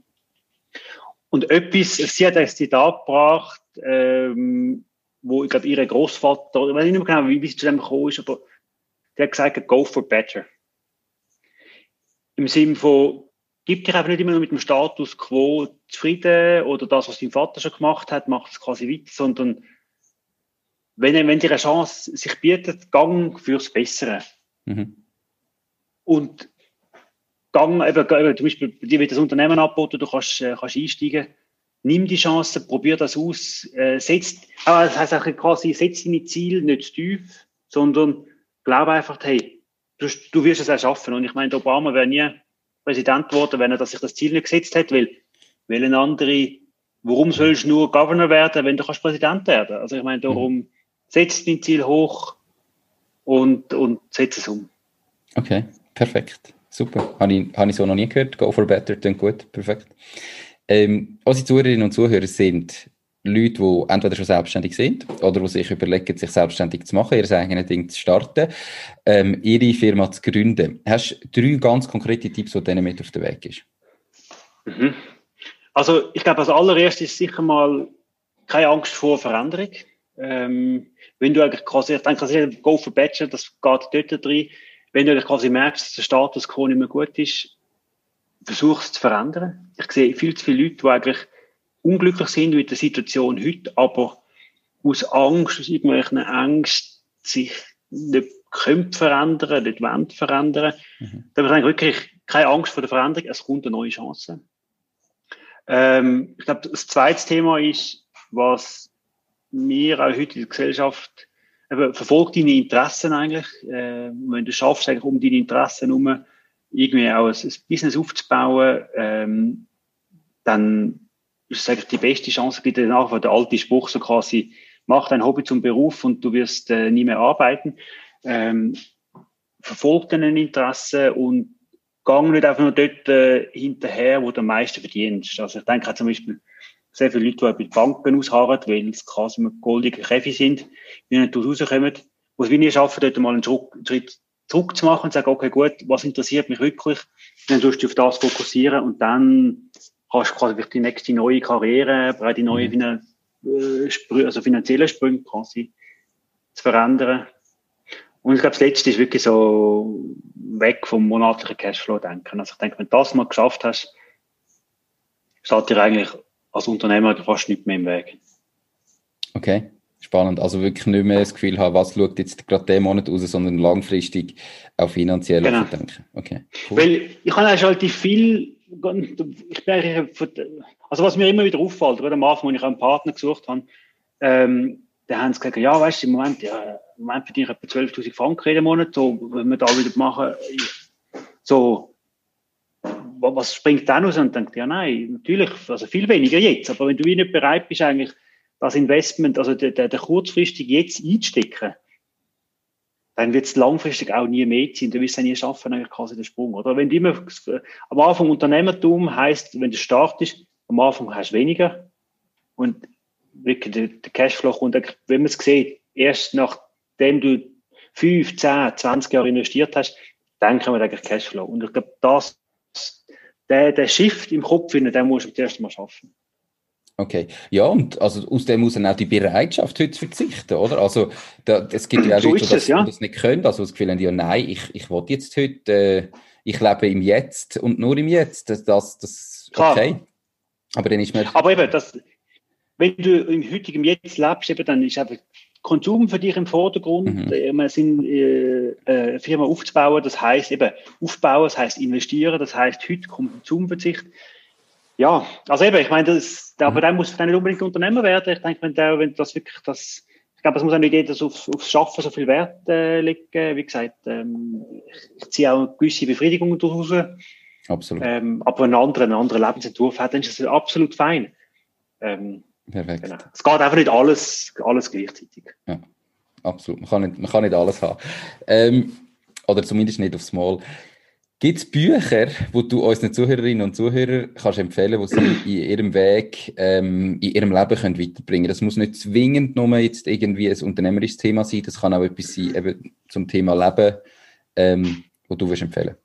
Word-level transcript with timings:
Und 1.29 1.49
etwas, 1.51 1.97
sie 1.97 2.25
hat 2.25 2.37
ein 2.37 2.47
Zitat 2.47 3.05
gebracht, 3.05 3.61
ähm, 3.83 4.85
wo 5.21 5.45
glaube, 5.47 5.67
ihre 5.67 5.87
Großvater, 5.87 6.69
ich 6.69 6.75
weiß 6.75 6.85
nicht 6.85 6.93
mehr 6.93 7.03
genau, 7.03 7.27
wie 7.27 7.47
sie 7.47 7.55
zu 7.55 7.65
dem 7.65 7.79
gekommen 7.79 8.09
ist, 8.09 8.19
aber 8.19 8.39
der 9.17 9.25
hat 9.25 9.31
gesagt, 9.31 9.67
go 9.67 9.83
for 9.83 10.07
better. 10.07 10.45
Im 12.35 12.47
Sinne 12.47 12.75
von, 12.75 13.23
gib 13.65 13.85
dich 13.85 13.95
einfach 13.95 14.09
nicht 14.09 14.19
immer 14.19 14.31
nur 14.31 14.39
mit 14.39 14.51
dem 14.51 14.59
Status 14.59 15.17
quo 15.17 15.67
zufrieden 15.87 16.63
oder 16.63 16.85
das, 16.85 17.09
was 17.09 17.19
dein 17.19 17.31
Vater 17.31 17.59
schon 17.59 17.71
gemacht 17.71 18.11
hat, 18.11 18.27
mach 18.27 18.49
es 18.49 18.59
quasi 18.59 18.89
weiter, 18.89 19.11
sondern 19.11 19.63
wenn, 20.95 21.27
wenn 21.27 21.39
dir 21.39 21.49
eine 21.49 21.59
Chance 21.59 22.15
sich 22.15 22.39
bietet, 22.39 22.91
gang 22.91 23.39
fürs 23.39 23.71
Bessere. 23.71 24.23
Mhm. 24.65 25.07
Und 26.03 26.49
gang, 27.51 27.81
eben, 27.87 28.05
eben, 28.05 28.37
zum 28.37 28.45
Beispiel, 28.45 28.79
dir 28.81 28.99
wird 28.99 29.11
das 29.11 29.17
Unternehmen 29.17 29.59
angeboten, 29.59 29.99
du 29.99 30.07
kannst, 30.07 30.41
äh, 30.41 30.55
kannst 30.57 30.77
einsteigen. 30.77 31.27
Nimm 31.85 32.07
die 32.07 32.15
Chance, 32.15 32.65
probier 32.65 32.97
das 32.97 33.15
aus, 33.15 33.69
äh, 33.75 33.99
setz, 33.99 34.41
aber 34.65 34.85
das 34.85 34.97
heißt 34.97 35.13
auch 35.13 35.37
quasi, 35.37 35.71
setz 35.71 36.03
deine 36.03 36.23
Ziele 36.23 36.63
nicht 36.63 36.85
zu 36.85 36.93
tief, 36.93 37.45
sondern 37.67 38.25
glaub 38.63 38.87
einfach, 38.87 39.19
hey, 39.21 39.61
du, 39.99 40.07
du 40.31 40.43
wirst 40.43 40.61
es 40.61 40.69
auch 40.71 40.79
schaffen. 40.79 41.13
Und 41.13 41.23
ich 41.25 41.35
meine, 41.35 41.55
Obama 41.55 41.93
wäre 41.93 42.07
nie 42.07 42.27
Präsident 42.83 43.29
geworden, 43.29 43.59
wenn 43.59 43.71
er 43.71 43.85
sich 43.85 43.99
das 43.99 44.15
Ziel 44.15 44.33
nicht 44.33 44.45
gesetzt 44.45 44.73
hätte, 44.73 44.95
weil, 44.95 45.09
weil 45.67 45.83
ein 45.83 45.93
andere, 45.93 46.53
warum 47.03 47.31
sollst 47.31 47.65
du 47.65 47.67
nur 47.67 47.91
Governor 47.91 48.31
werden, 48.31 48.65
wenn 48.65 48.77
du 48.77 48.83
kannst 48.83 49.03
Präsident 49.03 49.45
werden? 49.45 49.77
Also 49.77 49.95
ich 49.95 50.03
meine, 50.03 50.21
darum, 50.21 50.53
mhm. 50.53 50.67
setz 51.07 51.45
dein 51.45 51.61
Ziel 51.61 51.83
hoch 51.83 52.35
und, 53.25 53.75
und 53.75 53.99
setz 54.09 54.39
es 54.39 54.47
um. 54.47 54.69
Okay, 55.35 55.65
perfekt. 55.93 56.55
Super. 56.71 57.15
Habe 57.19 57.33
ich, 57.33 57.55
habe 57.55 57.69
ich 57.69 57.75
so 57.75 57.85
noch 57.85 57.93
nie 57.93 58.09
gehört. 58.09 58.39
Go 58.39 58.51
for 58.51 58.65
better, 58.65 58.95
klingt 58.95 59.19
gut. 59.19 59.51
Perfekt. 59.51 59.85
Ähm, 60.67 61.19
unsere 61.23 61.45
Zuhörerinnen 61.45 61.83
und 61.83 61.91
Zuhörer 61.91 62.27
sind 62.27 62.89
Leute, 63.23 63.61
die 63.61 63.83
entweder 63.87 64.15
schon 64.15 64.25
selbstständig 64.25 64.75
sind 64.75 65.07
oder 65.21 65.39
die 65.39 65.47
sich 65.47 65.71
überlegen, 65.71 66.17
sich 66.17 66.31
selbstständig 66.31 66.85
zu 66.85 66.95
machen, 66.95 67.17
ihr 67.17 67.31
eigenes 67.31 67.65
Ding 67.65 67.89
zu 67.89 67.99
starten, 67.99 68.49
ähm, 69.05 69.39
ihre 69.41 69.73
Firma 69.73 70.11
zu 70.11 70.21
gründen. 70.21 70.79
Hast 70.85 71.19
du 71.31 71.41
drei 71.41 71.55
ganz 71.55 71.87
konkrete 71.87 72.31
Tipps, 72.31 72.51
die 72.51 72.63
denen 72.63 72.83
mit 72.83 73.01
auf 73.01 73.11
den 73.11 73.23
Weg 73.23 73.45
ist? 73.45 73.63
Mhm. 74.65 74.93
Also, 75.73 76.13
ich 76.13 76.23
glaube, 76.23 76.39
als 76.39 76.49
allererstes 76.49 77.11
ist 77.11 77.17
sicher 77.17 77.41
mal 77.41 77.87
keine 78.47 78.67
Angst 78.67 78.93
vor 78.93 79.17
Veränderung. 79.17 79.71
Ähm, 80.17 80.91
wenn 81.19 81.33
du 81.33 81.43
eigentlich 81.43 81.65
quasi, 81.65 81.95
ich 81.95 82.01
denke, 82.01 82.21
das 82.21 82.61
Go 82.61 82.77
for 82.77 82.93
Better, 82.93 83.27
das 83.27 83.51
geht 83.91 84.11
dort 84.11 84.25
drin 84.25 84.49
wenn 84.95 85.05
du 85.05 85.21
quasi 85.21 85.49
merkst, 85.49 85.85
dass 85.85 85.93
der 85.95 86.03
Status 86.03 86.47
quo 86.47 86.67
nicht 86.67 86.77
mehr 86.77 86.87
gut 86.87 87.19
ist, 87.19 87.54
versuch 88.45 88.81
es 88.81 88.91
zu 88.91 89.01
verändern. 89.01 89.71
Ich 89.77 89.91
sehe 89.91 90.15
viel 90.15 90.35
zu 90.35 90.45
viele 90.45 90.63
Leute, 90.63 90.75
die 90.75 90.87
eigentlich 90.87 91.17
unglücklich 91.81 92.29
sind 92.29 92.55
mit 92.55 92.69
der 92.69 92.77
Situation 92.77 93.43
heute, 93.43 93.73
aber 93.75 94.21
aus 94.83 95.03
Angst, 95.03 95.59
aus 95.59 95.69
irgendwelchen 95.69 96.17
Ängsten 96.17 97.03
sich 97.23 97.51
nicht 97.89 98.29
können 98.51 98.93
verändern, 98.93 99.63
nicht 99.63 99.81
wollen 99.81 100.09
verändern. 100.09 100.73
Mhm. 100.99 101.25
Da 101.33 101.43
habe 101.43 101.47
ich 101.47 101.53
eigentlich 101.53 101.65
wirklich 101.65 102.21
keine 102.25 102.47
Angst 102.47 102.71
vor 102.71 102.81
der 102.81 102.89
Veränderung, 102.89 103.29
es 103.29 103.43
kommt 103.43 103.65
eine 103.65 103.71
neue 103.71 103.89
Chance. 103.89 104.39
Ähm, 105.67 106.35
ich 106.37 106.45
glaube, 106.45 106.69
das 106.69 106.87
zweite 106.87 107.27
Thema 107.27 107.59
ist, 107.59 108.07
was 108.31 108.91
wir 109.51 109.99
auch 109.99 110.11
heute 110.11 110.35
in 110.35 110.41
der 110.41 110.47
Gesellschaft 110.47 111.27
eben, 111.71 111.93
verfolg 111.93 112.33
deine 112.33 112.53
Interessen 112.53 113.13
eigentlich. 113.13 113.47
Äh, 113.63 114.11
wenn 114.11 114.45
du 114.45 114.51
schaffst, 114.51 114.87
eigentlich 114.87 115.03
um 115.03 115.19
deine 115.19 115.37
Interessen 115.37 115.87
herum 115.87 116.25
irgendwie 116.75 117.09
auch 117.11 117.27
ein, 117.27 117.53
Business 117.69 117.97
aufzubauen, 117.97 118.85
ähm, 118.95 119.67
dann 120.43 121.09
ist 121.47 121.61
es 121.61 121.69
eigentlich 121.69 121.87
die 121.87 121.97
beste 121.97 122.31
Chance, 122.31 122.61
gibt 122.61 122.77
danach, 122.77 123.11
weil 123.11 123.21
der 123.21 123.31
alte 123.31 123.57
Spruch 123.57 123.89
so 123.89 123.99
quasi, 123.99 124.53
mach 124.85 125.09
dein 125.09 125.23
Hobby 125.23 125.43
zum 125.43 125.61
Beruf 125.61 126.03
und 126.03 126.23
du 126.23 126.33
wirst 126.33 126.69
äh, 126.71 126.91
nie 126.91 127.05
mehr 127.05 127.19
arbeiten. 127.19 127.77
Ähm, 128.23 128.75
verfolg 129.61 130.09
deine 130.09 130.39
Interessen 130.39 131.11
und 131.11 131.55
gang 132.03 132.31
nicht 132.31 132.45
einfach 132.45 132.61
nur 132.61 132.71
dort 132.71 133.07
äh, 133.09 133.49
hinterher, 133.51 134.21
wo 134.21 134.31
du 134.31 134.41
am 134.41 134.47
meisten 134.47 134.81
verdienst. 134.81 135.39
Also 135.39 135.59
ich 135.59 135.65
denke 135.65 135.93
zum 135.93 136.07
Beispiel, 136.07 136.39
sehr 136.91 137.11
viele 137.11 137.25
Leute, 137.25 137.55
die 137.57 137.65
bei 137.65 137.69
Banken 137.75 138.17
ausharren, 138.17 138.59
weil 138.67 138.89
es 138.89 139.05
quasi 139.05 139.45
goldige 139.59 140.01
Käfig 140.01 140.37
sind, 140.37 140.67
die 141.09 141.17
nicht 141.17 141.35
rauskommen. 141.35 141.93
Was 142.37 142.49
wir 142.49 142.59
nie 142.59 142.71
schaffen, 142.71 143.01
dort 143.01 143.17
mal 143.17 143.33
einen 143.33 143.43
Schritt 143.43 144.19
zu 144.47 144.85
machen 144.85 145.05
und 145.05 145.13
sagen, 145.13 145.29
okay, 145.29 145.49
gut, 145.49 145.73
was 145.87 146.03
interessiert 146.03 146.49
mich 146.49 146.59
wirklich? 146.59 146.99
Dann 147.47 147.61
tust 147.61 147.81
du 147.81 147.87
auf 147.87 147.95
das 147.95 148.17
fokussieren 148.17 148.83
und 148.83 149.01
dann 149.01 149.71
hast 150.11 150.31
du 150.31 150.35
quasi 150.35 150.55
die 150.71 150.79
nächste 150.79 151.13
neue 151.13 151.41
Karriere, 151.41 152.15
die 152.35 152.43
neue 152.43 152.69
mhm. 152.69 153.01
Äh, 153.45 153.89
also 154.23 154.41
finanzielle 154.41 154.87
Sprünge 154.87 155.21
quasi 155.23 155.71
zu 156.53 156.63
verändern. 156.63 157.27
Und 158.21 158.33
ich 158.33 158.41
glaube, 158.41 158.53
das 158.53 158.61
Letzte 158.61 158.89
ist 158.89 158.97
wirklich 158.97 159.21
so 159.21 160.03
weg 160.35 160.87
vom 160.87 161.07
monatlichen 161.07 161.57
Cashflow 161.57 161.99
denken. 161.99 162.39
Also 162.39 162.53
ich 162.53 162.57
denke, 162.57 162.79
wenn 162.79 162.87
du 162.87 162.97
das 162.97 163.13
mal 163.13 163.27
geschafft 163.27 163.63
hast, 163.63 163.93
steht 165.43 165.69
dir 165.69 165.81
eigentlich 165.81 166.09
als 166.51 166.67
Unternehmer 166.67 167.15
fast 167.23 167.49
nicht 167.49 167.67
mehr 167.67 167.75
im 167.75 167.85
Weg. 167.85 168.19
Okay, 169.35 169.69
spannend. 170.05 170.39
Also 170.39 170.61
wirklich 170.61 170.85
nicht 170.87 171.03
mehr 171.03 171.19
das 171.19 171.33
Gefühl 171.33 171.57
haben, 171.57 171.75
was 171.75 171.93
schaut 171.93 172.17
jetzt 172.17 172.47
gerade 172.47 172.65
den 172.65 172.83
Monat 172.83 173.09
aus, 173.09 173.21
sondern 173.29 173.57
langfristig 173.57 174.35
auch 174.77 174.89
finanziell 174.89 175.41
genau. 175.41 175.63
denken. 175.63 176.05
Okay, 176.13 176.45
cool. 176.69 176.77
Weil 176.77 177.09
ich 177.23 177.35
habe 177.35 177.47
eigentlich 177.47 177.63
relativ 177.63 177.95
viel, 177.95 178.55
ich 179.49 179.65
bin 179.65 180.09
also 180.89 181.03
was 181.03 181.17
mir 181.17 181.27
immer 181.27 181.43
wieder 181.43 181.59
auffällt, 181.59 181.99
gerade 181.99 182.13
am 182.13 182.23
Anfang, 182.23 182.49
als 182.49 182.57
ich 182.59 182.63
einen 182.63 182.77
Partner 182.77 183.11
gesucht 183.11 183.47
habe, 183.47 183.63
ähm, 184.21 184.83
da 185.07 185.21
haben 185.21 185.33
sie 185.33 185.39
gesagt, 185.39 185.57
ja, 185.57 185.79
weißt 185.79 186.03
du, 186.03 186.07
im 186.07 186.13
Moment, 186.13 186.41
ja, 186.41 186.79
im 186.97 187.05
Moment 187.05 187.25
verdiene 187.25 187.51
ich 187.51 187.57
etwa 187.63 187.79
12.000 187.79 188.13
Franken 188.13 188.49
jeden 188.49 188.63
Monat, 188.63 188.93
so, 188.93 189.19
wenn 189.31 189.49
wir 189.49 189.57
da 189.57 189.67
wieder 189.67 189.91
machen, 189.95 190.33
so, 191.43 191.95
was 192.83 193.53
springt 193.53 193.87
dann 193.89 194.05
aus? 194.05 194.17
Und 194.17 194.35
denkt, 194.35 194.55
ja, 194.55 194.67
nein, 194.67 195.09
natürlich, 195.11 195.49
also 195.67 195.85
viel 195.87 196.07
weniger 196.07 196.37
jetzt. 196.37 196.69
Aber 196.69 196.87
wenn 196.87 196.97
du 196.97 197.03
nicht 197.03 197.31
bereit 197.31 197.67
bist, 197.67 197.81
eigentlich 197.81 198.13
das 198.59 198.75
Investment, 198.75 199.37
also 199.37 199.53
der, 199.53 199.71
der, 199.71 199.87
der 199.87 199.99
kurzfristig 199.99 200.67
jetzt 200.67 201.03
einzustecken, 201.03 201.75
dann 203.15 203.33
wird 203.33 203.45
es 203.45 203.55
langfristig 203.55 204.13
auch 204.13 204.27
nie 204.27 204.45
mehr 204.45 204.69
sein. 204.73 204.91
Du 204.91 204.99
wirst 204.99 205.17
es 205.17 205.23
nie 205.23 205.35
schaffen, 205.35 205.73
eigentlich 205.73 205.89
quasi 205.89 206.15
den 206.15 206.25
Sprung. 206.25 206.53
Oder 206.53 206.75
wenn 206.75 206.89
du 206.89 206.97
immer, 206.97 207.25
am 207.89 207.99
Anfang 207.99 208.29
Unternehmertum 208.29 209.15
heißt, 209.15 209.59
wenn 209.59 209.71
du 209.71 209.77
startest, 209.77 210.45
am 210.67 210.79
Anfang 210.79 211.13
hast 211.15 211.31
du 211.31 211.35
weniger. 211.35 211.89
Und 212.55 212.87
wirklich 213.33 213.73
der, 213.73 213.87
der 213.87 214.11
Cashflow 214.11 214.51
kommt, 214.51 214.75
wenn 215.07 215.21
man 215.21 215.27
es 215.27 215.33
sieht, 215.33 215.81
erst 215.93 216.33
nachdem 216.33 217.21
du 217.21 217.49
fünf, 217.93 218.35
zehn, 218.35 218.73
zwanzig 218.75 219.13
Jahre 219.13 219.29
investiert 219.29 219.75
hast, 219.75 219.97
dann 220.39 220.59
kommt 220.59 220.81
eigentlich 220.81 221.01
Cashflow. 221.01 221.45
Und 221.45 221.63
ich 221.63 221.71
glaube, 221.71 221.93
das 222.01 222.41
der, 223.47 223.71
der 223.71 223.87
Shift 223.87 224.31
im 224.31 224.41
Kopf, 224.41 224.73
den 224.73 225.07
musst 225.07 225.27
du 225.27 225.33
zuerst 225.33 225.59
mal 225.61 225.69
schaffen. 225.69 226.13
Okay, 226.97 227.27
ja, 227.49 227.65
und 227.65 228.01
also 228.01 228.25
aus 228.29 228.45
dem 228.45 228.61
muss 228.61 228.75
dann 228.75 228.85
auch 228.85 228.95
die 228.95 229.05
Bereitschaft 229.05 229.77
heute 229.79 229.91
zu 229.91 230.07
verzichten, 230.07 230.53
oder? 230.53 230.77
Also 230.77 231.11
da, 231.43 231.67
es 231.69 231.89
gibt 231.89 232.05
ja 232.05 232.17
auch 232.17 232.21
so 232.21 232.29
Leute, 232.29 232.45
die 232.45 232.51
das, 232.51 232.67
ja. 232.67 232.83
das, 232.83 233.01
nicht 233.01 233.15
können, 233.15 233.45
also 233.45 233.63
das 233.63 233.73
Gefühl 233.73 233.91
haben, 233.91 233.99
ja 233.99 234.11
nein, 234.11 234.47
ich, 234.47 234.73
ich 234.73 234.89
will 234.89 235.03
jetzt 235.09 235.35
heute, 235.35 235.73
äh, 235.73 236.07
ich 236.45 236.61
lebe 236.61 236.87
im 236.87 237.01
Jetzt 237.01 237.57
und 237.57 237.79
nur 237.79 237.97
im 237.97 238.07
Jetzt, 238.07 238.49
das, 238.49 238.63
das, 238.63 238.97
das 238.97 239.51
okay. 239.53 239.97
Aber 240.75 240.87
dann 240.87 241.01
ist 241.01 241.13
mir... 241.13 241.25
Aber 241.33 241.51
eben, 241.51 241.69
das, 241.69 241.99
wenn 242.77 242.95
du 242.95 243.23
im 243.23 243.51
heutigen 243.51 243.83
Jetzt 243.83 244.17
lebst, 244.17 244.49
eben, 244.49 244.65
dann 244.65 244.81
ist 244.81 244.97
einfach 244.97 245.17
Konsum 245.63 246.07
für 246.07 246.19
dich 246.19 246.37
im 246.37 246.45
Vordergrund, 246.45 247.27
mhm. 247.27 247.59
äh, 247.59 247.69
sind, 247.69 248.05
äh, 248.05 248.69
äh, 248.85 249.19
Firma 249.19 249.43
aufzubauen, 249.43 250.01
das 250.01 250.21
heißt 250.21 250.51
eben 250.51 250.71
aufbauen, 251.01 251.45
das 251.45 251.57
heißt 251.57 251.79
investieren, 251.79 252.39
das 252.39 252.55
heißt 252.55 252.87
heute 252.87 253.07
Konsumverzicht. 253.09 254.05
Ja, 254.97 255.25
also 255.49 255.65
eben, 255.65 255.77
ich 255.77 255.89
meine, 255.89 256.15
das, 256.15 256.55
mhm. 256.59 256.65
aber 256.65 256.81
der 256.81 256.93
muss 256.93 257.15
dann 257.15 257.27
nicht 257.27 257.37
unbedingt 257.37 257.61
Unternehmer 257.61 258.03
werden. 258.03 258.33
Ich 258.33 258.41
denke, 258.41 258.61
wenn 258.61 258.73
der, 258.73 258.99
wenn 258.99 259.13
das 259.15 259.35
wirklich 259.35 259.59
das, 259.65 260.05
ich 260.35 260.41
glaube, 260.41 260.57
es 260.57 260.63
muss 260.63 260.73
auch 260.73 260.79
nicht 260.79 260.93
jeder 260.93 261.13
auf, 261.25 261.49
aufs 261.49 261.69
Schaffen 261.69 262.01
so 262.01 262.09
viel 262.09 262.27
Wert 262.27 262.67
äh, 262.69 263.01
legen. 263.01 263.55
Wie 263.55 263.65
gesagt, 263.65 264.05
ähm, 264.05 264.63
ich 265.17 265.29
ziehe 265.31 265.51
auch 265.51 265.59
eine 265.59 265.75
gewisse 265.77 266.05
Befriedigung 266.05 266.57
daraus. 266.57 266.93
Absolut. 267.67 268.03
Ähm, 268.05 268.43
aber 268.45 268.63
wenn 268.63 268.73
ein 268.73 268.81
anderer 268.81 269.03
einen 269.05 269.13
anderen 269.13 269.41
Lebensentwurf 269.41 269.99
hat, 269.99 270.13
dann 270.13 270.21
ist 270.21 270.39
das 270.39 270.45
absolut 270.45 270.95
fein. 270.95 271.33
Ähm, 272.01 272.43
Perfekt. 272.69 273.03
Genau. 273.03 273.17
Es 273.33 273.43
geht 273.43 273.61
einfach 273.61 273.75
nicht 273.75 273.89
alles, 273.89 274.53
alles 274.63 274.91
gleichzeitig. 274.91 275.43
Ja, 275.67 275.79
absolut. 276.43 276.81
Man 276.81 276.89
kann 276.89 277.01
nicht, 277.01 277.17
man 277.19 277.31
kann 277.31 277.43
nicht 277.43 277.53
alles 277.53 277.81
haben. 277.81 277.99
Ähm, 278.47 278.95
oder 279.47 279.63
zumindest 279.63 279.99
nicht 279.99 280.15
aufs 280.15 280.33
Mal. 280.33 280.59
Gibt 281.41 281.57
es 281.57 281.69
Bücher, 281.69 282.27
wo 282.53 282.61
du 282.61 282.85
unseren 282.85 283.13
Zuhörerinnen 283.13 283.61
und 283.61 283.75
Zuhörern 283.75 284.33
kannst 284.35 284.57
empfehlen, 284.57 285.01
wo 285.01 285.05
sie 285.05 285.17
in 285.17 285.45
ihrem 285.45 285.93
Weg, 285.93 286.53
ähm, 286.55 287.19
in 287.19 287.31
ihrem 287.31 287.51
Leben 287.51 287.77
können 287.77 287.99
weiterbringen 287.99 288.47
Das 288.47 288.61
muss 288.61 288.77
nicht 288.77 288.95
zwingend 288.95 289.57
nur 289.57 289.77
jetzt 289.77 290.07
irgendwie 290.07 290.49
ein 290.49 290.61
unternehmerisches 290.61 291.17
Thema 291.17 291.43
sein, 291.43 291.63
das 291.63 291.81
kann 291.81 291.93
auch 291.93 292.03
etwas 292.03 292.33
sein 292.33 292.55
eben 292.55 292.95
zum 293.09 293.27
Thema 293.27 293.53
Leben, 293.53 293.97
ähm, 294.55 295.03
wo 295.27 295.35
du 295.35 295.49
willst 295.49 295.61
empfehlen. 295.61 295.97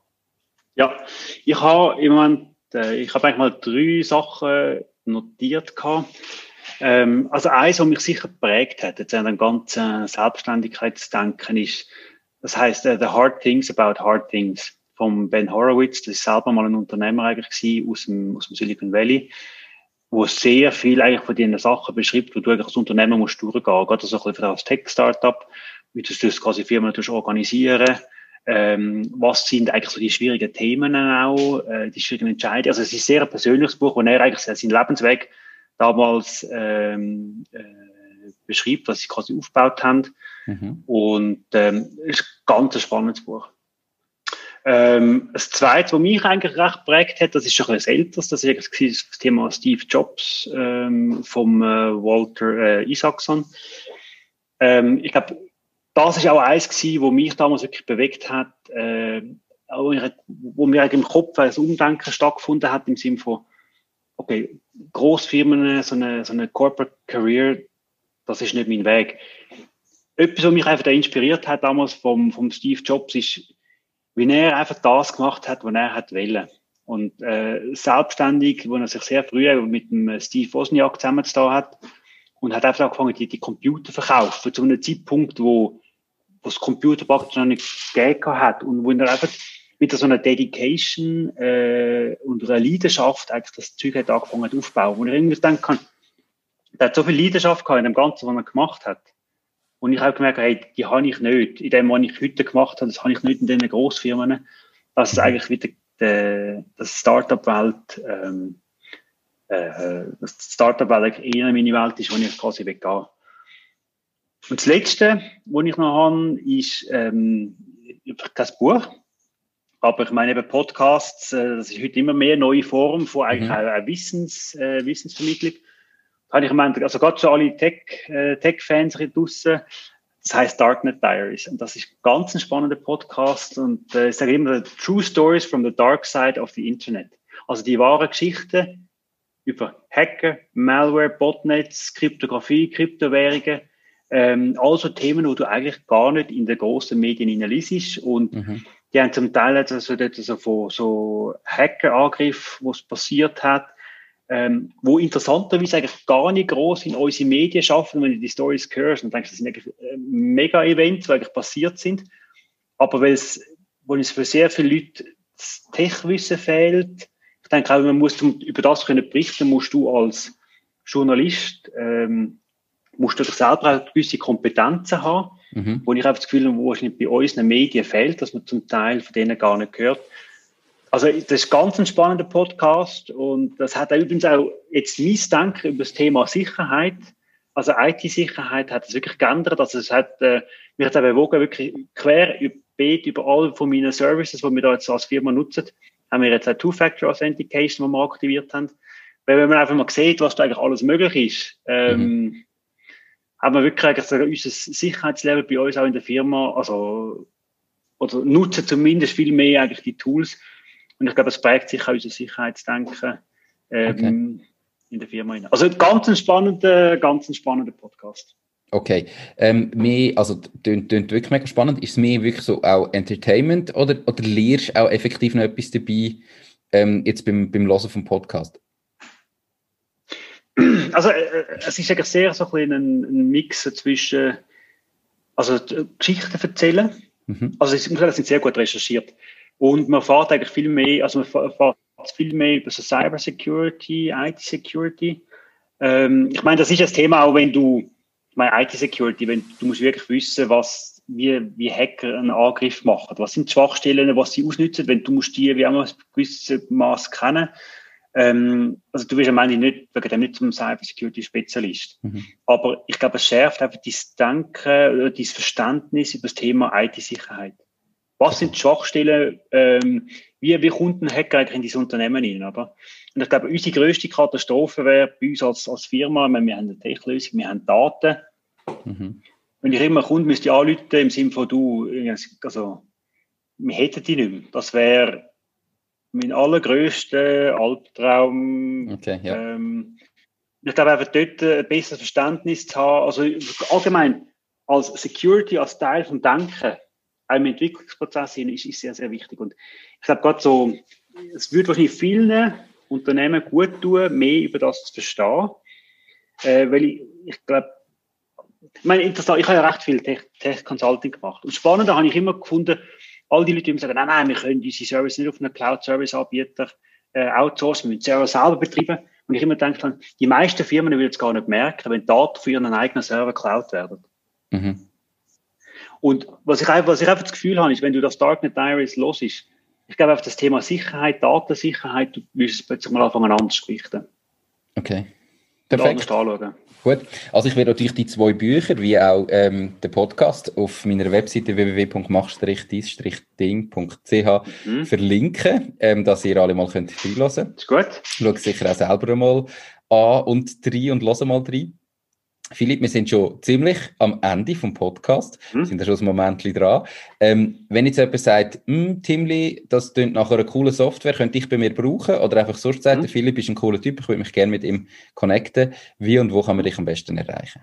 Ja, 0.74 0.96
ich 1.44 1.60
habe 1.60 2.02
im 2.02 2.12
Moment, 2.12 2.48
äh, 2.74 2.96
ich 2.96 3.14
habe 3.14 3.38
mal 3.38 3.56
drei 3.60 4.02
Sachen 4.02 4.80
notiert. 5.04 5.74
Ähm, 6.80 7.28
also 7.30 7.50
eins, 7.50 7.78
was 7.78 7.86
mich 7.86 8.00
sicher 8.00 8.26
geprägt 8.26 8.82
hat, 8.82 8.98
jetzt 8.98 9.14
an 9.14 9.26
dem 9.26 9.38
ganzen 9.38 10.08
Selbstständigkeitsdenken 10.08 11.56
ist, 11.56 11.88
das 12.42 12.56
heißt 12.56 12.86
uh, 12.86 12.96
The 12.98 13.06
Hard 13.06 13.40
Things 13.42 13.70
About 13.70 14.02
Hard 14.02 14.30
Things 14.30 14.79
von 15.00 15.30
Ben 15.30 15.50
Horowitz. 15.50 16.02
Das 16.02 16.16
ist 16.16 16.24
selber 16.24 16.52
mal 16.52 16.66
ein 16.66 16.74
Unternehmer 16.74 17.24
eigentlich 17.24 17.48
gewesen, 17.48 17.90
aus 17.90 18.04
dem, 18.04 18.36
aus 18.36 18.48
dem 18.48 18.56
Silicon 18.56 18.92
Valley, 18.92 19.30
wo 20.10 20.26
sehr 20.26 20.72
viel 20.72 21.00
eigentlich 21.00 21.22
von 21.22 21.34
diesen 21.34 21.56
Sachen 21.56 21.94
beschreibt, 21.94 22.36
wo 22.36 22.40
du 22.40 22.50
eigentlich 22.50 22.66
als 22.66 22.76
Unternehmer 22.76 23.16
musst 23.16 23.40
durchgehen. 23.40 23.62
Gerade 23.62 24.06
so 24.06 24.18
ein 24.18 24.22
bisschen 24.22 24.44
als 24.44 24.64
Tech-Startup, 24.64 25.46
wie 25.94 26.02
du 26.02 26.12
das 26.12 26.38
quasi 26.38 26.64
Firmen 26.64 26.92
organisieren 27.08 27.98
ähm, 28.46 29.10
was 29.16 29.46
sind 29.46 29.70
eigentlich 29.70 29.90
so 29.90 30.00
die 30.00 30.10
schwierigen 30.10 30.52
Themen 30.52 30.96
auch, 30.96 31.60
äh, 31.60 31.90
die 31.90 32.00
schwierigen 32.00 32.30
Entscheidungen. 32.30 32.68
Also 32.68 32.82
es 32.82 32.92
ist 32.92 33.06
sehr 33.06 33.22
ein 33.22 33.30
persönliches 33.30 33.76
Buch, 33.76 33.96
wo 33.96 34.00
er 34.00 34.20
eigentlich 34.20 34.40
seinen 34.40 34.70
Lebensweg 34.70 35.28
damals 35.78 36.46
ähm, 36.50 37.44
äh, 37.52 37.62
beschreibt, 38.46 38.88
was 38.88 39.00
sie 39.00 39.08
quasi 39.08 39.36
aufgebaut 39.36 39.82
haben. 39.82 40.14
Mhm. 40.46 40.82
Und 40.86 41.44
ähm, 41.52 41.98
ist 42.06 42.22
ein 42.22 42.42
ganz 42.46 42.80
spannendes 42.80 43.24
Buch. 43.24 43.48
Ähm, 44.64 45.30
das 45.32 45.50
Zweite, 45.50 45.92
was 45.92 46.00
mich 46.00 46.24
eigentlich 46.24 46.56
recht 46.56 46.84
prägt 46.84 47.20
hat, 47.20 47.34
das 47.34 47.46
ist 47.46 47.54
schon 47.54 47.74
ein 47.74 47.80
älteres, 47.84 48.28
das 48.28 48.44
ist 48.44 48.70
das 48.80 49.18
Thema 49.18 49.50
Steve 49.50 49.82
Jobs 49.88 50.48
ähm, 50.54 51.24
vom 51.24 51.62
äh, 51.62 51.66
Walter 51.66 52.80
äh, 52.80 52.90
Isaacson. 52.90 53.46
Ähm, 54.60 55.00
ich 55.02 55.12
glaube, 55.12 55.38
das 55.94 56.18
ist 56.18 56.28
auch 56.28 56.40
eins 56.40 56.68
gewesen, 56.68 57.00
wo 57.00 57.10
mich 57.10 57.34
damals 57.36 57.62
wirklich 57.62 57.86
bewegt 57.86 58.30
hat, 58.30 58.52
äh, 58.68 59.22
wo 59.68 60.66
mir 60.66 60.92
im 60.92 61.04
Kopf 61.04 61.38
ein 61.38 61.52
Umdenken 61.52 62.12
stattgefunden 62.12 62.70
hat 62.70 62.88
im 62.88 62.96
Sinne 62.96 63.18
von, 63.18 63.46
okay, 64.16 64.60
Großfirmen, 64.92 65.82
so 65.82 65.94
eine, 65.94 66.24
so 66.24 66.32
eine 66.32 66.48
Corporate 66.48 66.96
Career, 67.06 67.60
das 68.26 68.42
ist 68.42 68.54
nicht 68.54 68.68
mein 68.68 68.84
Weg. 68.84 69.18
Etwas, 70.16 70.44
was 70.44 70.52
mich 70.52 70.66
einfach 70.66 70.84
da 70.84 70.90
inspiriert 70.90 71.48
hat 71.48 71.64
damals 71.64 71.94
vom, 71.94 72.30
vom 72.30 72.50
Steve 72.50 72.82
Jobs, 72.82 73.14
ist, 73.14 73.54
wie 74.20 74.30
er 74.30 74.56
einfach 74.56 74.78
das 74.78 75.14
gemacht 75.14 75.48
hat, 75.48 75.64
was 75.64 75.74
er 75.74 75.94
hat 75.94 76.12
wollen. 76.12 76.48
Und 76.84 77.22
äh, 77.22 77.74
selbstständig, 77.74 78.68
wo 78.68 78.76
er 78.76 78.88
sich 78.88 79.02
sehr 79.02 79.24
früh 79.24 79.60
mit 79.62 79.90
dem 79.90 80.20
Steve 80.20 80.52
Wozniak 80.52 81.00
zusammengetan 81.00 81.52
hat 81.52 81.78
und 82.40 82.54
hat 82.54 82.64
einfach 82.64 82.84
angefangen, 82.86 83.14
die, 83.14 83.28
die 83.28 83.38
Computer 83.38 83.84
zu 83.84 83.92
verkaufen, 83.92 84.52
zu 84.52 84.62
einem 84.62 84.82
Zeitpunkt, 84.82 85.40
wo, 85.40 85.80
wo 86.42 86.48
das 86.48 86.58
Computer 86.58 87.04
praktisch 87.04 87.36
noch 87.36 87.44
nicht 87.44 87.64
gegeben 87.94 88.38
hat 88.38 88.62
und 88.62 88.84
wo 88.84 88.90
er 88.90 89.10
einfach 89.10 89.28
mit 89.78 89.92
so 89.92 90.04
einer 90.04 90.18
Dedication 90.18 91.34
äh, 91.36 92.16
und 92.24 92.48
einer 92.48 92.60
Leidenschaft 92.60 93.30
eigentlich 93.30 93.56
das 93.56 93.76
Zeug 93.76 93.94
hat 93.94 94.10
angefangen 94.10 94.44
hat 94.44 94.54
aufzubauen. 94.54 94.98
Wo 94.98 95.04
ich 95.06 95.12
irgendwie 95.14 95.40
denken 95.40 95.62
kann, 95.62 95.78
der 96.72 96.88
hat 96.88 96.94
so 96.94 97.02
viel 97.02 97.18
Leidenschaft 97.18 97.64
gehabt 97.64 97.78
in 97.78 97.84
dem 97.84 97.94
Ganzen, 97.94 98.26
was 98.26 98.36
er 98.36 98.42
gemacht 98.42 98.86
hat. 98.86 99.09
Und 99.80 99.94
ich 99.94 100.00
habe 100.00 100.16
gemerkt, 100.16 100.38
hey, 100.38 100.60
die 100.76 100.84
habe 100.84 101.08
ich 101.08 101.20
nicht. 101.20 101.60
In 101.60 101.70
dem, 101.70 101.88
was 101.88 102.02
ich 102.02 102.20
heute 102.20 102.44
gemacht 102.44 102.80
habe, 102.80 102.90
das 102.90 103.02
habe 103.02 103.12
ich 103.12 103.22
nicht 103.22 103.40
in 103.40 103.46
diesen 103.46 103.68
Grossfirmen. 103.68 104.46
Das 104.94 105.12
ist 105.12 105.18
eigentlich 105.18 105.48
wieder 105.48 105.68
die, 106.00 106.64
das 106.76 106.98
Startup-Welt, 106.98 108.00
ähm, 108.06 108.60
äh, 109.48 110.04
das 110.20 110.36
Startup-Welt 110.38 111.18
eher 111.18 111.52
meine 111.52 111.72
Welt 111.72 111.98
ist, 111.98 112.12
wo 112.12 112.16
ich 112.16 112.38
quasi 112.38 112.66
weggehe. 112.66 113.08
Und 114.50 114.60
das 114.60 114.66
Letzte, 114.66 115.22
was 115.46 115.64
ich 115.64 115.76
noch 115.76 115.94
habe, 115.94 116.38
ist 116.44 116.86
ähm, 116.90 117.56
kein 118.34 118.48
Buch. 118.58 118.86
Aber 119.80 120.02
ich 120.02 120.10
meine 120.10 120.32
eben 120.32 120.46
Podcasts, 120.46 121.32
äh, 121.32 121.56
das 121.56 121.70
ist 121.70 121.82
heute 121.82 122.00
immer 122.00 122.12
mehr 122.12 122.34
eine 122.34 122.40
neue 122.40 122.62
Form 122.62 123.06
von 123.06 123.26
eigentlich 123.26 123.48
mhm. 123.48 123.54
auch 123.54 123.86
Wissens, 123.86 124.54
äh, 124.56 124.84
Wissensvermittlung 124.84 125.54
habe 126.32 126.44
ich 126.44 126.50
gemeint, 126.50 126.80
also 126.82 126.98
gerade 126.98 127.18
so 127.18 127.30
alle 127.30 127.56
Tech, 127.56 127.82
äh, 128.08 128.36
Tech-Fans 128.36 128.96
hier 128.96 129.08
draussen, 129.08 129.60
das 130.22 130.34
heißt 130.34 130.60
Darknet 130.60 131.02
Diaries. 131.02 131.48
Und 131.48 131.60
das 131.60 131.76
ist 131.76 132.02
ganz 132.02 132.34
ein 132.34 132.40
spannender 132.40 132.76
Podcast 132.76 133.58
und 133.58 133.94
äh, 133.94 134.10
ich 134.10 134.16
sage 134.16 134.34
immer 134.34 134.62
True 134.62 135.02
Stories 135.02 135.44
from 135.44 135.64
the 135.64 135.74
Dark 135.74 136.04
Side 136.04 136.40
of 136.40 136.50
the 136.50 136.68
Internet. 136.68 137.08
Also 137.48 137.64
die 137.64 137.78
wahren 137.78 138.08
Geschichten 138.08 138.88
über 139.44 139.82
Hacker, 139.90 140.38
Malware, 140.52 141.08
Botnets, 141.08 141.94
Kryptographie, 141.94 142.70
Kryptowährungen, 142.70 143.62
ähm, 144.10 144.56
also 144.60 144.88
Themen, 144.88 145.26
wo 145.26 145.34
du 145.34 145.48
eigentlich 145.48 145.86
gar 145.86 146.12
nicht 146.12 146.30
in 146.30 146.46
den 146.46 146.58
großen 146.58 146.98
Medien 146.98 147.28
hineinliest 147.28 147.98
und 147.98 148.32
mhm. 148.32 148.64
die 148.92 149.00
haben 149.00 149.12
zum 149.12 149.32
Teil 149.32 149.56
also, 149.56 149.78
so 149.80 150.36
von 150.36 150.70
so 150.70 151.34
Hackerangriff, 151.44 152.58
was 152.60 152.82
passiert 152.82 153.42
hat, 153.42 153.66
ähm, 154.30 154.72
wo 154.80 154.98
interessanterweise 154.98 155.76
eigentlich 155.76 156.06
gar 156.06 156.30
nicht 156.30 156.48
groß 156.48 156.86
in 156.86 156.94
unsere 156.94 157.28
Medien 157.28 157.64
schaffen, 157.64 158.00
wenn 158.00 158.12
du 158.12 158.18
die 158.18 158.28
Stories 158.28 158.68
hörst 158.72 159.02
und 159.02 159.12
denkst, 159.12 159.30
das 159.30 159.38
sind 159.38 159.48
eigentlich 159.48 159.66
äh, 159.66 159.96
Mega-Events, 159.98 161.06
die 161.06 161.12
eigentlich 161.12 161.32
passiert 161.32 161.78
sind. 161.78 162.04
Aber 162.78 163.00
weil 163.00 163.12
es, 163.12 163.44
wo 163.82 163.96
es 163.96 164.12
für 164.12 164.24
sehr 164.24 164.48
viele 164.48 164.76
Leute 164.76 165.04
das 165.36 165.66
Techwissen 165.72 166.38
fehlt, 166.38 167.08
ich 167.42 167.48
denke 167.50 167.74
auch, 167.74 167.80
man 167.80 167.98
muss 167.98 168.22
über 168.22 168.62
das 168.62 168.86
können 168.86 169.10
berichten, 169.10 169.48
musst 169.48 169.74
du 169.74 169.90
als 169.90 170.38
Journalist, 170.86 171.68
ähm, 171.76 172.38
musst 172.96 173.18
du 173.18 173.24
selber 173.24 173.76
auch 173.76 173.92
gewisse 173.92 174.18
Kompetenzen 174.18 175.02
haben, 175.02 175.30
mhm. 175.50 175.82
wo 175.84 175.92
ich 175.92 176.06
einfach 176.06 176.20
das 176.20 176.28
Gefühl 176.28 176.46
habe, 176.46 176.56
wo 176.56 176.68
wahrscheinlich 176.68 176.98
bei 176.98 177.08
unseren 177.08 177.48
Medien 177.48 177.84
fehlt, 177.84 178.22
dass 178.22 178.32
man 178.32 178.46
zum 178.46 178.68
Teil 178.68 179.00
von 179.00 179.12
denen 179.12 179.36
gar 179.36 179.58
nicht 179.58 179.76
hört. 179.76 180.00
Also 180.90 181.06
das 181.06 181.30
ist 181.30 181.50
ganz 181.50 181.78
ein 181.78 181.86
spannender 181.86 182.24
Podcast 182.24 183.10
und 183.10 183.58
das 183.60 183.76
hat 183.76 183.92
übrigens 183.92 184.24
auch 184.24 184.50
jetzt 184.70 184.98
mein 184.98 185.18
Denken 185.30 185.68
über 185.68 185.78
das 185.78 185.92
Thema 185.92 186.26
Sicherheit. 186.26 186.98
Also 187.54 187.72
IT-Sicherheit 187.76 188.72
hat 188.72 188.88
es 188.88 188.94
wirklich 188.94 189.18
geändert. 189.18 189.60
Also 189.60 189.78
es 189.78 189.90
hat 189.90 190.20
äh, 190.20 190.42
mich 190.76 190.86
hat 190.86 190.96
auch 190.96 191.02
bewogen, 191.02 191.40
wirklich 191.40 191.74
quer 191.94 192.40
über, 192.40 192.56
über 192.78 193.26
alle 193.26 193.54
von 193.54 193.68
meinen 193.68 193.92
Services, 193.92 194.40
die 194.40 194.50
wir 194.50 194.62
da 194.62 194.72
jetzt 194.72 194.90
als 194.90 195.04
Firma 195.04 195.30
nutzen, 195.30 195.66
haben 196.10 196.22
wir 196.22 196.30
jetzt 196.30 196.48
eine 196.48 196.58
Two-Factor 196.58 197.10
Authentication, 197.10 197.86
die 197.86 197.92
wir 197.92 198.02
aktiviert 198.02 198.52
haben. 198.52 198.70
Weil 199.26 199.38
wenn 199.38 199.48
man 199.48 199.58
einfach 199.58 199.74
mal 199.74 199.88
sieht, 199.88 200.20
was 200.20 200.34
da 200.34 200.44
eigentlich 200.44 200.58
alles 200.58 200.82
möglich 200.82 201.14
ist, 201.14 201.60
ähm, 201.66 202.00
mhm. 202.00 202.44
haben 203.40 203.54
wir 203.54 203.62
wirklich 203.62 203.84
eigentlich 203.84 204.06
so 204.06 204.16
unser 204.16 204.50
Sicherheitslevel 204.50 205.44
bei 205.44 205.60
uns 205.60 205.76
auch 205.76 205.84
in 205.84 205.92
der 205.92 206.02
Firma, 206.02 206.54
also 206.54 207.28
oder 207.98 208.24
nutzen 208.24 208.66
zumindest 208.66 209.14
viel 209.14 209.30
mehr 209.32 209.62
eigentlich 209.62 209.82
die 209.82 209.96
Tools, 209.96 210.40
und 211.00 211.08
ich 211.08 211.14
glaube, 211.14 211.30
es 211.30 211.40
prägt 211.40 211.70
sich 211.70 211.82
auch 211.82 211.92
unser 211.94 212.10
Sicherheitsdenken 212.10 213.18
ähm, 213.70 213.90
okay. 213.90 214.46
in 214.90 215.00
der 215.00 215.08
Firma. 215.08 215.36
Also 215.50 215.70
ganz 215.70 216.08
ein 216.08 216.16
spannender, 216.16 216.98
ganz 216.98 217.28
ein 217.28 217.34
spannender 217.34 217.72
Podcast. 217.72 218.36
Okay. 218.70 219.06
Ähm, 219.38 219.70
mehr, 219.74 220.12
also 220.16 220.40
klingt 220.62 220.92
wirklich 220.92 221.30
mega 221.30 221.46
spannend. 221.46 221.82
Ist 221.82 221.92
es 221.92 221.96
mehr 221.96 222.22
wirklich 222.22 222.44
so 222.44 222.62
auch 222.62 222.92
Entertainment 222.92 223.74
oder, 223.74 223.96
oder 224.06 224.22
lernst 224.22 224.68
du 224.68 224.76
auch 224.76 224.90
effektiv 224.90 225.34
noch 225.34 225.42
etwas 225.42 225.70
dabei 225.70 226.16
ähm, 226.72 227.02
jetzt 227.06 227.24
beim, 227.24 227.50
beim 227.50 227.66
Hören 227.66 227.88
vom 227.88 228.04
Podcast? 228.04 228.60
Also 230.92 231.08
äh, 231.08 231.44
es 231.60 231.78
ist 231.78 231.90
eigentlich 231.90 232.06
sehr 232.06 232.34
so 232.34 232.44
ein, 232.52 232.72
ein, 232.72 233.04
ein 233.04 233.30
Mix 233.30 233.62
zwischen 233.62 234.36
also 235.34 235.58
Geschichten 235.98 236.38
erzählen. 236.40 236.90
Mhm. 237.26 237.56
Also 237.58 237.74
ich 237.74 237.88
muss 237.88 237.98
sagen, 237.98 238.08
das 238.08 238.16
sind 238.16 238.28
sehr 238.28 238.40
gut 238.40 238.58
recherchiert. 238.58 239.14
Und 239.60 239.90
man 239.90 240.00
fährt 240.00 240.32
eigentlich 240.32 240.48
viel 240.48 240.70
mehr, 240.70 241.04
also 241.04 241.18
man 241.18 241.28
fährt 241.28 241.76
viel 242.16 242.32
mehr 242.32 242.56
über 242.56 242.70
so 242.70 242.80
Cyber 242.80 243.18
Security, 243.18 244.08
IT 244.08 244.38
Security. 244.40 245.22
Ähm, 245.80 246.30
ich 246.32 246.42
meine, 246.42 246.56
das 246.56 246.70
ist 246.70 246.80
das 246.80 246.94
Thema 246.94 247.24
auch, 247.24 247.34
wenn 247.34 247.52
du, 247.52 247.90
ich 248.30 248.36
meine, 248.36 248.52
IT 248.62 248.70
Security, 248.70 249.28
wenn 249.28 249.44
du 249.58 249.66
musst 249.66 249.82
wirklich 249.82 250.08
wissen, 250.08 250.48
was, 250.48 251.02
wie, 251.08 251.42
wie 251.58 251.70
Hacker 251.70 252.18
einen 252.18 252.30
Angriff 252.30 252.84
machen. 252.86 253.18
Was 253.18 253.34
sind 253.34 253.50
die 253.50 253.52
Schwachstellen, 253.52 254.16
was 254.16 254.32
sie 254.32 254.46
ausnutzen, 254.46 254.88
wenn 254.88 255.04
du 255.04 255.12
musst 255.12 255.36
die, 255.36 255.54
wie 255.54 255.66
auch 255.66 255.78
ein 255.78 255.90
gewisses 256.14 256.70
Maß 256.70 257.10
kennen. 257.10 257.50
Ähm, 258.14 258.80
also 258.92 259.06
du 259.06 259.16
bist 259.16 259.28
am 259.28 259.36
Ende 259.36 259.58
nicht, 259.58 259.88
wegen 259.92 260.08
dem 260.08 260.20
nicht 260.20 260.36
zum 260.36 260.52
Cyber 260.52 260.82
Security 260.82 261.22
Spezialist. 261.22 261.98
Mhm. 262.00 262.24
Aber 262.46 262.82
ich 262.86 262.98
glaube, 262.98 263.18
es 263.18 263.26
schärft 263.26 263.60
einfach 263.60 263.80
dein 263.84 263.94
Denken, 264.54 265.12
dein 265.14 265.24
Verständnis 265.26 266.14
über 266.14 266.28
das 266.28 266.34
Thema 266.34 266.72
IT-Sicherheit 266.82 267.56
was 268.20 268.38
sind 268.38 268.54
die 268.54 268.58
Schwachstellen, 268.58 269.40
ähm, 269.50 270.10
wie, 270.40 270.60
wie 270.60 270.68
kommt 270.68 271.02
ein 271.02 271.10
Hacker 271.10 271.38
eigentlich 271.38 271.56
in 271.56 271.62
dieses 271.62 271.76
Unternehmen 271.76 272.22
rein, 272.22 272.44
oder? 272.44 272.76
Und 273.14 273.22
ich 273.22 273.28
glaube, 273.30 273.48
unsere 273.48 273.74
grösste 273.74 274.10
Katastrophe 274.10 274.84
wäre 274.84 275.14
bei 275.20 275.30
uns 275.30 275.42
als, 275.42 275.66
als 275.68 275.86
Firma, 275.86 276.28
meine, 276.28 276.46
wir 276.46 276.56
haben 276.56 276.68
eine 276.68 276.78
Techniklösung, 276.78 277.38
wir 277.38 277.48
haben 277.48 277.64
Daten. 277.64 278.18
Mhm. 278.84 279.22
Wenn 279.62 279.72
ich 279.72 279.80
immer 279.80 280.02
Kunden 280.02 280.26
müsste 280.26 280.52
anrufen 280.52 280.86
im 280.90 281.10
Sinne 281.10 281.30
von 281.30 281.48
du, 281.48 281.90
also, 282.42 282.86
wir 283.56 283.74
hätten 283.74 284.04
die 284.04 284.16
nicht 284.16 284.30
mehr. 284.30 284.42
Das 284.52 284.74
wäre 284.74 285.30
mein 286.12 286.32
allergrößter 286.32 287.58
Albtraum. 287.58 288.90
Okay, 288.92 289.20
ja. 289.22 289.54
ähm, 289.54 289.98
ich 290.62 290.74
glaube 290.74 290.92
einfach 290.92 291.10
dort 291.10 291.42
ein 291.42 291.66
besseres 291.68 292.00
Verständnis 292.00 292.66
zu 292.66 292.78
haben, 292.78 293.06
also 293.06 293.22
allgemein 293.74 294.28
als 294.66 294.88
Security, 294.88 295.56
als 295.56 295.78
Teil 295.78 296.04
vom 296.04 296.20
Denken, 296.20 296.76
im 297.36 297.46
Entwicklungsprozess 297.46 298.36
ist, 298.36 298.66
ist 298.66 298.80
sehr, 298.80 298.94
sehr 298.94 299.10
wichtig. 299.10 299.38
Und 299.40 299.54
ich 300.00 300.06
glaube, 300.06 300.22
gerade 300.22 300.40
so, 300.40 300.76
es 301.34 301.52
würde 301.52 301.68
wahrscheinlich 301.68 301.92
vielen 301.92 302.54
Unternehmen 302.88 303.42
gut 303.44 303.80
tun, 303.80 304.16
mehr 304.16 304.40
über 304.42 304.58
das 304.58 304.84
zu 304.84 304.94
verstehen. 304.94 305.50
Äh, 306.42 306.70
weil 306.70 306.84
ich, 306.84 307.02
ich 307.26 307.46
glaube, 307.46 307.70
ich 308.74 308.84
meine, 308.84 309.02
interessant, 309.02 309.40
ich 309.40 309.46
habe 309.46 309.58
ja 309.58 309.66
recht 309.66 309.82
viel 309.82 310.00
Tech-Consulting 310.00 311.12
gemacht. 311.12 311.44
Und 311.44 311.52
spannender 311.52 311.96
habe 311.96 312.06
ich 312.06 312.16
immer 312.16 312.38
gefunden, 312.38 312.78
all 313.28 313.44
die 313.44 313.52
Leute, 313.52 313.64
die 313.64 313.70
immer 313.70 313.80
sagen, 313.80 313.94
nein, 313.94 314.08
nein, 314.08 314.28
wir 314.28 314.34
können 314.34 314.62
unsere 314.62 314.84
Service 314.84 315.18
nicht 315.18 315.28
auf 315.28 315.40
einen 315.40 315.52
Cloud-Service-Anbieter 315.52 316.70
äh, 317.12 317.30
outsourcen, 317.30 317.90
wir 317.90 317.96
müssen 317.96 318.04
Server 318.04 318.26
selber 318.26 318.56
betreiben. 318.56 318.98
Und 319.26 319.34
ich 319.36 319.42
immer 319.42 319.54
gedacht 319.54 319.96
die 320.18 320.26
meisten 320.26 320.64
Firmen 320.64 320.92
würden 320.92 321.10
es 321.10 321.18
gar 321.18 321.32
nicht 321.32 321.46
merken, 321.46 321.90
wenn 321.90 322.04
Daten 322.04 322.40
für 322.40 322.50
ihren 322.50 322.66
eigenen 322.66 323.02
Server 323.02 323.32
cloud 323.32 323.72
werden. 323.72 324.04
Mhm. 324.50 324.89
Und 326.00 326.26
was 326.44 326.62
ich, 326.62 326.68
was 326.68 327.02
ich 327.02 327.08
einfach 327.08 327.22
das 327.22 327.32
Gefühl 327.32 327.60
habe, 327.60 327.72
ist, 327.72 327.82
wenn 327.82 327.92
du 327.92 328.00
das 328.00 328.18
Darknet 328.18 328.56
Diaries 328.56 328.96
los 328.96 329.22
ist, 329.22 329.46
ich 329.86 329.96
glaube 329.96 330.12
einfach 330.12 330.24
das 330.24 330.36
Thema 330.36 330.62
Sicherheit, 330.62 331.22
Datensicherheit, 331.22 332.16
du 332.16 332.20
wirst 332.34 332.60
es 332.60 332.66
plötzlich 332.66 332.92
mal 332.92 333.02
anfangen 333.02 333.32
anders 333.32 333.60
gewichten. 333.60 334.06
Okay. 334.76 335.06
Perfekt. 335.68 336.10
anschauen. 336.10 336.54
Gut, 336.82 337.00
also 337.30 337.46
ich 337.46 337.56
werde 337.56 337.72
natürlich 337.72 337.92
die 337.92 338.06
zwei 338.06 338.32
Bücher, 338.32 338.78
wie 338.78 338.98
auch 338.98 339.26
ähm, 339.28 339.74
den 339.82 339.90
Podcast 339.90 340.56
auf 340.56 340.86
meiner 340.86 341.12
Webseite 341.12 341.54
www.mach-dies-ding.ch 341.54 344.40
mhm. 344.64 344.86
verlinken, 344.86 345.76
ähm, 345.78 346.04
dass 346.04 346.24
ihr 346.24 346.38
alle 346.38 346.54
mal 346.54 346.66
könnt 346.66 346.92
reinhören 347.04 347.34
könnt. 347.34 347.58
Ist 347.58 347.66
gut. 347.66 348.00
Schaut 348.02 348.38
sicher 348.38 348.70
auch 348.70 348.74
selber 348.74 349.14
mal 349.14 349.44
an 349.90 350.22
und 350.22 350.50
rein 350.64 350.92
und 350.92 351.02
hören 351.02 351.28
mal 351.28 351.44
rein. 351.46 351.78
Philipp, 352.52 352.80
wir 352.80 352.88
sind 352.88 353.08
schon 353.08 353.40
ziemlich 353.42 353.78
am 353.98 354.18
Ende 354.22 354.56
vom 354.56 354.74
Podcast, 354.74 355.38
hm. 355.52 355.64
sind 355.64 355.80
da 355.80 355.84
schon 355.84 355.98
ein 355.98 356.04
Moment 356.04 356.44
dran. 356.44 356.84
Ähm, 357.20 357.66
wenn 357.68 357.86
jetzt 357.86 357.98
jemand 357.98 358.18
sagt, 358.18 358.60
hm, 358.66 359.02
Timli, 359.02 359.66
das 359.68 359.94
klingt 359.94 360.14
nach 360.14 360.32
einer 360.32 360.42
coolen 360.42 360.72
Software, 360.72 361.12
könnte 361.12 361.38
ich 361.38 361.48
bei 361.48 361.58
mir 361.58 361.72
brauchen? 361.72 362.16
Oder 362.16 362.38
einfach 362.38 362.56
sonst 362.56 362.82
sagt, 362.82 363.02
hm. 363.02 363.08
Philipp 363.08 363.38
ist 363.38 363.48
ein 363.48 363.54
cooler 363.54 363.80
Typ, 363.80 364.00
ich 364.00 364.08
würde 364.08 364.18
mich 364.18 364.32
gerne 364.32 364.50
mit 364.50 364.64
ihm 364.64 364.88
connecten. 365.14 365.74
Wie 365.98 366.18
und 366.18 366.32
wo 366.32 366.42
kann 366.42 366.56
man 366.56 366.64
dich 366.64 366.76
am 366.76 366.84
besten 366.84 367.18
erreichen? 367.18 367.62